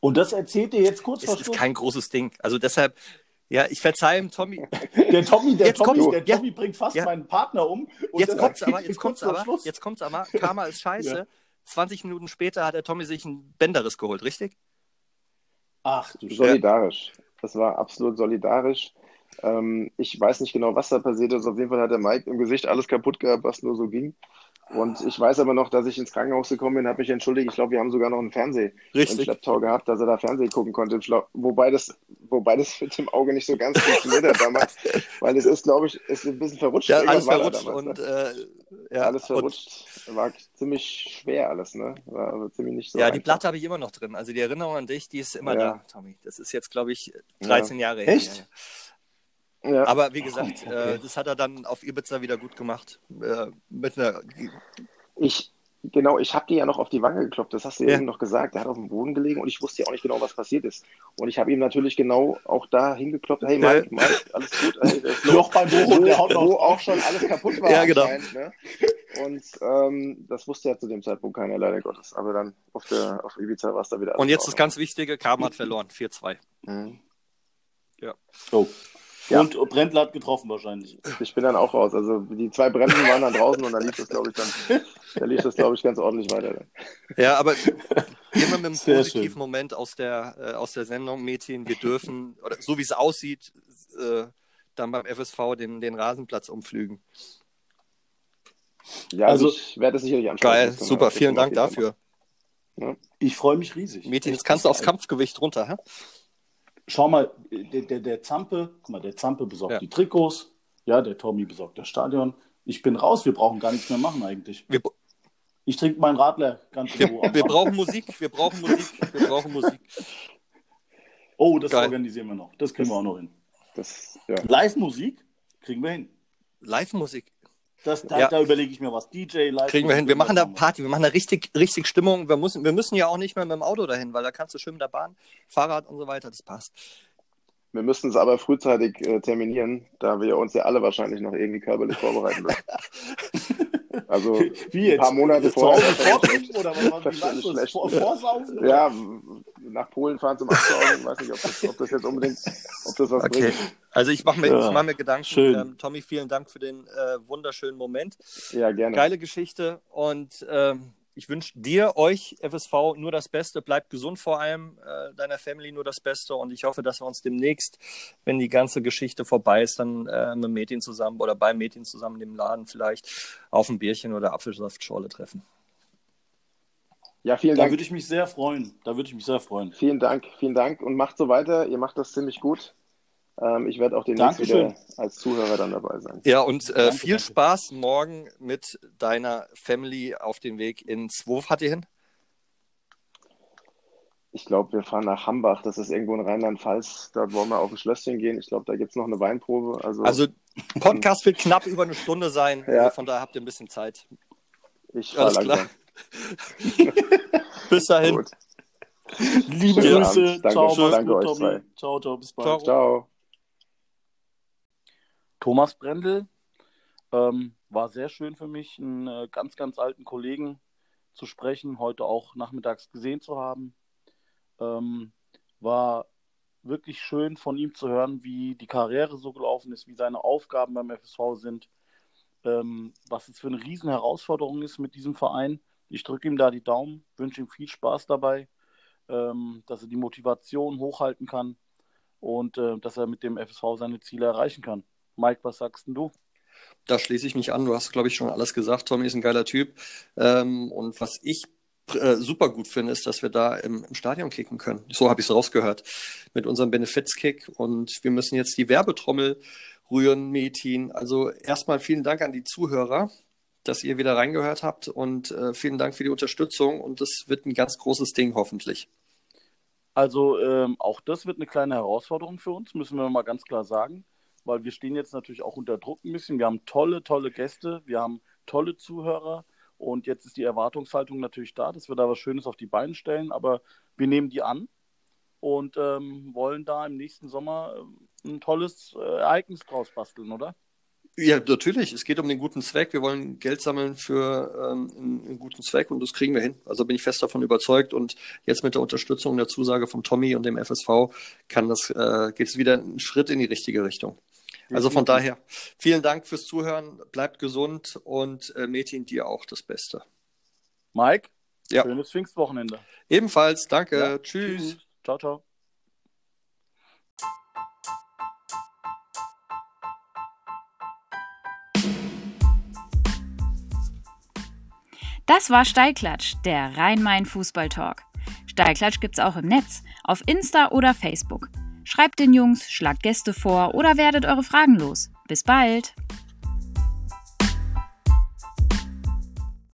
Und 0.00 0.16
das 0.16 0.32
erzählt 0.32 0.72
ihr 0.74 0.80
jetzt 0.80 1.02
kurz 1.02 1.24
vor 1.24 1.34
Es 1.34 1.40
ist 1.42 1.52
kein 1.52 1.74
großes 1.74 2.08
Ding. 2.08 2.32
Also 2.38 2.58
deshalb, 2.58 2.96
ja, 3.50 3.66
ich 3.68 3.80
verzeihe 3.80 4.20
dem 4.22 4.30
Tommy. 4.30 4.66
Der 5.12 5.24
Tommy, 5.24 5.56
der 5.56 5.66
Jetzt 5.66 5.78
Tommy, 5.78 5.98
kommt's. 6.00 6.10
der 6.16 6.24
Ja. 6.26 6.36
Tommy 6.36 6.50
bringt 6.52 6.76
fast 6.76 6.96
Ja. 6.96 7.04
meinen 7.04 7.26
Partner 7.26 7.68
um. 7.68 7.88
Und 8.12 8.20
Jetzt 8.20 8.38
kommt's 8.38 8.62
aber, 8.62 8.80
jetzt 8.86 8.98
kommt's 8.98 9.22
aber, 9.22 9.42
Schluss. 9.42 9.64
jetzt 9.64 9.80
kommt's 9.80 10.00
aber. 10.02 10.24
Karma 10.38 10.64
ist 10.64 10.80
scheiße. 10.80 11.16
Ja. 11.16 11.26
20 11.64 12.04
Minuten 12.04 12.26
später 12.28 12.64
hat 12.64 12.74
der 12.74 12.82
Tommy 12.84 13.04
sich 13.04 13.24
einen 13.26 13.52
Bänderriss 13.58 13.98
geholt, 13.98 14.22
richtig? 14.22 14.56
Ach 15.82 16.14
du 16.16 16.28
Scheiße. 16.28 16.36
Solidarisch. 16.36 17.12
Das 17.42 17.54
war 17.56 17.78
absolut 17.78 18.16
solidarisch. 18.18 18.92
Ähm, 19.42 19.90
ich 19.96 20.18
weiß 20.20 20.40
nicht 20.40 20.52
genau, 20.52 20.74
was 20.74 20.88
da 20.90 20.98
passiert 20.98 21.32
ist. 21.32 21.46
Auf 21.46 21.56
jeden 21.58 21.70
Fall 21.70 21.80
hat 21.80 21.90
der 21.90 21.98
Mike 21.98 22.28
im 22.30 22.38
Gesicht 22.38 22.66
alles 22.66 22.86
kaputt 22.88 23.18
gehabt, 23.20 23.44
was 23.44 23.62
nur 23.62 23.76
so 23.76 23.88
ging. 23.88 24.14
Und 24.72 25.00
ich 25.04 25.18
weiß 25.18 25.40
aber 25.40 25.52
noch, 25.52 25.68
dass 25.68 25.86
ich 25.86 25.98
ins 25.98 26.12
Krankenhaus 26.12 26.48
gekommen 26.48 26.76
bin, 26.76 26.86
habe 26.86 27.02
mich 27.02 27.10
entschuldigt. 27.10 27.48
Ich 27.50 27.54
glaube, 27.56 27.72
wir 27.72 27.80
haben 27.80 27.90
sogar 27.90 28.08
noch 28.08 28.18
einen 28.18 28.30
Fernseher 28.30 28.70
im 28.70 29.00
Richtig. 29.00 29.24
Schlepptau 29.24 29.58
gehabt, 29.58 29.88
dass 29.88 29.98
er 29.98 30.06
da 30.06 30.16
Fernsehen 30.16 30.50
gucken 30.50 30.72
konnte. 30.72 31.00
Wobei 31.32 31.70
das, 31.72 31.92
wobei 32.28 32.56
das 32.56 32.80
mit 32.80 32.96
dem 32.96 33.08
Auge 33.08 33.32
nicht 33.32 33.46
so 33.46 33.56
ganz 33.56 33.80
funktioniert 33.80 34.24
hat 34.24 34.40
damals, 34.40 34.76
weil 35.20 35.36
es 35.36 35.44
ist, 35.44 35.64
glaube 35.64 35.86
ich, 35.88 35.96
ist 36.08 36.24
ein 36.24 36.38
bisschen 36.38 36.58
verrutscht. 36.58 36.88
Ja, 36.88 37.00
alles 37.00 37.24
verrutscht 37.24 37.66
damals, 37.66 37.86
und 37.86 37.98
ne? 37.98 38.46
äh, 38.90 38.96
ja, 38.96 39.02
alles 39.02 39.22
und, 39.22 39.36
verrutscht. 39.36 39.86
War 40.14 40.32
ziemlich 40.54 41.18
schwer 41.20 41.50
alles, 41.50 41.74
ne? 41.74 41.96
War 42.06 42.32
aber 42.32 42.52
ziemlich 42.52 42.74
nicht 42.76 42.92
so 42.92 42.98
ja, 43.00 43.06
die 43.06 43.14
einfach. 43.14 43.24
Platte 43.24 43.48
habe 43.48 43.56
ich 43.56 43.64
immer 43.64 43.78
noch 43.78 43.90
drin. 43.90 44.14
Also 44.14 44.32
die 44.32 44.40
Erinnerung 44.40 44.76
an 44.76 44.86
dich, 44.86 45.08
die 45.08 45.18
ist 45.18 45.34
immer 45.34 45.54
Ja. 45.54 45.58
da, 45.58 45.84
Tommy. 45.92 46.16
Das 46.22 46.38
ist 46.38 46.52
jetzt, 46.52 46.70
glaube 46.70 46.92
ich, 46.92 47.12
13 47.40 47.80
Jahre 47.80 48.02
her. 48.02 48.14
Echt? 48.14 48.48
Ja, 49.62 49.70
ja. 49.70 49.76
Ja. 49.76 49.86
Aber 49.86 50.12
wie 50.14 50.22
gesagt, 50.22 50.62
Okay. 50.66 50.94
äh, 50.94 50.98
das 50.98 51.16
hat 51.16 51.26
er 51.26 51.36
dann 51.36 51.66
auf 51.66 51.82
Ibiza 51.82 52.20
wieder 52.22 52.36
gut 52.38 52.56
gemacht. 52.56 52.98
Äh, 53.22 53.46
mit 53.68 53.98
einer, 53.98 54.20
Ich, 55.16 55.52
genau, 55.82 56.18
ich 56.18 56.34
habe 56.34 56.46
dir 56.46 56.58
ja 56.58 56.66
noch 56.66 56.78
auf 56.78 56.88
die 56.88 57.02
Wange 57.02 57.20
geklopft, 57.24 57.52
das 57.52 57.64
hast 57.64 57.78
du 57.80 57.84
ja 57.84 57.90
Ja. 57.90 57.96
eben 57.96 58.06
noch 58.06 58.18
gesagt. 58.18 58.54
Der 58.54 58.62
hat 58.62 58.68
auf 58.68 58.76
dem 58.76 58.88
Boden 58.88 59.14
gelegen 59.14 59.40
und 59.40 59.48
ich 59.48 59.60
wusste 59.60 59.82
ja 59.82 59.88
auch 59.88 59.92
nicht 59.92 60.02
genau, 60.02 60.20
was 60.20 60.34
passiert 60.34 60.64
ist. 60.64 60.84
Und 61.18 61.28
ich 61.28 61.38
habe 61.38 61.52
ihm 61.52 61.58
natürlich 61.58 61.96
genau 61.96 62.38
auch 62.44 62.66
da 62.66 62.94
hingeklopft, 62.94 63.42
hey 63.46 63.58
Mike, 63.58 63.88
Mike, 63.90 64.24
alles 64.32 64.50
gut, 64.60 64.76
ist 65.04 65.24
Loch 65.24 65.50
beim 65.52 65.68
Boden, 65.68 66.04
der 66.06 66.16
haut 66.18 66.30
wo, 66.30 66.34
noch. 66.34 66.46
wo 66.48 66.54
auch 66.56 66.80
schon 66.80 66.98
alles 67.00 67.26
kaputt 67.28 67.60
war 67.60 67.70
Ja, 67.70 67.84
genau. 67.84 68.06
ne? 68.06 68.52
Und 69.26 69.42
ähm, 69.60 70.24
das 70.28 70.46
wusste 70.48 70.68
ja 70.70 70.78
zu 70.78 70.86
dem 70.86 71.02
Zeitpunkt 71.02 71.36
keiner, 71.36 71.58
leider 71.58 71.80
Gottes. 71.80 72.12
Aber 72.14 72.32
dann 72.32 72.54
auf, 72.72 72.84
der, 72.86 73.20
auf 73.24 73.36
Ibiza 73.38 73.74
war 73.74 73.82
es 73.82 73.88
da 73.90 74.00
wieder 74.00 74.18
und 74.18 74.28
jetzt 74.28 74.46
das 74.46 74.56
ganz 74.56 74.76
Wichtige, 74.78 75.18
Karma 75.18 75.46
hat 75.46 75.54
verloren, 75.54 75.88
4-2. 75.88 76.36
Ordnung. 76.66 76.92
Mhm. 76.92 77.00
Oh. 78.52 78.66
Ja. 79.30 79.40
Und 79.40 79.56
Brendler 79.70 80.02
hat 80.02 80.12
getroffen 80.12 80.48
wahrscheinlich. 80.50 80.98
Ich 81.20 81.34
bin 81.34 81.44
dann 81.44 81.56
auch 81.56 81.72
raus. 81.72 81.94
Also 81.94 82.20
die 82.20 82.50
zwei 82.50 82.68
Bremsen 82.68 83.02
waren 83.08 83.22
dann 83.22 83.32
draußen 83.32 83.62
und 83.64 83.72
dann 83.72 83.82
lief 83.82 83.96
das, 83.96 84.08
glaube 84.08 84.30
ich, 84.30 84.36
dann, 84.36 84.80
da 85.14 85.24
lief 85.24 85.40
das, 85.42 85.54
glaube 85.54 85.74
ich, 85.76 85.82
ganz 85.82 85.98
ordentlich 85.98 86.30
weiter. 86.30 86.52
Dann. 86.54 86.66
Ja, 87.16 87.38
aber 87.38 87.54
gehen 87.54 87.74
wir 88.32 88.48
mit 88.58 88.66
einem 88.66 88.74
Sehr 88.74 88.96
positiven 88.98 89.30
schön. 89.30 89.38
Moment 89.38 89.72
aus 89.72 89.94
der, 89.94 90.36
äh, 90.38 90.52
aus 90.54 90.72
der 90.72 90.84
Sendung, 90.84 91.22
Mädchen. 91.22 91.66
Wir 91.68 91.76
dürfen, 91.76 92.36
oder 92.44 92.56
so 92.60 92.76
wie 92.76 92.82
es 92.82 92.92
aussieht, 92.92 93.52
äh, 93.98 94.24
dann 94.74 94.90
beim 94.92 95.06
FSV 95.06 95.54
den, 95.56 95.80
den 95.80 95.94
Rasenplatz 95.94 96.48
umflügen. 96.48 97.00
Ja, 99.12 99.26
Also- 99.28 99.46
also 99.46 99.58
ich 99.58 99.78
werde 99.78 99.96
es 99.98 100.02
sicherlich 100.02 100.30
anschauen. 100.30 100.52
Geil, 100.52 100.66
Das 100.68 100.76
können 100.78 100.88
super, 100.88 101.04
das 101.06 101.14
vielen 101.14 101.34
Dank 101.34 101.54
dafür. 101.54 101.94
Ich 103.18 103.36
freue 103.36 103.56
mich 103.58 103.76
riesig. 103.76 104.06
Mädchen, 104.06 104.32
jetzt 104.32 104.44
kannst 104.44 104.64
du 104.64 104.70
aufs. 104.70 104.80
Kampfgewicht 104.82 105.40
runter, 105.40 105.68
hä? 105.68 105.74
Schau 106.90 107.08
mal, 107.08 107.30
der, 107.50 107.82
der, 107.82 108.00
der 108.00 108.22
Zampe, 108.22 108.74
guck 108.82 108.88
mal, 108.90 109.00
der 109.00 109.16
Zampe 109.16 109.46
besorgt 109.46 109.72
Ja. 109.74 109.78
die 109.78 109.88
Trikots, 109.88 110.52
ja, 110.86 111.00
der 111.02 111.16
Tommy 111.16 111.44
besorgt 111.44 111.78
das 111.78 111.88
Stadion. 111.88 112.34
Ich 112.64 112.82
bin 112.82 112.96
raus, 112.96 113.24
wir 113.24 113.32
brauchen 113.32 113.60
gar 113.60 113.72
nichts 113.72 113.88
mehr 113.90 113.98
machen 113.98 114.22
eigentlich. 114.24 114.64
Wir, 114.68 114.80
Ich 115.64 115.76
trinke 115.76 116.00
meinen 116.00 116.16
Radler 116.16 116.60
ganz 116.72 116.94
in 116.96 117.10
Ruhe. 117.10 117.32
wir, 117.32 117.44
brauchen 117.44 117.76
Musik, 117.76 118.20
wir 118.20 118.28
brauchen 118.28 118.60
Musik, 118.60 119.12
wir 119.12 119.28
brauchen 119.28 119.52
Musik. 119.52 119.80
oh, 121.36 121.58
das 121.58 121.70
Geil. 121.70 121.84
organisieren 121.84 122.26
wir 122.28 122.34
noch. 122.34 122.54
Das 122.56 122.74
kriegen 122.74 122.88
wir 122.88 122.96
auch 122.96 123.02
noch 123.02 123.16
hin. 123.18 123.30
Das, 123.74 124.18
ja. 124.26 124.34
Live-Musik 124.48 125.24
kriegen 125.60 125.82
wir 125.82 125.90
hin. 125.90 126.08
Live-Musik. 126.60 127.32
Das, 127.84 128.02
da, 128.02 128.18
Ja. 128.18 128.28
da 128.28 128.40
überlege 128.40 128.70
ich 128.72 128.80
mir 128.80 128.92
was. 128.92 129.08
DJ, 129.08 129.48
live. 129.50 129.70
Kriegen 129.70 129.88
wir 129.88 129.96
hin. 129.96 130.06
Wir 130.06 130.16
machen 130.16 130.36
da 130.36 130.44
Party, 130.44 130.82
wir 130.82 130.90
machen 130.90 131.02
da 131.02 131.08
richtig, 131.08 131.50
richtig 131.56 131.86
Stimmung. 131.86 132.28
Wir 132.28 132.36
müssen, 132.36 132.62
wir 132.64 132.72
müssen 132.72 132.94
ja 132.96 133.06
auch 133.06 133.16
nicht 133.16 133.36
mehr 133.36 133.44
mit 133.46 133.52
dem 133.52 133.62
Auto 133.62 133.86
dahin, 133.86 134.12
weil 134.12 134.22
da 134.22 134.30
kannst 134.30 134.54
du 134.54 134.58
schön 134.58 134.74
mit 134.74 134.82
der 134.82 134.88
Bahn, 134.88 135.16
Fahrrad 135.48 135.86
und 135.88 135.98
so 135.98 136.06
weiter, 136.06 136.28
das 136.30 136.42
passt. 136.42 136.72
Wir 137.72 137.82
müssten 137.82 138.08
es 138.10 138.16
aber 138.16 138.36
frühzeitig 138.36 139.00
äh, 139.06 139.20
terminieren, 139.20 139.86
da 140.00 140.20
wir 140.20 140.36
uns 140.36 140.54
ja 140.54 140.62
alle 140.62 140.82
wahrscheinlich 140.82 141.20
noch 141.20 141.32
irgendwie 141.32 141.60
körperlich 141.60 141.96
vorbereiten 141.96 142.42
müssen. 142.42 142.62
Also 144.08 144.34
Wie 144.70 144.86
jetzt? 144.86 144.94
ein 144.94 144.98
paar 145.00 145.12
Monate 145.12 145.50
vorher. 145.50 145.82
Oder 146.54 146.70
was 146.76 146.90
war 146.90 147.12
schlecht. 147.52 147.72
Vor, 147.72 147.90
Vorsaufen? 147.90 148.58
oder? 148.58 148.68
Ja, 148.68 148.92
nach 149.62 149.90
Polen 149.90 150.18
fahren 150.18 150.38
zum 150.38 150.48
Absaugen. 150.50 151.04
Weiß 151.04 151.18
nicht, 151.20 151.32
ob 151.32 151.40
das, 151.40 151.64
ob 151.68 151.76
das 151.78 151.90
jetzt 151.90 152.04
unbedingt, 152.04 152.38
ob 152.84 152.96
das 152.96 153.10
was 153.10 153.24
Okay. 153.24 153.40
bringt. 153.40 153.54
Also 153.92 154.10
ich 154.12 154.24
mache 154.24 154.40
mir, 154.40 154.48
Ja. 154.48 154.66
ich 154.66 154.72
mach 154.72 154.82
mir 154.82 154.94
Gedanken. 154.94 155.24
Schön. 155.24 155.54
Ähm, 155.54 155.78
Tommy, 155.78 156.00
vielen 156.02 156.28
Dank 156.28 156.50
für 156.50 156.58
den 156.60 156.86
äh, 156.86 157.18
wunderschönen 157.28 157.76
Moment. 157.76 158.16
Ja, 158.52 158.70
gerne. 158.72 158.94
Geile 158.94 159.18
Geschichte 159.18 159.80
und 159.90 160.46
ähm, 160.48 160.92
ich 161.14 161.28
wünsche 161.28 161.52
dir, 161.54 161.96
euch, 161.96 162.36
FSV, 162.40 162.72
nur 162.96 163.12
das 163.12 163.28
Beste. 163.28 163.62
Bleibt 163.62 163.90
gesund 163.90 164.18
vor 164.18 164.40
allem, 164.40 164.78
äh, 164.84 165.14
deiner 165.14 165.38
Family 165.38 165.72
nur 165.72 165.84
das 165.84 166.00
Beste 166.00 166.34
und 166.34 166.52
ich 166.52 166.64
hoffe, 166.64 166.82
dass 166.82 167.00
wir 167.00 167.06
uns 167.06 167.20
demnächst, 167.22 167.78
wenn 168.24 168.38
die 168.38 168.48
ganze 168.48 168.82
Geschichte 168.82 169.24
vorbei 169.24 169.62
ist, 169.62 169.78
dann 169.78 170.06
äh, 170.06 170.34
mit 170.36 170.50
Mädchen 170.50 170.80
zusammen 170.80 171.20
oder 171.20 171.34
bei 171.34 171.54
Mädchen 171.54 171.84
zusammen 171.84 172.20
im 172.20 172.36
Laden 172.36 172.66
vielleicht 172.66 173.08
auf 173.50 173.68
ein 173.68 173.78
Bierchen 173.78 174.14
oder 174.14 174.32
Apfelsaftschorle 174.32 175.08
treffen. 175.08 175.42
Ja, 177.22 177.36
vielen 177.36 177.56
Da 177.56 177.62
Dank. 177.62 177.72
würde 177.72 177.82
ich 177.82 177.90
mich 177.90 178.06
sehr 178.06 178.26
freuen. 178.26 178.74
Da 178.84 178.96
würde 178.96 179.08
ich 179.08 179.14
mich 179.14 179.26
sehr 179.26 179.40
freuen. 179.40 179.72
Vielen 179.72 179.98
Dank, 180.00 180.26
vielen 180.38 180.54
Dank 180.54 180.80
und 180.80 180.94
macht 180.94 181.18
so 181.18 181.28
weiter. 181.28 181.66
Ihr 181.66 181.78
macht 181.78 181.98
das 181.98 182.12
ziemlich 182.12 182.40
gut. 182.40 182.74
Ähm, 183.40 183.66
ich 183.68 183.78
werde 183.78 183.96
auch 183.96 184.04
demnächst 184.04 184.38
Dankeschön. 184.40 184.70
wieder 184.70 184.76
als 184.98 185.16
Zuhörer 185.16 185.56
dann 185.56 185.70
dabei 185.72 185.98
sein. 186.00 186.20
Ja, 186.24 186.40
und 186.40 186.68
äh, 186.70 186.92
viel 186.92 187.10
danke. 187.16 187.24
Spaß 187.24 187.72
morgen 187.72 188.28
mit 188.38 188.78
deiner 188.98 189.46
Family 189.54 190.14
auf 190.14 190.40
dem 190.40 190.58
Weg 190.58 190.86
ins. 190.86 191.22
Wo 191.26 191.40
fahrt 191.40 191.62
ihr 191.62 191.70
hin? 191.70 191.86
Ich 194.32 194.44
glaube, 194.44 194.72
wir 194.74 194.82
fahren 194.84 195.04
nach 195.04 195.26
Hambach. 195.26 195.62
Das 195.62 195.76
ist 195.76 195.90
irgendwo 195.90 196.14
in 196.14 196.20
Rheinland-Pfalz. 196.20 197.10
Dort 197.12 197.32
wollen 197.32 197.48
wir 197.48 197.58
auf 197.58 197.70
ein 197.72 197.76
Schlösschen 197.76 198.18
gehen. 198.18 198.38
Ich 198.38 198.46
glaube, 198.46 198.64
da 198.64 198.76
gibt 198.76 198.90
es 198.90 198.96
noch 198.96 199.06
eine 199.06 199.18
Weinprobe. 199.18 199.82
Also, 199.84 200.02
Also, 200.04 200.26
Podcast 200.78 201.26
wird 201.26 201.38
knapp 201.38 201.66
über 201.66 201.82
eine 201.82 201.94
Stunde 201.94 202.30
sein. 202.30 202.64
Ja. 202.68 202.82
Also 202.84 202.94
von 202.94 203.06
daher 203.06 203.22
habt 203.22 203.34
ihr 203.34 203.40
ein 203.40 203.44
bisschen 203.44 203.68
Zeit. 203.68 204.06
ich 204.92 205.18
Alles 205.18 205.38
klar. 205.38 205.66
Bis 207.70 207.86
dahin. 207.86 208.16
Gut. 208.16 208.30
Liebe 209.48 209.80
Grüße. 209.80 210.38
Danke, 210.40 210.50
ciao, 210.50 210.66
mach's 210.76 210.90
danke 210.92 211.14
euch 211.16 211.24
Tommy. 211.24 211.36
zwei. 211.38 211.62
Ciao, 211.76 212.00
ciao, 212.00 212.16
bis 212.16 212.32
bald. 212.32 212.46
Ciao. 212.46 212.58
Ciao. 212.62 213.09
Thomas 215.40 215.74
Brendel 215.74 216.28
ähm, 217.12 217.54
war 217.70 217.88
sehr 217.88 218.10
schön 218.10 218.36
für 218.36 218.46
mich, 218.46 218.78
einen 218.78 219.06
äh, 219.06 219.28
ganz, 219.32 219.56
ganz 219.56 219.78
alten 219.78 220.04
Kollegen 220.04 220.60
zu 221.14 221.24
sprechen, 221.24 221.78
heute 221.78 222.04
auch 222.04 222.36
nachmittags 222.36 222.90
gesehen 222.90 223.22
zu 223.22 223.38
haben. 223.38 223.74
Ähm, 224.60 225.12
war 225.60 226.06
wirklich 226.62 227.00
schön 227.00 227.38
von 227.38 227.56
ihm 227.56 227.74
zu 227.74 227.88
hören, 227.88 228.22
wie 228.22 228.54
die 228.54 228.66
Karriere 228.66 229.16
so 229.16 229.32
gelaufen 229.32 229.72
ist, 229.72 229.86
wie 229.86 229.94
seine 229.94 230.22
Aufgaben 230.22 230.74
beim 230.74 230.90
FSV 230.90 231.18
sind, 231.36 231.70
ähm, 232.44 232.92
was 233.08 233.28
es 233.28 233.40
für 233.40 233.48
eine 233.48 233.62
riesen 233.62 233.88
Herausforderung 233.88 234.60
ist 234.62 234.78
mit 234.78 234.94
diesem 234.94 235.14
Verein. 235.14 235.60
Ich 235.88 236.02
drücke 236.02 236.28
ihm 236.28 236.36
da 236.36 236.50
die 236.50 236.62
Daumen, 236.62 237.04
wünsche 237.16 237.40
ihm 237.40 237.48
viel 237.48 237.66
Spaß 237.66 238.06
dabei, 238.06 238.46
ähm, 239.08 239.62
dass 239.66 239.82
er 239.82 239.88
die 239.88 239.96
Motivation 239.96 240.78
hochhalten 240.78 241.26
kann 241.26 241.56
und 242.20 242.58
äh, 242.58 242.78
dass 242.78 242.98
er 242.98 243.06
mit 243.06 243.22
dem 243.22 243.38
FSV 243.38 243.64
seine 243.76 244.00
Ziele 244.00 244.26
erreichen 244.26 244.62
kann. 244.62 244.84
Mike, 245.20 245.40
was 245.42 245.58
sagst 245.58 245.86
denn 245.86 245.94
du? 245.94 246.10
Da 246.86 246.98
schließe 246.98 247.26
ich 247.26 247.34
mich 247.34 247.52
an. 247.52 247.64
Du 247.64 247.74
hast, 247.74 247.92
glaube 247.92 248.08
ich, 248.08 248.14
schon 248.14 248.30
alles 248.30 248.54
gesagt. 248.54 248.88
Tommy 248.88 249.06
ist 249.06 249.14
ein 249.14 249.20
geiler 249.20 249.44
Typ. 249.44 249.74
Ähm, 250.16 250.72
und 250.72 251.00
was 251.00 251.20
ich 251.22 251.44
äh, 251.94 252.16
super 252.16 252.48
gut 252.48 252.68
finde, 252.68 252.92
ist, 252.92 253.06
dass 253.06 253.22
wir 253.22 253.28
da 253.28 253.56
im, 253.56 253.84
im 253.84 253.94
Stadion 253.94 254.30
kicken 254.30 254.58
können. 254.58 254.84
So 254.90 255.08
habe 255.08 255.20
ich 255.20 255.26
es 255.26 255.34
rausgehört. 255.34 255.84
Mit 256.34 256.46
unserem 256.46 256.70
Benefits-Kick. 256.70 257.50
Und 257.56 257.92
wir 258.02 258.10
müssen 258.10 258.36
jetzt 258.36 258.56
die 258.56 258.68
Werbetrommel 258.68 259.40
rühren, 259.90 260.30
Metin. 260.30 260.92
Also 260.92 261.30
erstmal 261.30 261.78
vielen 261.78 262.02
Dank 262.02 262.22
an 262.22 262.32
die 262.32 262.44
Zuhörer, 262.44 263.10
dass 263.64 263.84
ihr 263.84 263.98
wieder 263.98 264.16
reingehört 264.16 264.62
habt. 264.62 264.88
Und 264.88 265.30
äh, 265.30 265.54
vielen 265.54 265.78
Dank 265.78 265.94
für 265.94 266.04
die 266.04 266.10
Unterstützung. 266.10 266.80
Und 266.80 267.00
das 267.00 267.24
wird 267.26 267.46
ein 267.46 267.54
ganz 267.54 267.76
großes 267.78 268.12
Ding, 268.12 268.34
hoffentlich. 268.34 268.88
Also 269.94 270.38
ähm, 270.38 270.76
auch 270.78 271.00
das 271.00 271.26
wird 271.26 271.36
eine 271.36 271.46
kleine 271.46 271.74
Herausforderung 271.74 272.38
für 272.38 272.52
uns, 272.52 272.74
müssen 272.74 272.96
wir 272.96 273.10
mal 273.10 273.22
ganz 273.22 273.42
klar 273.42 273.64
sagen, 273.64 274.04
weil 274.50 274.64
wir 274.64 274.72
stehen 274.72 274.96
jetzt 274.96 275.14
natürlich 275.14 275.42
auch 275.42 275.56
unter 275.56 275.78
Druck 275.78 276.04
ein 276.04 276.12
bisschen. 276.12 276.38
Wir 276.38 276.46
haben 276.46 276.64
tolle, 276.66 277.04
tolle 277.04 277.30
Gäste, 277.30 277.82
wir 277.84 278.00
haben 278.00 278.20
tolle 278.46 278.76
Zuhörer 278.76 279.44
und 279.78 280.06
jetzt 280.06 280.26
ist 280.26 280.36
die 280.36 280.42
Erwartungshaltung 280.42 281.20
natürlich 281.20 281.54
da, 281.54 281.70
dass 281.70 281.88
wir 281.88 281.94
da 281.94 282.08
was 282.08 282.18
Schönes 282.18 282.46
auf 282.46 282.56
die 282.56 282.66
Beine 282.66 282.94
stellen, 282.94 283.30
aber 283.30 283.62
wir 283.96 284.08
nehmen 284.08 284.28
die 284.28 284.42
an 284.42 284.68
und 285.38 285.76
ähm, 285.76 286.34
wollen 286.34 286.64
da 286.64 286.84
im 286.84 286.96
nächsten 286.96 287.28
Sommer 287.28 287.74
ähm, 287.78 288.08
ein 288.24 288.40
tolles 288.40 288.94
äh, 288.98 289.00
Ereignis 289.00 289.60
draus 289.60 289.88
basteln, 289.94 290.32
oder? 290.32 290.56
Ja, 291.16 291.38
natürlich. 291.38 291.92
Es 291.92 292.04
geht 292.04 292.18
um 292.18 292.28
den 292.28 292.38
guten 292.38 292.62
Zweck. 292.62 292.92
Wir 292.92 293.02
wollen 293.02 293.38
Geld 293.40 293.60
sammeln 293.60 293.96
für 293.96 294.54
ähm, 294.54 294.90
einen, 294.96 295.26
einen, 295.26 295.38
guten 295.38 295.62
Zweck 295.62 295.90
und 295.90 296.00
das 296.00 296.12
kriegen 296.12 296.34
wir 296.34 296.40
hin. 296.40 296.54
Also 296.64 296.84
bin 296.84 296.96
ich 296.96 297.02
fest 297.02 297.22
davon 297.22 297.42
überzeugt. 297.42 297.92
Und 297.92 298.14
jetzt 298.46 298.62
mit 298.62 298.74
der 298.74 298.80
Unterstützung 298.80 299.36
der 299.36 299.48
Zusage 299.48 299.86
von 299.86 300.02
Tommy 300.02 300.34
und 300.34 300.44
dem 300.46 300.56
FSV 300.56 301.12
kann 301.48 301.68
das, 301.68 301.90
äh, 301.90 302.32
geht 302.32 302.48
es 302.48 302.56
wieder 302.56 302.74
einen 302.74 303.00
Schritt 303.00 303.28
in 303.28 303.38
die 303.38 303.44
richtige 303.46 303.84
Richtung. 303.84 304.18
Also 304.72 304.90
von 304.90 305.04
daher, 305.04 305.38
vielen 305.78 306.02
Dank 306.02 306.26
fürs 306.26 306.46
Zuhören. 306.46 307.00
Bleibt 307.12 307.38
gesund 307.38 308.00
und 308.04 308.54
äh, 308.56 308.66
Metin, 308.66 309.04
dir 309.04 309.26
auch 309.26 309.44
das 309.44 309.62
Beste. 309.62 310.02
Mike, 310.92 311.28
ja. 311.70 311.82
schönes 311.82 312.10
Pfingstwochenende. 312.10 312.78
Ebenfalls, 313.08 313.66
danke. 313.68 313.98
Ja. 313.98 314.18
Tschüss. 314.18 314.72
Tschüss. 314.72 314.86
Ciao, 315.04 315.18
ciao. 315.18 315.44
Das 325.26 325.48
war 325.48 325.64
Steilklatsch, 325.64 326.34
der 326.44 326.76
Rhein-Main-Fußball-Talk. 326.76 328.02
Steilklatsch 328.46 328.98
gibt's 328.98 329.20
auch 329.20 329.36
im 329.36 329.46
Netz, 329.46 329.84
auf 330.02 330.22
Insta 330.26 330.70
oder 330.72 330.92
Facebook. 330.92 331.48
Schreibt 331.92 332.20
den 332.20 332.32
Jungs, 332.32 332.70
schlagt 332.70 333.02
Gäste 333.02 333.32
vor 333.32 333.74
oder 333.74 333.96
werdet 333.96 334.24
eure 334.24 334.44
Fragen 334.44 334.78
los. 334.78 335.10
Bis 335.26 335.42
bald! 335.42 335.92